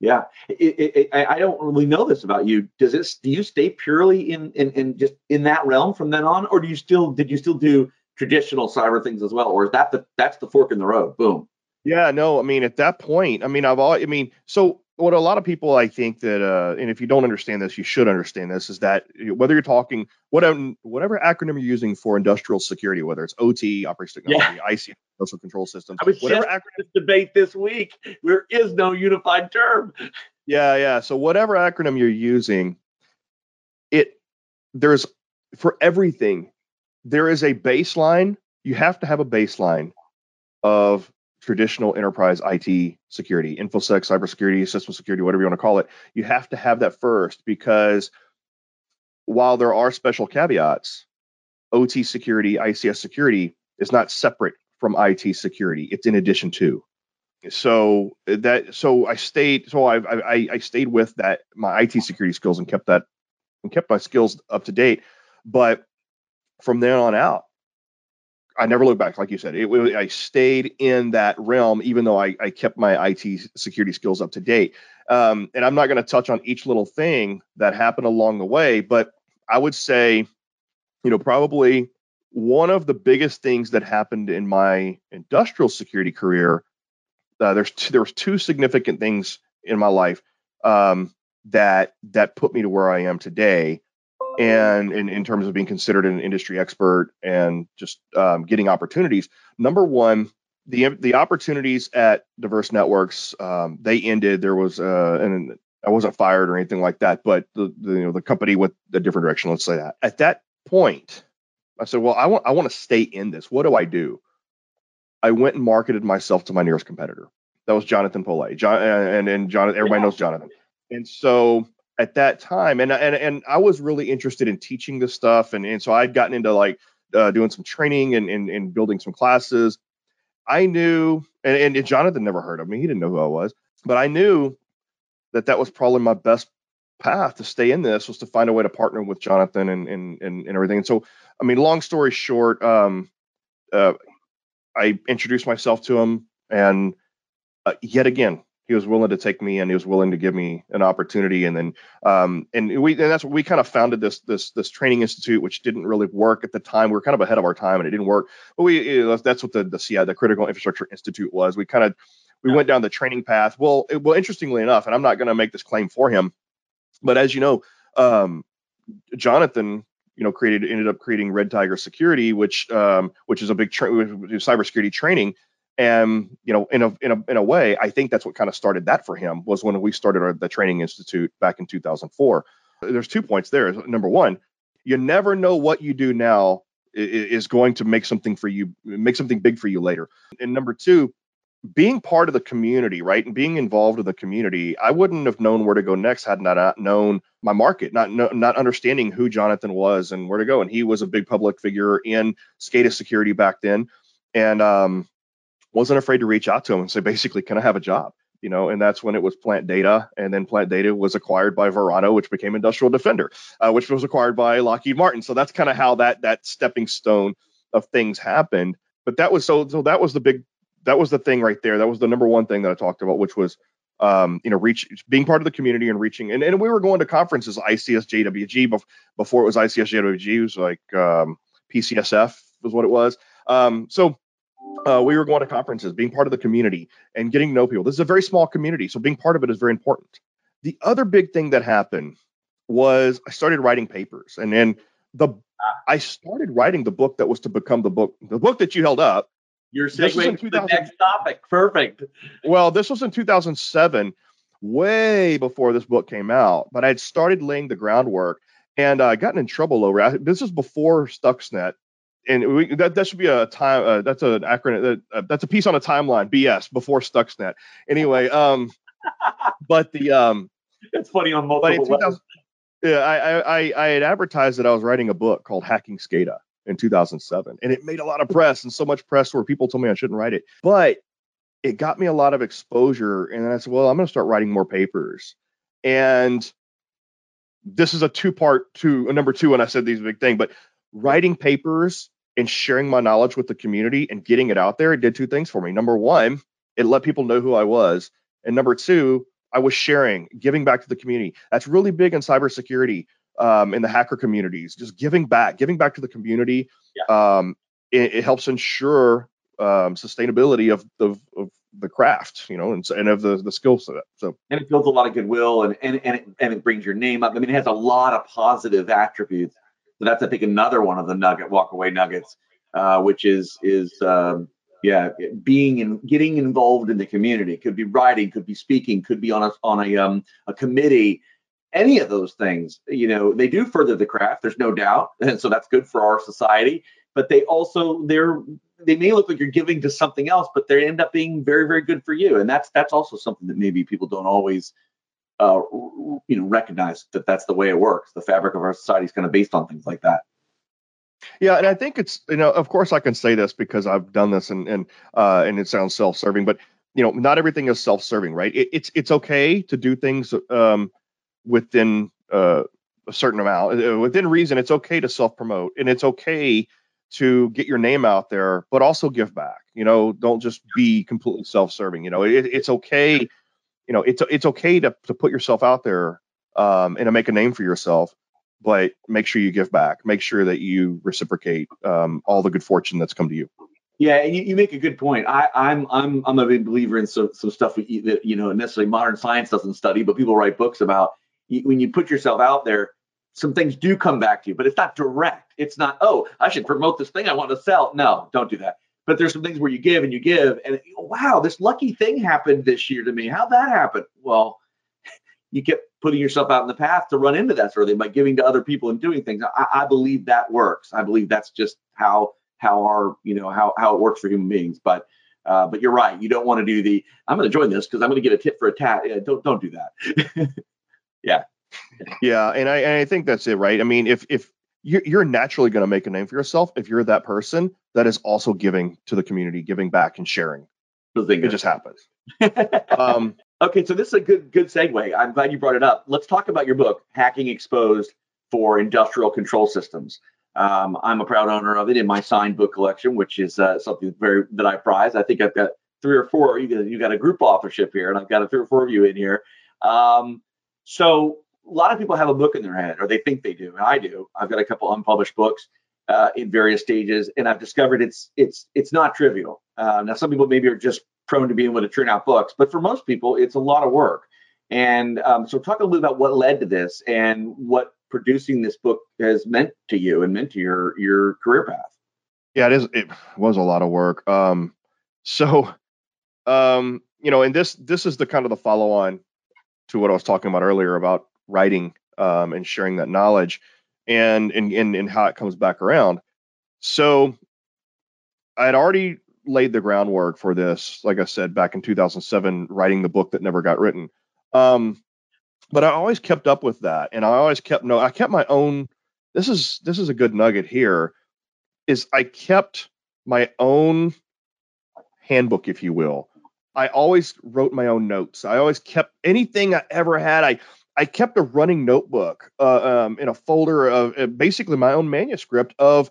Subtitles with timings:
[0.01, 2.68] Yeah, it, it, I don't really know this about you.
[2.78, 3.16] Does this?
[3.16, 6.61] Do you stay purely in, in in just in that realm from then on, or
[6.61, 9.90] do you still did you still do traditional cyber things as well, or is that
[9.90, 11.16] the that's the fork in the road?
[11.16, 11.49] Boom.
[11.84, 15.14] Yeah, no, I mean at that point, I mean I've all, I mean so what
[15.14, 17.84] a lot of people I think that uh, and if you don't understand this, you
[17.84, 22.61] should understand this is that whether you're talking whatever whatever acronym you're using for industrial
[22.61, 24.72] security, whether it's OT, operations technology, yeah.
[24.72, 28.72] IC, social control systems, I was whatever just acronym this debate this week, there is
[28.74, 29.92] no unified term.
[30.46, 31.00] Yeah, yeah.
[31.00, 32.76] So whatever acronym you're using,
[33.90, 34.14] it
[34.74, 35.06] there's
[35.56, 36.52] for everything
[37.04, 38.36] there is a baseline.
[38.64, 39.92] You have to have a baseline
[40.62, 41.10] of
[41.40, 45.88] traditional enterprise IT security, infosec, cybersecurity, system security, whatever you want to call it.
[46.14, 48.10] You have to have that first because
[49.26, 51.06] while there are special caveats,
[51.72, 55.88] OT security, ICS security is not separate from IT security.
[55.90, 56.84] It's in addition to.
[57.50, 62.32] So that so I stayed so I I, I stayed with that my IT security
[62.32, 63.04] skills and kept that
[63.62, 65.02] and kept my skills up to date.
[65.44, 65.84] But
[66.62, 67.44] from then on out,
[68.58, 69.54] I never looked back, like you said.
[69.54, 73.92] It, it, I stayed in that realm, even though I, I kept my IT security
[73.92, 74.74] skills up to date.
[75.08, 78.44] Um, and I'm not going to touch on each little thing that happened along the
[78.44, 79.12] way, but
[79.48, 80.26] I would say,
[81.04, 81.90] you know, probably
[82.39, 86.62] one of the biggest things that happened in my industrial security career,
[87.41, 90.22] uh, there's two, there was two significant things in my life
[90.62, 91.12] um,
[91.47, 93.80] that that put me to where I am today,
[94.39, 99.28] and in, in terms of being considered an industry expert and just um, getting opportunities.
[99.59, 100.30] Number one,
[100.66, 104.43] the the opportunities at Diverse Networks um, they ended.
[104.43, 108.05] There was uh, and I wasn't fired or anything like that, but the, the you
[108.05, 109.51] know the company went a different direction.
[109.51, 109.97] Let's say that.
[110.03, 111.24] At that point,
[111.80, 113.50] I said, well, I want I want to stay in this.
[113.50, 114.20] What do I do?
[115.22, 117.28] I went and marketed myself to my nearest competitor.
[117.66, 118.56] That was Jonathan Pollet.
[118.56, 119.78] John and and Jonathan.
[119.78, 120.48] Everybody knows Jonathan.
[120.90, 121.68] And so
[121.98, 125.66] at that time, and and and I was really interested in teaching this stuff, and
[125.66, 126.78] and so I'd gotten into like
[127.14, 129.78] uh, doing some training and, and and building some classes.
[130.46, 132.80] I knew, and, and Jonathan never heard of me.
[132.80, 133.52] He didn't know who I was,
[133.84, 134.56] but I knew
[135.34, 136.48] that that was probably my best
[136.99, 139.88] path to stay in this was to find a way to partner with Jonathan and
[139.88, 140.78] and and, and everything.
[140.78, 141.05] And so,
[141.40, 143.11] I mean, long story short, um,
[143.72, 143.94] uh,
[144.76, 146.94] I introduced myself to him, and
[147.66, 150.34] uh, yet again, he was willing to take me and he was willing to give
[150.34, 151.46] me an opportunity.
[151.46, 151.72] And then,
[152.05, 155.42] um, and we and that's what we kind of founded this this this training institute,
[155.42, 156.90] which didn't really work at the time.
[156.90, 158.28] We were kind of ahead of our time, and it didn't work.
[158.57, 161.57] But we that's what the the CI, the Critical Infrastructure Institute, was.
[161.57, 161.94] We kind of
[162.44, 163.57] we went down the training path.
[163.59, 166.32] Well, it, well, interestingly enough, and I'm not going to make this claim for him,
[167.03, 167.62] but as you know,
[167.96, 168.44] um,
[169.16, 169.84] Jonathan,
[170.16, 173.70] you know, created ended up creating Red Tiger Security, which um, which is a big
[173.70, 175.34] tra- cybersecurity training.
[175.76, 178.49] And you know, in a in a in a way, I think that's what kind
[178.49, 181.66] of started that for him was when we started our, the training institute back in
[181.66, 182.44] 2004.
[182.82, 183.72] There's two points there.
[183.72, 184.38] Number one,
[184.84, 186.62] you never know what you do now
[186.94, 190.09] is going to make something for you, make something big for you later.
[190.40, 191.14] And number two,
[191.74, 195.40] being part of the community, right, and being involved in the community, I wouldn't have
[195.40, 199.11] known where to go next had I not known my market, not no, not understanding
[199.11, 200.62] who Jonathan was and where to go.
[200.62, 203.88] And he was a big public figure in SCADA security back then,
[204.34, 205.09] and um,
[205.72, 208.12] wasn't afraid to reach out to him and say, basically, can I have a job?
[208.40, 211.56] You know, and that's when it was Plant Data, and then Plant Data was acquired
[211.56, 215.22] by Verano, which became Industrial Defender, uh, which was acquired by Lockheed Martin.
[215.22, 217.34] So that's kind of how that that stepping stone
[217.72, 218.76] of things happened.
[219.04, 220.44] But that was so so that was the big
[220.84, 221.78] that was the thing right there.
[221.78, 223.56] That was the number one thing that I talked about, which was
[224.00, 226.32] um, you know, reach being part of the community and reaching.
[226.32, 228.80] And, and we were going to conferences, ICSJWG
[229.16, 231.36] before it was ICSJWG, it was like um,
[231.74, 233.16] PCSF was what it was.
[233.46, 234.18] Um, so
[234.86, 237.66] uh, we were going to conferences, being part of the community and getting to know
[237.66, 237.84] people.
[237.84, 240.20] This is a very small community, so being part of it is very important.
[240.62, 242.16] The other big thing that happened
[242.68, 244.76] was I started writing papers, and then
[245.14, 245.28] the
[245.88, 248.82] I started writing the book that was to become the book, the book that you
[248.82, 249.30] held up
[249.72, 251.42] you're segueing to the next topic.
[251.48, 252.02] Perfect.
[252.44, 254.12] Well, this was in 2007,
[254.60, 258.40] way before this book came out, but I had started laying the groundwork
[258.76, 260.24] and I uh, gotten in trouble over it.
[260.24, 261.74] This is before Stuxnet.
[262.28, 263.84] And we, that, that should be a time.
[263.84, 265.02] Uh, that's an acronym.
[265.12, 266.30] Uh, that's a piece on a timeline.
[266.30, 267.54] BS before Stuxnet.
[267.88, 268.70] Anyway, um,
[269.68, 270.50] but the um,
[270.92, 272.20] it's funny on multiple.
[272.82, 276.38] Yeah, I, I I had advertised that I was writing a book called Hacking SCADA,
[276.68, 277.58] in 2007.
[277.62, 279.90] And it made a lot of press and so much press where people told me
[279.90, 280.44] I shouldn't write it.
[280.62, 280.98] But
[281.62, 283.24] it got me a lot of exposure.
[283.24, 285.34] And I said, well, I'm going to start writing more papers.
[285.82, 286.50] And
[287.64, 289.54] this is a two part two, number two.
[289.54, 290.52] And I said these big thing, but
[290.92, 295.00] writing papers and sharing my knowledge with the community and getting it out there, it
[295.00, 295.72] did two things for me.
[295.72, 296.40] Number one,
[296.76, 298.10] it let people know who I was.
[298.44, 301.34] And number two, I was sharing, giving back to the community.
[301.50, 303.06] That's really big in cybersecurity
[303.39, 306.68] um, in the hacker communities, just giving back, giving back to the community.
[306.97, 307.39] Yeah.
[307.39, 307.57] Um,
[307.91, 309.28] it, it, helps ensure
[309.59, 313.78] um, sustainability of the of the craft, you know, and, and of the the skill
[313.78, 313.97] set.
[314.16, 316.84] So and it builds a lot of goodwill, and and and it, and it brings
[316.84, 317.32] your name up.
[317.34, 319.55] I mean, it has a lot of positive attributes.
[319.99, 322.36] So that's I think another one of the nugget walk away nuggets,
[322.74, 324.49] uh, which is is um,
[324.82, 325.11] yeah
[325.43, 327.57] being in getting involved in the community.
[327.57, 331.22] Could be writing, could be speaking, could be on a on a um, a committee
[331.72, 334.42] any of those things, you know, they do further the craft.
[334.42, 336.84] There's no doubt, and so that's good for our society.
[337.14, 338.40] But they also they're
[338.84, 341.66] they may look like you're giving to something else, but they end up being very
[341.66, 344.72] very good for you, and that's that's also something that maybe people don't always,
[345.40, 348.12] uh, you know, recognize that that's the way it works.
[348.14, 350.20] The fabric of our society is kind of based on things like that.
[351.40, 354.12] Yeah, and I think it's you know, of course, I can say this because I've
[354.12, 356.58] done this, and and uh, and it sounds self-serving, but
[356.94, 358.54] you know, not everything is self-serving, right?
[358.54, 360.90] It, it's it's okay to do things um,
[361.49, 362.64] within uh,
[363.09, 364.59] a certain amount, uh, within reason.
[364.59, 366.68] It's okay to self promote and it's okay
[367.11, 369.62] to get your name out there, but also give back.
[369.74, 372.05] You know, don't just be completely self serving.
[372.05, 373.14] You know, it, it's okay.
[373.86, 376.20] You know, it's it's okay to to put yourself out there
[376.57, 378.14] um, and to make a name for yourself.
[378.61, 379.99] but make sure you give back.
[380.05, 383.49] Make sure that you reciprocate um, all the good fortune that's come to you.
[383.99, 385.26] Yeah, you, you make a good point.
[385.26, 387.88] I, I'm I'm I'm a big believer in some some stuff that
[388.24, 391.11] you know necessarily modern science doesn't study, but people write books about.
[391.49, 392.90] When you put yourself out there,
[393.34, 395.55] some things do come back to you, but it's not direct.
[395.57, 397.92] It's not, oh, I should promote this thing I want to sell.
[397.94, 398.78] No, don't do that.
[399.07, 402.18] But there's some things where you give and you give, and wow, this lucky thing
[402.18, 403.26] happened this year to me.
[403.26, 404.05] How'd that happen?
[404.22, 404.59] Well,
[405.51, 407.99] you kept putting yourself out in the path to run into that sort of thing
[407.99, 409.42] by giving to other people and doing things.
[409.57, 410.92] I, I believe that works.
[410.92, 414.49] I believe that's just how how our you know how how it works for human
[414.49, 414.78] beings.
[414.82, 415.07] But
[415.46, 416.20] uh, but you're right.
[416.20, 418.28] You don't want to do the I'm going to join this because I'm going to
[418.28, 419.03] get a tip for a tat.
[419.07, 420.51] Yeah, don't don't do that.
[421.22, 421.44] yeah.
[422.22, 423.80] Yeah, and I and I think that's it, right?
[423.80, 424.50] I mean, if if
[424.82, 428.06] you're, you're naturally going to make a name for yourself if you're that person that
[428.06, 430.66] is also giving to the community, giving back and sharing.
[431.46, 432.08] It just happens.
[432.98, 435.14] um, okay, so this is a good good segue.
[435.16, 436.04] I'm glad you brought it up.
[436.06, 438.12] Let's talk about your book, Hacking Exposed
[438.50, 440.20] for Industrial Control Systems.
[440.54, 443.78] Um, I'm a proud owner of it in my signed book collection, which is uh,
[443.78, 445.14] something very that I prize.
[445.14, 445.70] I think I've got
[446.02, 446.58] three or four.
[446.58, 448.84] You got, you got a group authorship here, and I've got a three or four
[448.84, 449.42] of you in here.
[449.82, 450.42] Um,
[450.91, 451.36] so
[451.68, 453.76] a lot of people have a book in their head, or they think they do.
[453.76, 454.26] And I do.
[454.34, 455.68] I've got a couple unpublished books
[456.09, 459.61] uh, in various stages, and I've discovered it's it's it's not trivial.
[459.76, 462.55] Uh, now, some people maybe are just prone to being able to churn out books,
[462.57, 464.22] but for most people, it's a lot of work.
[464.70, 468.62] And um, so, talk a little bit about what led to this and what producing
[468.62, 471.95] this book has meant to you and meant to your your career path.
[472.55, 472.89] Yeah, it is.
[472.95, 474.26] It was a lot of work.
[474.26, 474.72] Um,
[475.22, 475.68] so,
[476.47, 479.20] um, you know, and this this is the kind of the follow on
[479.89, 483.61] to what I was talking about earlier about writing um, and sharing that knowledge
[484.07, 486.20] and, and and and how it comes back around.
[486.80, 487.36] So
[488.57, 493.03] I had already laid the groundwork for this, like I said, back in 2007, writing
[493.03, 494.11] the book that never got written.
[494.53, 495.03] Um,
[495.70, 498.47] but I always kept up with that, and I always kept no, I kept my
[498.47, 498.89] own.
[499.34, 501.12] This is this is a good nugget here.
[501.86, 502.89] Is I kept
[503.26, 504.14] my own
[505.20, 506.28] handbook, if you will.
[506.78, 508.44] I always wrote my own notes.
[508.44, 510.44] I always kept anything I ever had.
[510.44, 510.60] I
[510.96, 515.10] I kept a running notebook uh, um, in a folder of uh, basically my own
[515.10, 516.08] manuscript of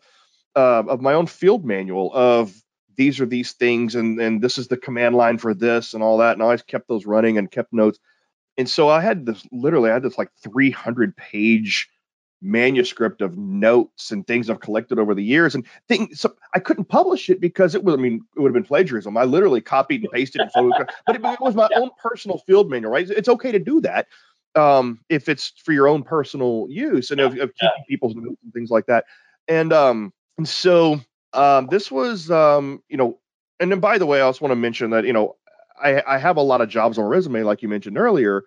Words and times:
uh, 0.58 0.84
of 0.86 1.02
my 1.02 1.14
own 1.14 1.28
field 1.28 1.64
manual 1.64 2.14
of 2.14 2.54
these 2.98 3.22
are 3.22 3.26
these 3.26 3.54
things 3.54 3.96
and 3.96 4.20
and 4.20 4.42
this 4.42 4.58
is 4.58 4.68
the 4.68 4.76
command 4.76 5.16
line 5.16 5.38
for 5.38 5.54
this 5.54 5.94
and 5.94 6.04
all 6.04 6.18
that. 6.18 6.34
And 6.34 6.42
I 6.42 6.46
always 6.46 6.64
kept 6.64 6.90
those 6.90 7.06
running 7.06 7.38
and 7.38 7.50
kept 7.50 7.72
notes. 7.72 8.00
And 8.58 8.68
so 8.70 8.90
I 8.90 9.00
had 9.00 9.26
this 9.26 9.48
literally 9.54 9.90
I 9.90 9.94
had 9.94 10.04
this 10.04 10.18
like 10.18 10.32
300 10.44 11.16
page 11.16 11.90
manuscript 12.42 13.22
of 13.22 13.38
notes 13.38 14.12
and 14.12 14.26
things 14.28 14.50
I've 14.50 14.60
collected 14.60 15.00
over 15.00 15.16
the 15.16 15.24
years 15.24 15.56
and 15.56 15.66
things. 15.88 16.20
So 16.22 16.36
I 16.54 16.60
couldn't 16.60 16.86
publish 16.86 17.30
it 17.30 17.42
because 17.42 17.76
it 17.76 17.84
was, 17.84 17.96
I 17.96 17.98
mean, 17.98 18.22
it 18.36 18.40
would 18.40 18.50
have 18.50 18.54
been 18.54 18.64
plagiarism. 18.64 19.18
I 19.18 19.24
literally 19.24 19.62
copied 19.62 20.04
and 20.04 20.12
pasted 20.12 20.42
and 20.42 20.52
photographed, 20.52 20.94
but 21.06 21.16
it, 21.16 21.26
it 21.26 21.42
was 21.42 21.56
my 21.56 21.68
yeah. 21.72 21.80
own 21.80 21.90
personal 22.02 22.38
field 22.40 22.70
manual, 22.70 22.92
right? 22.92 23.10
It's 23.10 23.30
okay 23.30 23.52
to 23.52 23.60
do 23.60 23.82
that 23.82 24.08
um, 24.56 25.00
if 25.10 25.30
it's 25.30 25.54
for 25.64 25.72
your 25.72 25.88
own 25.88 26.04
personal 26.04 26.68
use 26.70 27.12
and 27.12 27.20
yeah, 27.20 27.28
of, 27.28 27.34
of, 27.34 27.54
keeping 27.56 27.56
yeah. 27.62 27.84
people's 27.88 28.16
notes 28.16 28.42
and 28.44 28.54
things 28.54 28.70
like 28.70 28.88
that. 28.88 29.06
And 29.48 29.72
um, 29.72 30.14
and 30.38 30.48
so 30.48 31.00
um, 31.34 31.68
this 31.68 31.92
was 31.92 32.30
um, 32.32 32.82
you 32.90 32.98
know, 32.98 33.20
and 33.60 33.72
then 33.72 33.80
by 33.80 33.98
the 33.98 34.06
way, 34.06 34.20
I 34.20 34.24
also 34.24 34.44
want 34.44 34.52
to 34.52 34.58
mention 34.58 34.90
that 34.92 35.06
you 35.06 35.14
know 35.14 35.36
I, 35.82 36.02
I 36.06 36.18
have 36.18 36.38
a 36.38 36.42
lot 36.42 36.62
of 36.62 36.70
jobs 36.70 36.98
on 36.98 37.06
my 37.06 37.10
resume, 37.10 37.44
like 37.44 37.62
you 37.62 37.70
mentioned 37.70 37.98
earlier, 37.98 38.44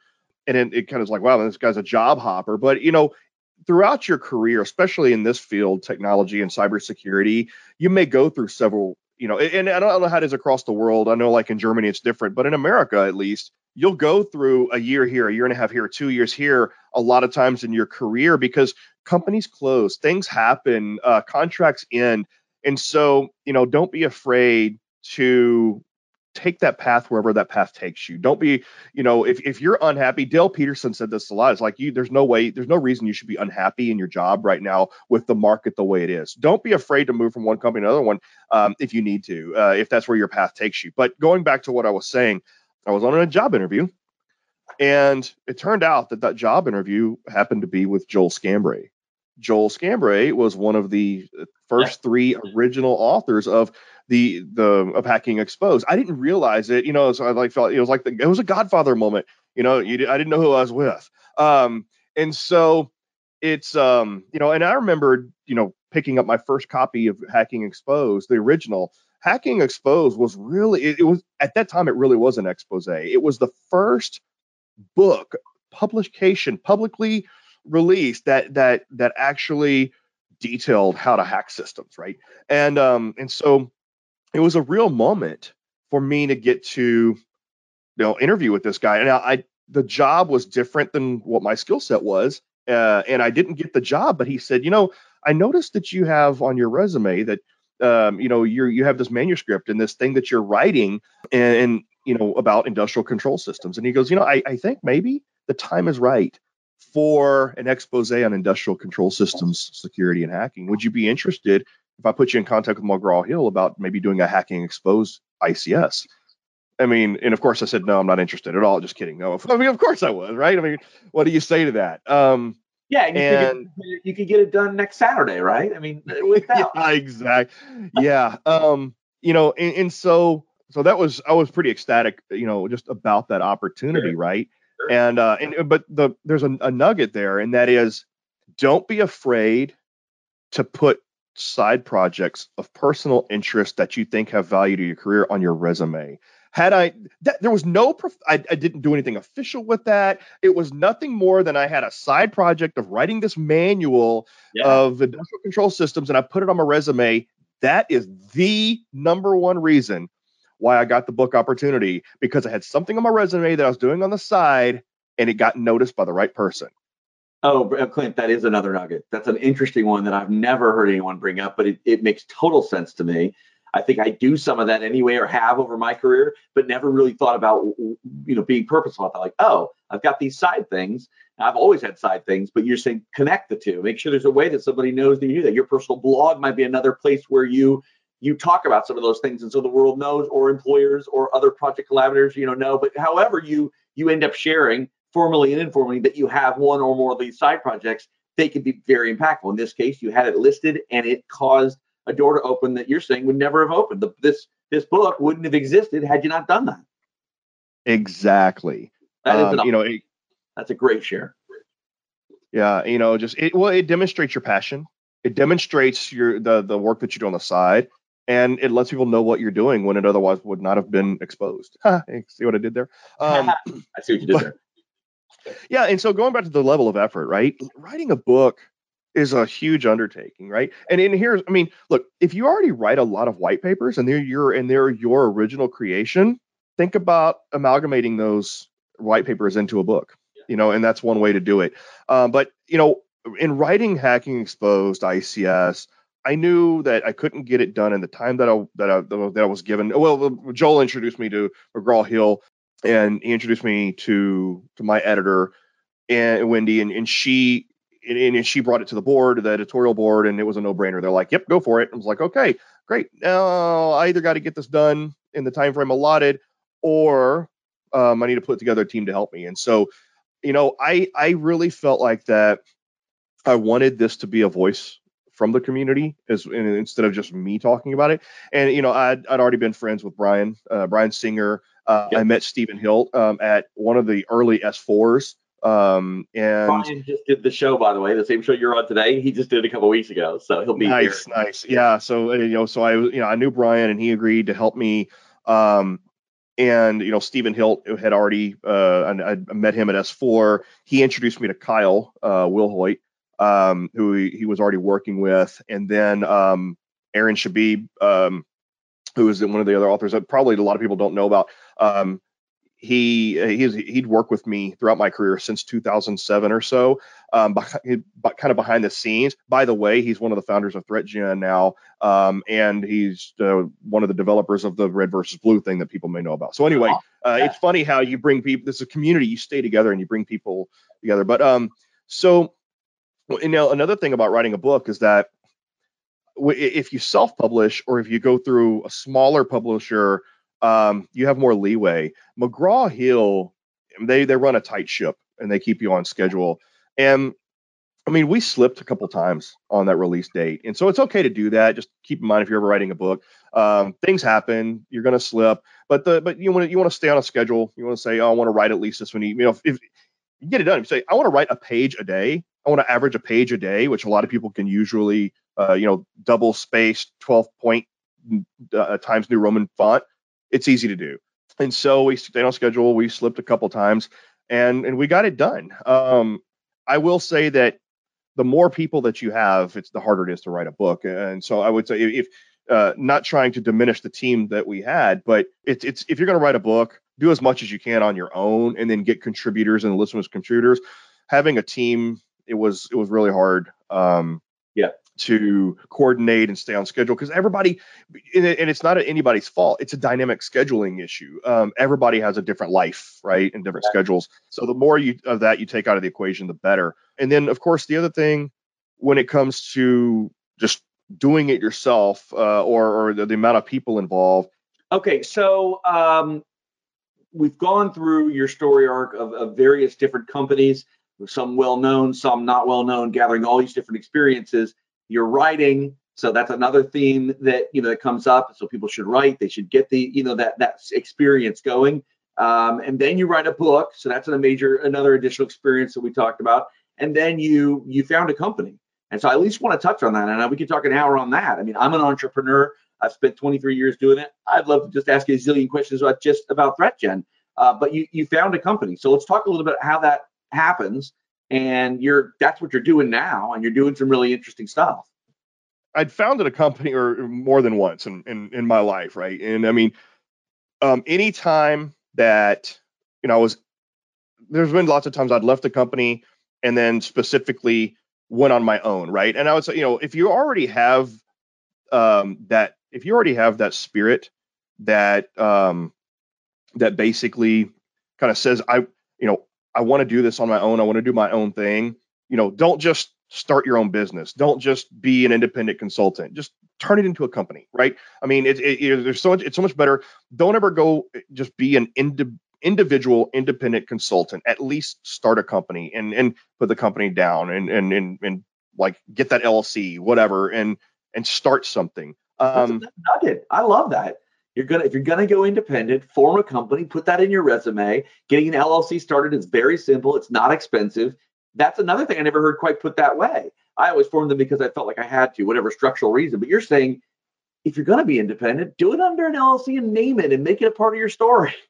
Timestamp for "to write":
358.49-358.71, 361.27-361.49, 380.43-380.67, 386.39-386.55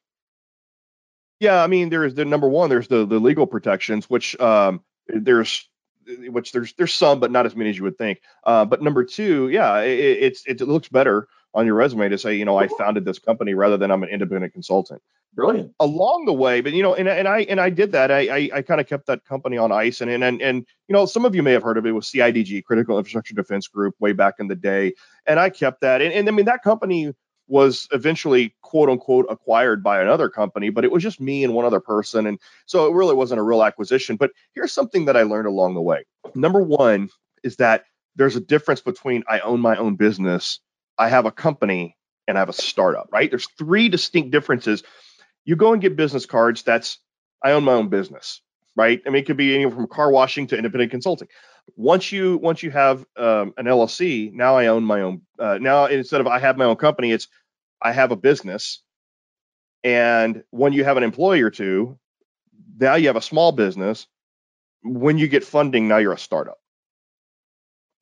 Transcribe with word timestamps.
Yeah, 1.39 1.63
I 1.63 1.65
mean, 1.65 1.89
there's 1.89 2.13
the 2.13 2.23
number 2.23 2.47
one. 2.47 2.69
There's 2.69 2.87
the 2.87 3.03
the 3.03 3.17
legal 3.17 3.47
protections, 3.47 4.07
which 4.07 4.39
um, 4.39 4.83
there's 5.07 5.67
which 6.05 6.51
there's 6.51 6.73
there's 6.73 6.93
some, 6.93 7.19
but 7.19 7.31
not 7.31 7.47
as 7.47 7.55
many 7.55 7.71
as 7.71 7.77
you 7.77 7.83
would 7.83 7.97
think. 7.97 8.21
Uh, 8.43 8.63
but 8.65 8.83
number 8.83 9.03
two, 9.03 9.49
yeah, 9.49 9.79
it, 9.79 9.97
it's 9.97 10.43
it 10.45 10.61
looks 10.61 10.89
better 10.89 11.27
on 11.53 11.65
your 11.65 11.75
resume 11.75 12.09
to 12.09 12.17
say, 12.17 12.35
you 12.35 12.45
know, 12.45 12.57
I 12.57 12.67
founded 12.67 13.05
this 13.05 13.19
company 13.19 13.53
rather 13.53 13.77
than 13.77 13.91
I'm 13.91 14.03
an 14.03 14.09
independent 14.09 14.53
consultant. 14.53 15.01
Brilliant. 15.33 15.73
Along 15.79 16.25
the 16.25 16.33
way, 16.33 16.59
but 16.59 16.73
you 16.73 16.83
know, 16.83 16.93
and, 16.93 17.07
and 17.07 17.25
I 17.25 17.41
and 17.43 17.61
I 17.61 17.69
did 17.69 17.93
that. 17.93 18.11
I 18.11 18.19
I, 18.27 18.49
I 18.55 18.61
kind 18.61 18.81
of 18.81 18.87
kept 18.87 19.05
that 19.07 19.23
company 19.23 19.57
on 19.57 19.71
ice, 19.71 20.01
and, 20.01 20.11
and 20.11 20.23
and 20.23 20.41
and 20.41 20.65
you 20.89 20.93
know, 20.93 21.05
some 21.05 21.23
of 21.23 21.35
you 21.35 21.41
may 21.41 21.53
have 21.53 21.63
heard 21.63 21.77
of 21.77 21.85
it. 21.85 21.91
was 21.91 22.07
CIDG, 22.07 22.65
Critical 22.65 22.97
Infrastructure 22.97 23.33
Defense 23.33 23.67
Group, 23.69 23.95
way 23.99 24.11
back 24.11 24.35
in 24.39 24.49
the 24.49 24.55
day, 24.55 24.93
and 25.25 25.39
I 25.39 25.49
kept 25.49 25.81
that. 25.81 26.01
And, 26.01 26.13
and 26.13 26.27
I 26.27 26.31
mean, 26.31 26.45
that 26.45 26.63
company 26.63 27.13
was 27.47 27.87
eventually 27.93 28.53
quote 28.61 28.89
unquote 28.89 29.25
acquired 29.29 29.81
by 29.81 30.01
another 30.01 30.27
company, 30.27 30.69
but 30.69 30.83
it 30.83 30.91
was 30.91 31.01
just 31.01 31.21
me 31.21 31.45
and 31.45 31.53
one 31.53 31.65
other 31.65 31.79
person, 31.79 32.27
and 32.27 32.37
so 32.65 32.87
it 32.87 32.93
really 32.93 33.15
wasn't 33.15 33.39
a 33.39 33.43
real 33.43 33.63
acquisition. 33.63 34.17
But 34.17 34.31
here's 34.53 34.73
something 34.73 35.05
that 35.05 35.15
I 35.15 35.23
learned 35.23 35.47
along 35.47 35.75
the 35.75 35.81
way. 35.81 36.03
Number 36.35 36.61
one 36.61 37.09
is 37.41 37.55
that 37.55 37.85
there's 38.17 38.35
a 38.35 38.41
difference 38.41 38.81
between 38.81 39.23
I 39.29 39.39
own 39.39 39.61
my 39.61 39.77
own 39.77 39.95
business 39.95 40.59
I 41.01 41.09
have 41.09 41.25
a 41.25 41.31
company 41.31 41.97
and 42.27 42.37
I 42.37 42.41
have 42.41 42.49
a 42.49 42.53
startup, 42.53 43.09
right? 43.11 43.27
There's 43.27 43.47
three 43.57 43.89
distinct 43.89 44.29
differences. 44.29 44.83
You 45.45 45.55
go 45.55 45.73
and 45.73 45.81
get 45.81 45.95
business 45.95 46.27
cards, 46.27 46.61
that's 46.61 46.99
I 47.43 47.53
own 47.53 47.63
my 47.63 47.73
own 47.73 47.89
business, 47.89 48.39
right? 48.75 49.01
I 49.03 49.09
mean, 49.09 49.23
it 49.23 49.25
could 49.25 49.35
be 49.35 49.55
anything 49.55 49.75
from 49.75 49.87
car 49.87 50.11
washing 50.11 50.45
to 50.47 50.55
independent 50.55 50.91
consulting. 50.91 51.27
Once 51.75 52.11
you 52.11 52.37
once 52.37 52.61
you 52.61 52.69
have 52.69 53.03
um, 53.17 53.51
an 53.57 53.65
LLC, 53.65 54.31
now 54.31 54.55
I 54.57 54.67
own 54.67 54.83
my 54.83 55.01
own. 55.01 55.23
Uh, 55.39 55.57
now 55.59 55.85
instead 55.85 56.21
of 56.21 56.27
I 56.27 56.37
have 56.37 56.55
my 56.55 56.65
own 56.65 56.75
company, 56.75 57.11
it's 57.11 57.27
I 57.81 57.93
have 57.93 58.11
a 58.11 58.15
business. 58.15 58.83
And 59.83 60.43
when 60.51 60.71
you 60.71 60.83
have 60.83 60.97
an 60.97 61.03
employee 61.03 61.41
or 61.41 61.49
two, 61.49 61.97
now 62.79 62.93
you 62.93 63.07
have 63.07 63.15
a 63.15 63.21
small 63.21 63.51
business. 63.51 64.05
When 64.83 65.17
you 65.17 65.27
get 65.27 65.43
funding, 65.43 65.87
now 65.87 65.97
you're 65.97 66.13
a 66.13 66.19
startup. 66.19 66.59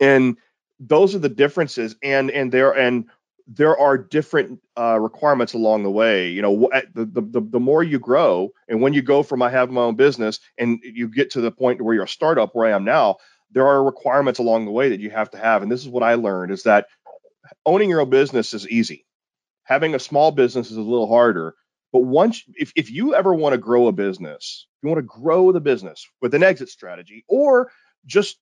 And 0.01 0.35
those 0.79 1.15
are 1.15 1.19
the 1.19 1.29
differences 1.29 1.95
and 2.03 2.31
and 2.31 2.51
there 2.51 2.71
and 2.71 3.05
there 3.47 3.77
are 3.77 3.97
different 3.97 4.61
uh, 4.77 4.99
requirements 4.99 5.53
along 5.53 5.83
the 5.83 5.89
way. 5.91 6.29
You 6.29 6.41
know, 6.41 6.69
the, 6.93 7.05
the 7.05 7.41
the 7.41 7.59
more 7.59 7.83
you 7.83 7.99
grow, 7.99 8.51
and 8.67 8.81
when 8.81 8.93
you 8.93 9.01
go 9.01 9.23
from 9.23 9.41
I 9.41 9.49
have 9.49 9.71
my 9.71 9.81
own 9.81 9.95
business, 9.95 10.39
and 10.57 10.79
you 10.83 11.09
get 11.09 11.31
to 11.31 11.41
the 11.41 11.51
point 11.51 11.81
where 11.81 11.95
you're 11.95 12.03
a 12.03 12.07
startup, 12.07 12.51
where 12.53 12.67
I 12.67 12.75
am 12.75 12.85
now, 12.85 13.17
there 13.51 13.67
are 13.67 13.83
requirements 13.83 14.39
along 14.39 14.65
the 14.65 14.71
way 14.71 14.89
that 14.89 14.99
you 14.99 15.09
have 15.09 15.31
to 15.31 15.37
have. 15.39 15.63
And 15.63 15.71
this 15.71 15.81
is 15.81 15.89
what 15.89 16.03
I 16.03 16.15
learned: 16.15 16.51
is 16.51 16.63
that 16.63 16.87
owning 17.65 17.89
your 17.89 18.01
own 18.01 18.09
business 18.09 18.53
is 18.53 18.69
easy. 18.69 19.05
Having 19.63 19.95
a 19.95 19.99
small 19.99 20.31
business 20.31 20.71
is 20.71 20.77
a 20.77 20.81
little 20.81 21.07
harder. 21.07 21.55
But 21.93 22.01
once, 22.01 22.43
if 22.55 22.73
if 22.75 22.91
you 22.91 23.15
ever 23.15 23.33
want 23.33 23.53
to 23.53 23.57
grow 23.59 23.87
a 23.87 23.91
business, 23.91 24.67
you 24.83 24.89
want 24.89 24.99
to 24.99 25.21
grow 25.21 25.51
the 25.51 25.61
business 25.61 26.07
with 26.21 26.35
an 26.35 26.43
exit 26.43 26.69
strategy, 26.69 27.25
or 27.27 27.71
just 28.05 28.37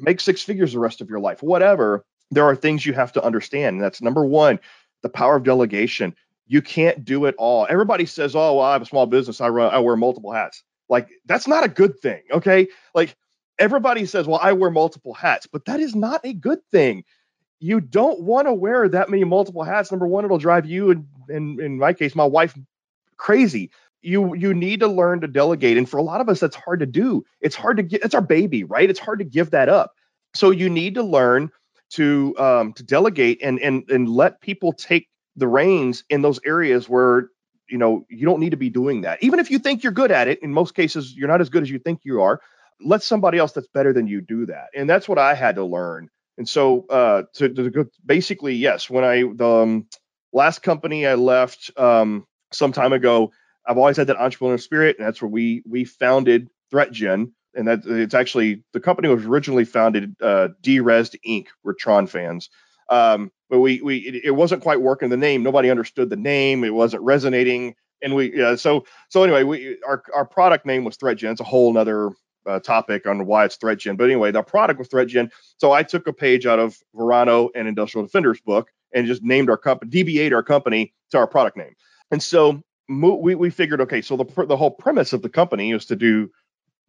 make 0.00 0.20
six 0.20 0.42
figures 0.42 0.72
the 0.72 0.78
rest 0.78 1.00
of 1.00 1.08
your 1.08 1.20
life, 1.20 1.42
whatever, 1.42 2.04
there 2.30 2.44
are 2.44 2.56
things 2.56 2.86
you 2.86 2.92
have 2.92 3.12
to 3.12 3.24
understand. 3.24 3.74
And 3.74 3.82
that's 3.82 4.02
number 4.02 4.24
one, 4.24 4.58
the 5.02 5.08
power 5.08 5.36
of 5.36 5.44
delegation. 5.44 6.14
You 6.46 6.62
can't 6.62 7.04
do 7.04 7.24
it 7.26 7.34
all. 7.38 7.66
Everybody 7.68 8.04
says, 8.06 8.34
"Oh, 8.34 8.56
well, 8.56 8.60
I 8.60 8.72
have 8.72 8.82
a 8.82 8.86
small 8.86 9.06
business. 9.06 9.40
I 9.40 9.48
run. 9.48 9.72
I 9.72 9.78
wear 9.78 9.96
multiple 9.96 10.32
hats." 10.32 10.62
Like 10.88 11.08
that's 11.26 11.48
not 11.48 11.64
a 11.64 11.68
good 11.68 11.98
thing. 12.00 12.22
Okay, 12.30 12.68
like 12.94 13.16
everybody 13.58 14.04
says, 14.06 14.26
"Well, 14.26 14.40
I 14.42 14.52
wear 14.52 14.70
multiple 14.70 15.14
hats," 15.14 15.46
but 15.46 15.64
that 15.66 15.80
is 15.80 15.94
not 15.94 16.20
a 16.24 16.32
good 16.32 16.58
thing. 16.70 17.04
You 17.60 17.80
don't 17.80 18.20
want 18.20 18.48
to 18.48 18.52
wear 18.52 18.88
that 18.88 19.08
many 19.08 19.24
multiple 19.24 19.62
hats. 19.62 19.92
Number 19.92 20.06
one, 20.06 20.24
it'll 20.24 20.38
drive 20.38 20.66
you 20.66 20.90
and, 20.90 21.06
and 21.28 21.60
in 21.60 21.78
my 21.78 21.92
case, 21.92 22.14
my 22.14 22.24
wife 22.24 22.58
crazy 23.16 23.70
you 24.02 24.34
you 24.34 24.54
need 24.54 24.80
to 24.80 24.88
learn 24.88 25.20
to 25.20 25.28
delegate 25.28 25.76
and 25.76 25.88
for 25.88 25.96
a 25.96 26.02
lot 26.02 26.20
of 26.20 26.28
us 26.28 26.40
that's 26.40 26.56
hard 26.56 26.80
to 26.80 26.86
do. 26.86 27.24
It's 27.40 27.56
hard 27.56 27.78
to 27.78 27.82
get 27.82 28.04
it's 28.04 28.14
our 28.14 28.22
baby 28.22 28.64
right? 28.64 28.88
It's 28.88 29.00
hard 29.00 29.20
to 29.20 29.24
give 29.24 29.50
that 29.50 29.68
up. 29.68 29.92
So 30.34 30.50
you 30.50 30.68
need 30.68 30.94
to 30.94 31.02
learn 31.02 31.50
to 31.90 32.34
um, 32.38 32.72
to 32.74 32.82
delegate 32.82 33.42
and 33.42 33.60
and 33.60 33.88
and 33.90 34.08
let 34.08 34.40
people 34.40 34.72
take 34.72 35.08
the 35.36 35.48
reins 35.48 36.04
in 36.10 36.22
those 36.22 36.40
areas 36.44 36.88
where 36.88 37.28
you 37.68 37.78
know 37.78 38.04
you 38.10 38.26
don't 38.26 38.40
need 38.40 38.50
to 38.50 38.56
be 38.56 38.70
doing 38.70 39.02
that. 39.02 39.22
Even 39.22 39.38
if 39.38 39.50
you 39.50 39.58
think 39.58 39.82
you're 39.82 39.92
good 39.92 40.10
at 40.10 40.28
it 40.28 40.42
in 40.42 40.52
most 40.52 40.74
cases 40.74 41.14
you're 41.16 41.28
not 41.28 41.40
as 41.40 41.48
good 41.48 41.62
as 41.62 41.70
you 41.70 41.78
think 41.78 42.00
you 42.04 42.22
are 42.22 42.40
let 42.84 43.02
somebody 43.02 43.38
else 43.38 43.52
that's 43.52 43.68
better 43.68 43.92
than 43.92 44.08
you 44.08 44.20
do 44.20 44.46
that. 44.46 44.66
And 44.74 44.88
that's 44.90 45.08
what 45.08 45.18
i 45.18 45.34
had 45.34 45.56
to 45.56 45.64
learn. 45.64 46.08
And 46.38 46.48
so 46.48 46.86
uh 46.88 47.22
to, 47.34 47.48
to 47.50 47.90
basically 48.04 48.54
yes 48.54 48.90
when 48.90 49.04
i 49.04 49.22
the 49.22 49.48
um, 49.48 49.86
last 50.32 50.62
company 50.62 51.06
i 51.06 51.14
left 51.14 51.70
um 51.76 52.26
some 52.52 52.72
time 52.72 52.92
ago 52.92 53.30
I've 53.66 53.78
always 53.78 53.96
had 53.96 54.08
that 54.08 54.16
entrepreneurial 54.16 54.60
spirit, 54.60 54.98
and 54.98 55.06
that's 55.06 55.22
where 55.22 55.28
we 55.28 55.62
we 55.68 55.84
founded 55.84 56.48
ThreatGen. 56.72 57.32
And 57.54 57.68
that 57.68 57.84
it's 57.84 58.14
actually 58.14 58.64
the 58.72 58.80
company 58.80 59.08
was 59.08 59.26
originally 59.26 59.66
founded 59.66 60.16
uh, 60.22 60.48
Derezzed 60.62 61.16
Inc. 61.26 61.48
We're 61.62 61.74
Tron 61.74 62.06
fans, 62.06 62.48
um, 62.88 63.30
but 63.50 63.60
we 63.60 63.82
we 63.82 63.98
it, 63.98 64.24
it, 64.24 64.30
wasn't 64.30 64.62
quite 64.62 64.80
working. 64.80 65.10
The 65.10 65.18
name 65.18 65.42
nobody 65.42 65.70
understood 65.70 66.08
the 66.08 66.16
name. 66.16 66.64
It 66.64 66.72
wasn't 66.72 67.02
resonating, 67.02 67.74
and 68.00 68.14
we. 68.14 68.56
So 68.56 68.86
so 69.10 69.22
anyway, 69.22 69.42
we 69.42 69.78
our 69.86 70.02
our 70.14 70.24
product 70.24 70.64
name 70.64 70.84
was 70.84 70.96
ThreatGen. 70.96 71.32
It's 71.32 71.42
a 71.42 71.44
whole 71.44 71.76
other 71.76 72.12
uh, 72.46 72.60
topic 72.60 73.06
on 73.06 73.26
why 73.26 73.44
it's 73.44 73.56
ThreatGen. 73.56 73.96
But 73.96 74.04
anyway, 74.04 74.30
the 74.30 74.42
product 74.42 74.78
was 74.78 74.88
ThreatGen. 74.88 75.30
So 75.58 75.72
I 75.72 75.82
took 75.82 76.06
a 76.06 76.12
page 76.12 76.46
out 76.46 76.58
of 76.58 76.78
Verano 76.94 77.50
and 77.54 77.68
Industrial 77.68 78.04
Defenders 78.04 78.40
book 78.40 78.70
and 78.94 79.06
just 79.06 79.22
named 79.22 79.50
our 79.50 79.56
company, 79.56 79.90
DBA'd 79.90 80.32
our 80.32 80.42
company 80.42 80.92
to 81.10 81.18
our 81.18 81.26
product 81.26 81.56
name. 81.56 81.74
And 82.10 82.22
so 82.22 82.62
we, 82.88 83.34
we 83.34 83.50
figured, 83.50 83.82
okay, 83.82 84.02
so 84.02 84.16
the, 84.16 84.46
the 84.46 84.56
whole 84.56 84.70
premise 84.70 85.12
of 85.12 85.22
the 85.22 85.28
company 85.28 85.72
is 85.72 85.86
to 85.86 85.96
do 85.96 86.30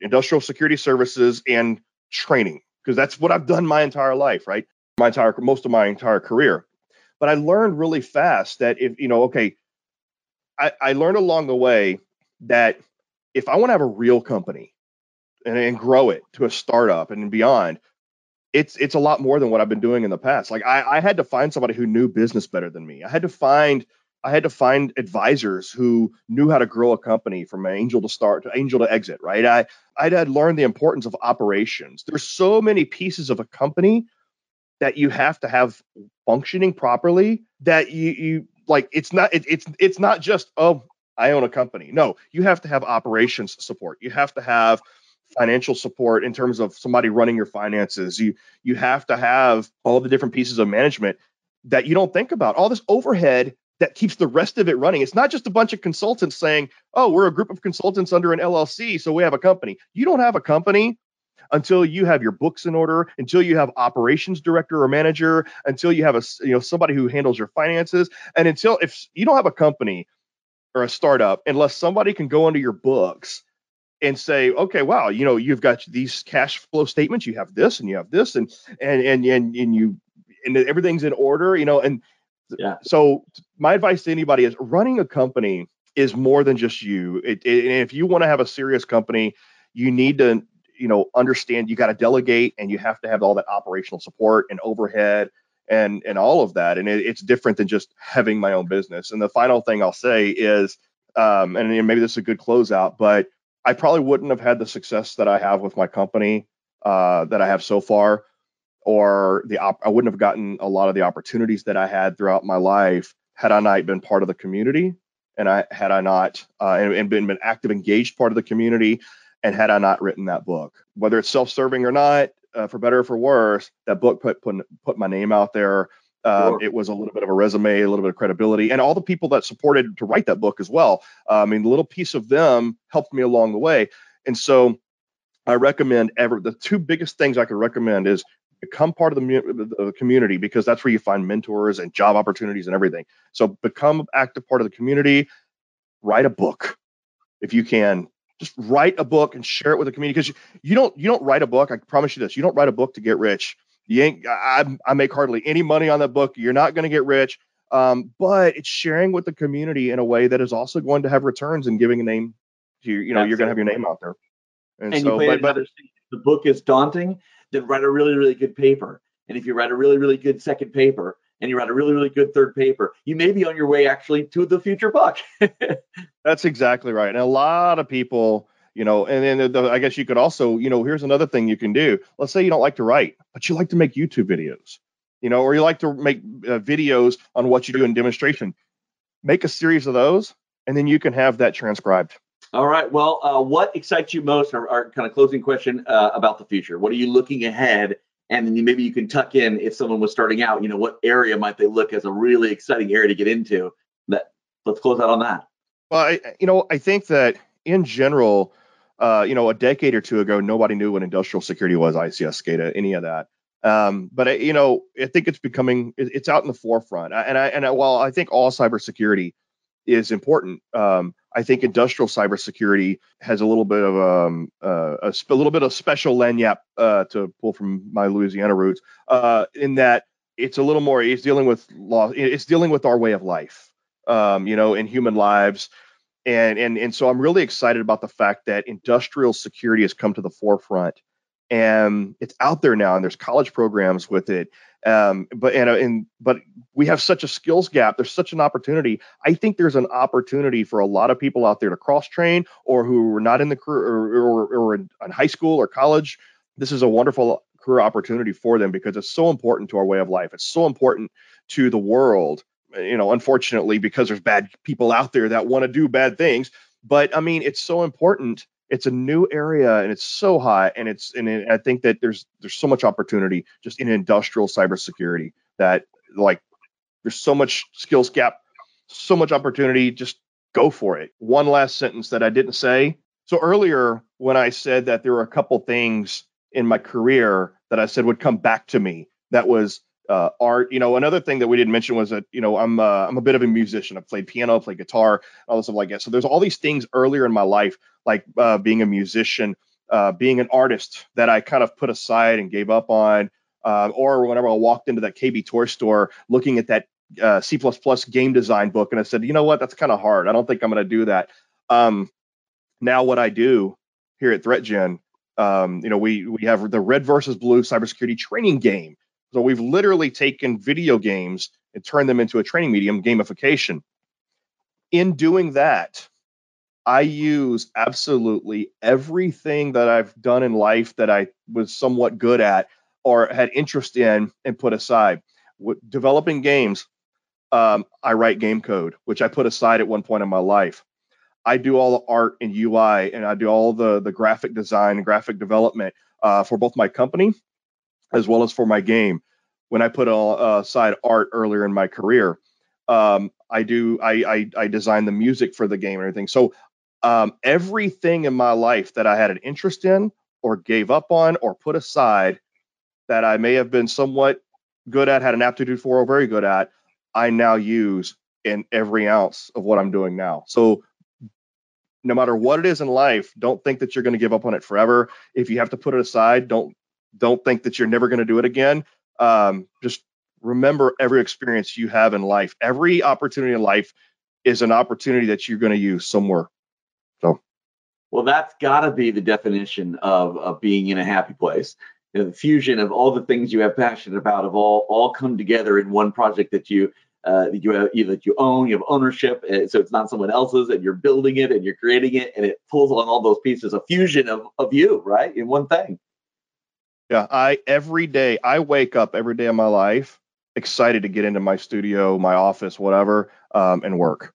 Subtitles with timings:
[0.02, 1.80] industrial security services and
[2.12, 4.66] training because that's what I've done my entire life, right?
[5.00, 6.66] My entire, most of my entire career.
[7.20, 9.56] But I learned really fast that if, you know, okay,
[10.60, 12.00] I, I learned along the way
[12.42, 12.80] that
[13.34, 14.74] if I want to have a real company,
[15.46, 17.80] and, and grow it to a startup and beyond,
[18.52, 20.52] it's it's a lot more than what I've been doing in the past.
[20.52, 23.04] Like I, I had to find somebody who knew business better than me.
[23.04, 23.86] I had to find
[24.24, 28.02] I had to find advisors who knew how to grow a company from an angel
[28.02, 29.46] to start to angel to exit, right?
[29.46, 29.66] I
[29.98, 32.04] I had learned the importance of operations.
[32.08, 34.06] There's so many pieces of a company
[34.80, 35.82] that you have to have
[36.26, 40.84] functioning properly that you you like it's not it, it's it's not just oh
[41.18, 41.92] I own a company.
[41.92, 44.00] No, you have to have operations support.
[44.02, 44.82] You have to have
[45.38, 48.20] financial support in terms of somebody running your finances.
[48.20, 51.18] You you have to have all the different pieces of management
[51.66, 52.56] that you don't think about.
[52.56, 55.02] All this overhead that keeps the rest of it running.
[55.02, 58.34] It's not just a bunch of consultants saying, "Oh, we're a group of consultants under
[58.34, 60.98] an LLC, so we have a company." You don't have a company
[61.52, 65.92] until you have your books in order, until you have operations director or manager, until
[65.92, 69.36] you have a you know somebody who handles your finances, and until if you don't
[69.36, 70.08] have a company
[70.76, 73.44] or a startup unless somebody can go under your books
[74.02, 77.80] and say, okay, wow, you know, you've got these cash flow statements, you have this
[77.80, 78.52] and you have this, and
[78.82, 79.98] and and and, and you
[80.46, 82.02] and everything's in order, you know, and
[82.58, 82.76] yeah.
[82.84, 83.26] So
[83.58, 87.18] my advice to anybody is running a company is more than just you.
[87.24, 89.34] It, it, if you want to have a serious company,
[89.74, 90.44] you need to,
[90.78, 94.00] you know, understand you got to delegate and you have to have all that operational
[94.00, 95.30] support and overhead
[95.70, 96.78] and and all of that.
[96.78, 99.12] And it, it's different than just having my own business.
[99.12, 100.78] And the final thing I'll say is,
[101.16, 103.28] um, and maybe this is a good closeout, but
[103.66, 106.48] I probably wouldn't have had the success that I have with my company
[106.86, 108.26] uh, that I have so far,
[108.86, 112.18] or the op- I wouldn't have gotten a lot of the opportunities that I had
[112.18, 114.96] throughout my life had I not been part of the community,
[115.38, 118.44] and I had I not uh, and, and been an active, engaged part of the
[118.44, 119.02] community,
[119.42, 123.00] and had I not written that book, whether it's self-serving or not, uh, for better
[123.00, 124.56] or for worse, that book put put
[124.86, 125.90] put my name out there.
[126.26, 126.64] Um, sure.
[126.64, 128.94] It was a little bit of a resume, a little bit of credibility, and all
[128.94, 131.04] the people that supported to write that book as well.
[131.30, 133.90] Uh, I mean, a little piece of them helped me along the way,
[134.26, 134.80] and so
[135.46, 138.24] I recommend ever the two biggest things I could recommend is
[138.64, 142.66] become part of the, the, community because that's where you find mentors and job opportunities
[142.66, 143.06] and everything.
[143.34, 145.28] So become an active part of the community.
[146.02, 146.78] Write a book
[147.42, 148.08] if you can.
[148.40, 151.10] Just write a book and share it with the community because you, you don't you
[151.10, 151.72] don't write a book.
[151.72, 152.38] I promise you this.
[152.38, 153.58] You don't write a book to get rich.
[153.86, 154.26] You ain't.
[154.26, 156.36] I, I make hardly any money on that book.
[156.38, 157.38] You're not going to get rich.
[157.72, 161.10] Um, but it's sharing with the community in a way that is also going to
[161.10, 162.34] have returns and giving a name
[162.84, 163.00] to you.
[163.00, 163.30] You know, Absolutely.
[163.30, 164.16] you're going to have your name out there.
[164.80, 165.58] And, and so, but, but
[166.12, 167.20] the book is daunting.
[167.54, 169.02] Then write a really, really good paper.
[169.30, 171.94] And if you write a really, really good second paper, and you write a really,
[171.94, 175.18] really good third paper, you may be on your way actually to the future book.
[176.26, 177.10] That's exactly right.
[177.10, 180.58] And a lot of people you know and then the, i guess you could also
[180.58, 183.16] you know here's another thing you can do let's say you don't like to write
[183.34, 184.80] but you like to make youtube videos
[185.22, 188.54] you know or you like to make uh, videos on what you do in demonstration
[189.24, 190.34] make a series of those
[190.66, 192.18] and then you can have that transcribed
[192.52, 194.54] all right well uh, what excites you most?
[194.54, 196.78] Our, our kind of closing question uh, about the future.
[196.80, 197.98] What are you looking ahead?
[198.30, 201.00] And then maybe you can tuck in if someone was starting out you know what
[201.04, 203.72] area might they look as a really exciting area to get into?
[204.08, 204.32] That
[204.66, 205.48] let's close out on that.
[205.92, 208.54] Well I, you know i think that in general
[209.00, 212.42] uh, you know, a decade or two ago, nobody knew what industrial security was, ICS,
[212.42, 213.28] SCADA, any of that.
[213.64, 217.14] Um, but I, you know, I think it's becoming it's out in the forefront.
[217.14, 219.34] And I and I, while I think all cybersecurity
[219.86, 225.14] is important, um, I think industrial cybersecurity has a little bit of um, uh, a,
[225.30, 229.76] a, little bit of special lagniappe uh, to pull from my Louisiana roots, uh, in
[229.76, 230.04] that
[230.38, 231.02] it's a little more.
[231.02, 232.12] It's dealing with law.
[232.16, 233.72] It's dealing with our way of life,
[234.08, 235.70] um, you know, in human lives
[236.26, 240.14] and and and so I'm really excited about the fact that industrial security has come
[240.14, 240.96] to the forefront,
[241.50, 244.50] and it's out there now, and there's college programs with it.
[244.86, 246.38] Um, but and, and but
[246.74, 247.98] we have such a skills gap.
[247.98, 249.00] There's such an opportunity.
[249.26, 252.46] I think there's an opportunity for a lot of people out there to cross train,
[252.66, 255.68] or who are not in the career or, or, or in, in high school or
[255.68, 256.20] college.
[256.58, 260.00] This is a wonderful career opportunity for them because it's so important to our way
[260.00, 260.34] of life.
[260.34, 261.12] It's so important
[261.50, 262.44] to the world
[262.78, 266.52] you know, unfortunately, because there's bad people out there that want to do bad things.
[266.84, 268.46] But I mean, it's so important.
[268.74, 270.74] It's a new area and it's so hot.
[270.76, 274.48] And it's and it, I think that there's there's so much opportunity just in industrial
[274.48, 276.42] cybersecurity that like
[277.04, 278.40] there's so much skills gap,
[278.88, 279.92] so much opportunity.
[279.92, 280.18] Just
[280.54, 281.12] go for it.
[281.20, 282.98] One last sentence that I didn't say.
[283.26, 287.80] So earlier when I said that there were a couple things in my career that
[287.80, 290.72] I said would come back to me, that was uh, art.
[290.72, 293.18] You know, another thing that we didn't mention was that you know I'm uh, I'm
[293.18, 293.98] a bit of a musician.
[293.98, 296.02] I've played piano, played guitar, all this stuff like that.
[296.02, 299.56] So there's all these things earlier in my life, like uh, being a musician,
[299.90, 303.30] uh, being an artist, that I kind of put aside and gave up on.
[303.66, 306.88] Uh, or whenever I walked into that KB toy store, looking at that
[307.22, 307.58] uh, C++
[308.12, 310.28] game design book, and I said, you know what, that's kind of hard.
[310.28, 311.30] I don't think I'm going to do that.
[311.70, 312.10] Um,
[312.82, 313.78] now what I do
[314.20, 315.00] here at ThreatGen
[315.38, 318.98] Um, you know, we we have the red versus blue cybersecurity training game.
[319.34, 323.82] So we've literally taken video games and turned them into a training medium, gamification.
[324.92, 326.08] In doing that,
[326.86, 332.68] I use absolutely everything that I've done in life that I was somewhat good at
[333.04, 335.24] or had interest in and put aside.
[335.58, 336.86] With developing games,
[337.52, 340.84] um, I write game code, which I put aside at one point in my life.
[341.44, 344.98] I do all the art and UI, and I do all the the graphic design
[344.98, 347.34] and graphic development uh, for both my company
[348.14, 349.22] as well as for my game.
[349.70, 352.40] When I put uh, aside art earlier in my career,
[352.88, 356.28] um, I do I, I I design the music for the game and everything.
[356.28, 356.54] So
[357.02, 360.12] um, everything in my life that I had an interest in
[360.42, 362.40] or gave up on or put aside
[363.08, 364.42] that I may have been somewhat
[364.90, 366.70] good at, had an aptitude for, or very good at,
[367.14, 370.44] I now use in every ounce of what I'm doing now.
[370.48, 370.84] So
[372.04, 374.46] no matter what it is in life, don't think that you're going to give up
[374.46, 375.10] on it forever.
[375.34, 376.76] If you have to put it aside, don't
[377.18, 378.86] don't think that you're never going to do it again.
[379.20, 380.04] Um, just
[380.42, 382.56] remember every experience you have in life.
[382.62, 383.94] Every opportunity in life
[384.44, 386.50] is an opportunity that you're going to use somewhere.
[387.22, 387.40] So,
[388.12, 391.76] well, that's got to be the definition of, of being in a happy place.
[392.14, 395.14] You know, the fusion of all the things you have passion about have all all
[395.14, 396.92] come together in one project that you
[397.24, 400.70] uh, that you have that you own, you have ownership, so it's not someone else's,
[400.70, 403.74] and you're building it and you're creating it, and it pulls on all those pieces,
[403.74, 405.98] a fusion of of you, right, in one thing.
[407.14, 410.20] Yeah, I every day I wake up every day of my life
[410.56, 414.34] excited to get into my studio, my office, whatever, um, and work.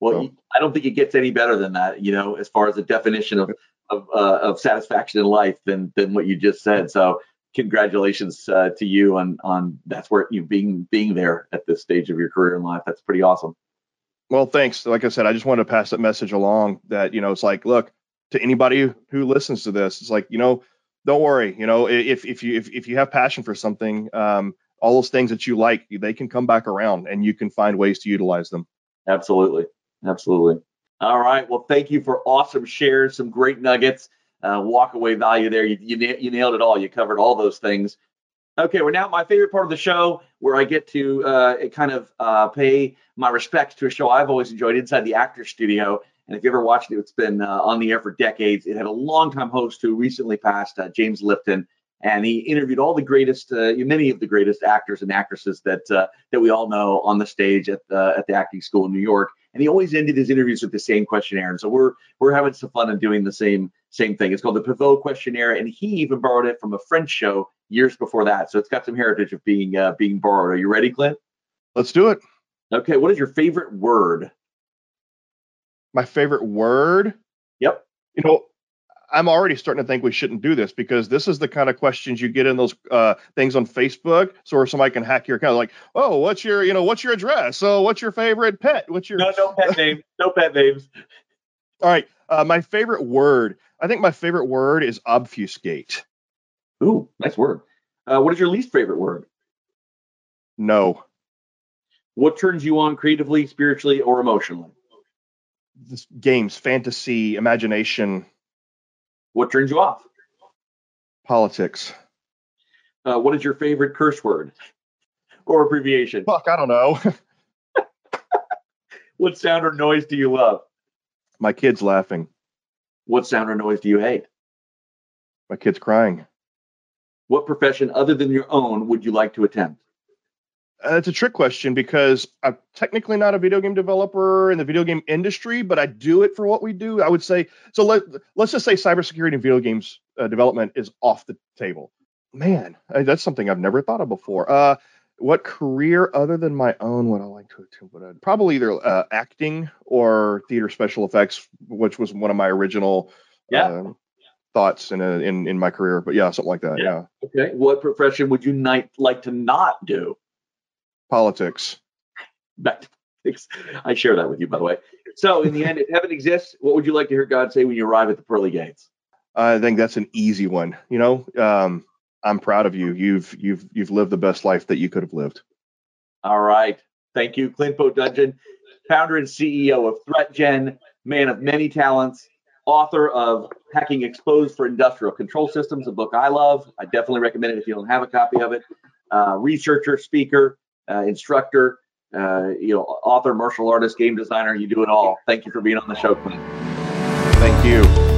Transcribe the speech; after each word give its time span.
Well, 0.00 0.24
so. 0.24 0.32
I 0.54 0.58
don't 0.58 0.74
think 0.74 0.84
it 0.84 0.90
gets 0.90 1.14
any 1.14 1.30
better 1.30 1.56
than 1.56 1.72
that, 1.72 2.04
you 2.04 2.12
know, 2.12 2.34
as 2.34 2.46
far 2.50 2.68
as 2.68 2.74
the 2.74 2.82
definition 2.82 3.38
of 3.38 3.50
of, 3.88 4.06
uh, 4.14 4.38
of 4.42 4.60
satisfaction 4.60 5.20
in 5.20 5.26
life 5.26 5.56
than 5.64 5.94
than 5.96 6.12
what 6.12 6.26
you 6.26 6.36
just 6.36 6.62
said. 6.62 6.90
So, 6.90 7.22
congratulations 7.56 8.46
uh, 8.50 8.68
to 8.76 8.84
you 8.84 9.16
on 9.16 9.38
on 9.42 9.78
that's 9.86 10.10
where 10.10 10.26
you 10.30 10.42
being 10.42 10.86
being 10.90 11.14
there 11.14 11.48
at 11.52 11.64
this 11.66 11.80
stage 11.80 12.10
of 12.10 12.18
your 12.18 12.28
career 12.28 12.54
in 12.54 12.62
life. 12.62 12.82
That's 12.84 13.00
pretty 13.00 13.22
awesome. 13.22 13.56
Well, 14.28 14.44
thanks. 14.44 14.84
Like 14.84 15.04
I 15.04 15.08
said, 15.08 15.24
I 15.24 15.32
just 15.32 15.46
wanted 15.46 15.64
to 15.64 15.70
pass 15.70 15.88
that 15.88 16.00
message 16.00 16.32
along 16.32 16.80
that 16.88 17.14
you 17.14 17.22
know 17.22 17.32
it's 17.32 17.42
like, 17.42 17.64
look 17.64 17.90
to 18.32 18.42
anybody 18.42 18.92
who 19.08 19.24
listens 19.24 19.64
to 19.64 19.72
this, 19.72 20.02
it's 20.02 20.10
like 20.10 20.26
you 20.28 20.36
know, 20.36 20.62
don't 21.06 21.22
worry. 21.22 21.54
You 21.58 21.66
know, 21.66 21.88
if 21.88 22.24
if 22.24 22.42
you 22.42 22.56
if 22.56 22.70
if 22.70 22.88
you 22.88 22.96
have 22.96 23.10
passion 23.10 23.42
for 23.42 23.54
something, 23.54 24.08
um, 24.12 24.54
all 24.80 24.94
those 24.94 25.08
things 25.08 25.30
that 25.30 25.46
you 25.46 25.56
like, 25.56 25.86
they 25.90 26.12
can 26.12 26.28
come 26.28 26.46
back 26.46 26.66
around, 26.66 27.08
and 27.08 27.24
you 27.24 27.34
can 27.34 27.50
find 27.50 27.78
ways 27.78 27.98
to 28.00 28.08
utilize 28.08 28.50
them. 28.50 28.66
Absolutely. 29.08 29.66
Absolutely. 30.06 30.62
All 31.00 31.18
right. 31.18 31.48
Well, 31.48 31.64
thank 31.68 31.90
you 31.90 32.02
for 32.02 32.22
awesome 32.26 32.64
shares, 32.64 33.16
some 33.16 33.30
great 33.30 33.60
nuggets, 33.60 34.08
uh, 34.42 34.60
walk 34.62 34.94
away 34.94 35.14
value 35.14 35.48
there. 35.48 35.64
You, 35.64 35.78
you, 35.80 36.16
you, 36.18 36.30
nailed 36.30 36.54
it 36.54 36.60
all. 36.60 36.78
You 36.78 36.88
covered 36.88 37.18
all 37.18 37.34
those 37.34 37.58
things. 37.58 37.96
Okay, 38.58 38.82
we're 38.82 38.90
now 38.90 39.08
my 39.08 39.24
favorite 39.24 39.50
part 39.50 39.64
of 39.64 39.70
the 39.70 39.76
show 39.76 40.22
where 40.40 40.56
I 40.56 40.64
get 40.64 40.86
to 40.88 41.24
uh, 41.24 41.68
kind 41.68 41.90
of 41.90 42.12
uh, 42.18 42.48
pay 42.48 42.96
my 43.16 43.30
respects 43.30 43.76
to 43.76 43.86
a 43.86 43.90
show 43.90 44.10
I've 44.10 44.28
always 44.28 44.50
enjoyed 44.50 44.76
inside 44.76 45.04
the 45.04 45.14
actor 45.14 45.44
studio. 45.44 46.00
And 46.30 46.38
if 46.38 46.44
you 46.44 46.50
ever 46.50 46.62
watched 46.62 46.92
it, 46.92 46.98
it's 46.98 47.12
been 47.12 47.42
uh, 47.42 47.60
on 47.60 47.80
the 47.80 47.90
air 47.90 48.00
for 48.00 48.12
decades. 48.12 48.66
It 48.66 48.76
had 48.76 48.86
a 48.86 48.90
longtime 48.90 49.50
host 49.50 49.82
who 49.82 49.96
recently 49.96 50.36
passed, 50.38 50.78
uh, 50.78 50.88
James 50.88 51.20
Lipton 51.22 51.66
and 52.02 52.24
he 52.24 52.38
interviewed 52.38 52.78
all 52.78 52.94
the 52.94 53.02
greatest, 53.02 53.52
uh, 53.52 53.72
many 53.76 54.10
of 54.10 54.20
the 54.20 54.26
greatest 54.26 54.62
actors 54.62 55.02
and 55.02 55.12
actresses 55.12 55.60
that 55.62 55.90
uh, 55.90 56.06
that 56.32 56.40
we 56.40 56.50
all 56.50 56.68
know 56.68 57.00
on 57.00 57.18
the 57.18 57.26
stage 57.26 57.68
at 57.68 57.80
the 57.88 58.14
at 58.16 58.26
the 58.26 58.32
acting 58.32 58.60
school 58.60 58.86
in 58.86 58.92
New 58.92 59.00
York. 59.00 59.30
And 59.52 59.60
he 59.60 59.68
always 59.68 59.94
ended 59.94 60.16
his 60.16 60.30
interviews 60.30 60.62
with 60.62 60.72
the 60.72 60.78
same 60.78 61.04
questionnaire. 61.04 61.50
And 61.50 61.60
so 61.60 61.68
we're 61.68 61.92
we're 62.18 62.32
having 62.32 62.52
some 62.52 62.70
fun 62.70 62.90
and 62.90 63.00
doing 63.00 63.24
the 63.24 63.32
same 63.32 63.70
same 63.90 64.16
thing. 64.16 64.32
It's 64.32 64.40
called 64.40 64.56
the 64.56 64.62
Pivot 64.62 65.00
questionnaire, 65.00 65.54
and 65.54 65.68
he 65.68 65.88
even 65.88 66.20
borrowed 66.20 66.46
it 66.46 66.58
from 66.60 66.72
a 66.72 66.78
French 66.88 67.10
show 67.10 67.50
years 67.68 67.96
before 67.96 68.24
that. 68.24 68.50
So 68.50 68.58
it's 68.58 68.68
got 68.68 68.86
some 68.86 68.96
heritage 68.96 69.32
of 69.32 69.44
being 69.44 69.76
uh, 69.76 69.92
being 69.98 70.20
borrowed. 70.20 70.54
Are 70.54 70.58
you 70.58 70.68
ready, 70.68 70.90
Clint? 70.90 71.18
Let's 71.74 71.92
do 71.92 72.08
it. 72.08 72.18
Okay. 72.72 72.96
What 72.96 73.10
is 73.10 73.18
your 73.18 73.28
favorite 73.28 73.74
word? 73.74 74.30
My 75.92 76.04
favorite 76.04 76.44
word. 76.44 77.14
Yep. 77.60 77.84
You 78.14 78.22
know, 78.24 78.44
I'm 79.12 79.28
already 79.28 79.56
starting 79.56 79.82
to 79.82 79.86
think 79.86 80.02
we 80.02 80.12
shouldn't 80.12 80.40
do 80.40 80.54
this 80.54 80.72
because 80.72 81.08
this 81.08 81.26
is 81.26 81.38
the 81.38 81.48
kind 81.48 81.68
of 81.68 81.78
questions 81.78 82.20
you 82.20 82.28
get 82.28 82.46
in 82.46 82.56
those 82.56 82.74
uh, 82.90 83.14
things 83.34 83.56
on 83.56 83.66
Facebook, 83.66 84.34
so 84.44 84.56
where 84.56 84.66
somebody 84.66 84.92
can 84.92 85.02
hack 85.02 85.26
your 85.26 85.36
account. 85.36 85.56
Like, 85.56 85.72
oh, 85.94 86.18
what's 86.18 86.44
your, 86.44 86.62
you 86.62 86.72
know, 86.72 86.84
what's 86.84 87.02
your 87.02 87.12
address? 87.12 87.56
So, 87.56 87.82
what's 87.82 88.00
your 88.00 88.12
favorite 88.12 88.60
pet? 88.60 88.84
What's 88.88 89.10
your 89.10 89.18
no, 89.18 89.32
no 89.36 89.52
pet 89.58 89.76
names, 89.76 90.02
no 90.18 90.30
pet 90.30 90.54
names. 90.54 90.88
All 91.82 91.88
right, 91.90 92.06
uh, 92.28 92.44
my 92.44 92.60
favorite 92.60 93.04
word. 93.04 93.58
I 93.80 93.88
think 93.88 94.00
my 94.00 94.10
favorite 94.10 94.46
word 94.46 94.84
is 94.84 95.00
obfuscate. 95.06 96.04
Ooh, 96.82 97.08
nice 97.18 97.36
word. 97.36 97.62
Uh, 98.06 98.20
what 98.20 98.32
is 98.32 98.40
your 98.40 98.48
least 98.48 98.70
favorite 98.72 98.98
word? 98.98 99.26
No. 100.58 101.04
What 102.14 102.38
turns 102.38 102.64
you 102.64 102.78
on 102.80 102.96
creatively, 102.96 103.46
spiritually, 103.46 104.02
or 104.02 104.20
emotionally? 104.20 104.70
This 105.88 106.06
games, 106.20 106.56
fantasy, 106.56 107.36
imagination 107.36 108.26
what 109.32 109.52
turns 109.52 109.70
you 109.70 109.78
off? 109.78 110.02
Politics. 111.26 111.92
Uh, 113.04 113.18
what 113.18 113.34
is 113.34 113.44
your 113.44 113.54
favorite 113.54 113.94
curse 113.94 114.22
word 114.24 114.52
or 115.46 115.62
abbreviation? 115.62 116.24
Fuck, 116.24 116.48
I 116.48 116.56
don't 116.56 116.68
know. 116.68 116.98
what 119.16 119.38
sound 119.38 119.64
or 119.64 119.72
noise 119.72 120.06
do 120.06 120.16
you 120.16 120.32
love? 120.32 120.62
My 121.38 121.52
kids 121.52 121.80
laughing. 121.80 122.28
What 123.06 123.26
sound 123.26 123.50
or 123.50 123.54
noise 123.54 123.80
do 123.80 123.88
you 123.88 123.98
hate? 123.98 124.24
My 125.48 125.56
kids 125.56 125.78
crying. 125.78 126.26
What 127.28 127.46
profession 127.46 127.90
other 127.94 128.14
than 128.14 128.30
your 128.30 128.46
own 128.50 128.88
would 128.88 129.04
you 129.04 129.12
like 129.12 129.34
to 129.34 129.44
attempt? 129.44 129.80
Uh, 130.84 130.96
it's 130.96 131.08
a 131.08 131.12
trick 131.12 131.32
question 131.32 131.74
because 131.74 132.26
I'm 132.42 132.56
technically 132.74 133.16
not 133.16 133.34
a 133.34 133.38
video 133.38 133.60
game 133.60 133.74
developer 133.74 134.50
in 134.50 134.58
the 134.58 134.64
video 134.64 134.82
game 134.84 135.02
industry, 135.06 135.62
but 135.62 135.78
I 135.78 135.86
do 135.86 136.22
it 136.22 136.34
for 136.36 136.46
what 136.46 136.62
we 136.62 136.72
do. 136.72 137.02
I 137.02 137.08
would 137.08 137.22
say 137.22 137.48
so. 137.72 137.84
Let 137.84 138.02
let's 138.34 138.52
just 138.52 138.64
say 138.64 138.74
cybersecurity 138.74 139.34
and 139.34 139.42
video 139.42 139.60
games 139.60 140.00
uh, 140.18 140.28
development 140.28 140.72
is 140.76 140.90
off 141.00 141.26
the 141.26 141.36
table. 141.58 141.92
Man, 142.32 142.76
I, 142.88 143.02
that's 143.02 143.22
something 143.22 143.50
I've 143.50 143.58
never 143.58 143.82
thought 143.82 144.00
of 144.00 144.08
before. 144.08 144.50
Uh, 144.50 144.76
what 145.18 145.44
career 145.44 146.10
other 146.14 146.38
than 146.38 146.54
my 146.54 146.74
own 146.80 147.10
would 147.10 147.20
I 147.20 147.24
like 147.24 147.50
to 147.50 147.64
attempt? 147.64 148.22
Probably 148.22 148.54
either 148.54 148.72
uh, 148.72 149.04
acting 149.12 149.68
or 149.84 150.42
theater 150.48 150.70
special 150.70 151.04
effects, 151.04 151.46
which 151.68 151.98
was 151.98 152.14
one 152.14 152.30
of 152.30 152.36
my 152.36 152.48
original 152.48 153.12
yeah. 153.50 153.66
Uh, 153.66 153.92
thoughts 154.54 154.92
in, 154.92 155.00
a, 155.00 155.18
in 155.18 155.46
in 155.46 155.58
my 155.58 155.70
career. 155.70 156.00
But 156.00 156.14
yeah, 156.14 156.30
something 156.30 156.48
like 156.48 156.62
that. 156.62 156.78
Yeah. 156.78 157.04
yeah. 157.34 157.44
Okay. 157.44 157.54
What 157.54 157.82
profession 157.82 158.30
would 158.30 158.44
you 158.44 158.54
not 158.54 158.88
like 158.96 159.22
to 159.22 159.30
not 159.30 159.84
do? 159.84 160.16
Politics. 161.10 161.78
Back 162.58 162.82
to 162.82 162.88
politics. 163.24 163.48
I 163.84 163.94
share 163.94 164.16
that 164.16 164.30
with 164.30 164.40
you, 164.40 164.46
by 164.46 164.58
the 164.58 164.64
way. 164.64 164.76
So, 165.16 165.42
in 165.42 165.52
the 165.52 165.64
end, 165.64 165.78
if 165.78 165.88
heaven 165.92 166.12
exists, 166.12 166.56
what 166.60 166.74
would 166.74 166.86
you 166.86 166.92
like 166.92 167.08
to 167.08 167.14
hear 167.14 167.26
God 167.26 167.52
say 167.52 167.64
when 167.64 167.76
you 167.76 167.86
arrive 167.86 168.10
at 168.10 168.16
the 168.16 168.22
pearly 168.22 168.50
gates? 168.50 168.90
I 169.34 169.58
think 169.58 169.76
that's 169.76 169.96
an 169.96 170.08
easy 170.12 170.46
one. 170.46 170.76
You 170.88 170.98
know, 170.98 171.26
um, 171.36 171.84
I'm 172.22 172.38
proud 172.38 172.66
of 172.66 172.74
you. 172.74 172.92
You've 172.92 173.34
you've 173.38 173.66
you've 173.72 173.90
lived 173.90 174.10
the 174.10 174.16
best 174.16 174.44
life 174.44 174.66
that 174.68 174.78
you 174.78 174.88
could 174.88 175.02
have 175.02 175.12
lived. 175.12 175.42
All 176.22 176.40
right. 176.40 176.78
Thank 177.14 177.36
you, 177.36 177.50
Clint 177.50 177.76
Bodungen, 177.76 178.34
founder 178.88 179.16
and 179.16 179.26
CEO 179.26 179.88
of 179.88 179.96
ThreatGen, 180.06 180.78
man 181.04 181.28
of 181.28 181.40
many 181.40 181.68
talents, 181.68 182.28
author 182.66 183.08
of 183.08 183.50
Hacking 183.74 184.02
Exposed 184.02 184.56
for 184.56 184.66
Industrial 184.66 185.12
Control 185.12 185.48
Systems, 185.48 185.88
a 185.88 185.92
book 185.92 186.10
I 186.14 186.28
love. 186.28 186.70
I 186.78 186.84
definitely 186.84 187.20
recommend 187.20 187.54
it 187.54 187.58
if 187.58 187.66
you 187.66 187.74
don't 187.74 187.88
have 187.88 188.02
a 188.02 188.06
copy 188.06 188.40
of 188.40 188.52
it. 188.52 188.62
Uh, 189.10 189.34
researcher, 189.36 189.98
speaker, 189.98 190.58
uh, 190.90 191.04
instructor, 191.04 191.78
uh, 192.14 192.48
you 192.60 192.74
know, 192.74 192.82
author, 192.82 193.34
martial 193.34 193.68
artist, 193.68 193.96
game 193.96 194.16
designer. 194.16 194.54
You 194.54 194.66
do 194.66 194.82
it 194.82 194.88
all. 194.88 195.16
Thank 195.26 195.46
you 195.46 195.52
for 195.52 195.60
being 195.60 195.78
on 195.78 195.88
the 195.88 195.94
show, 195.94 196.14
Clint. 196.14 196.40
Thank 197.36 197.64
you. 197.64 198.09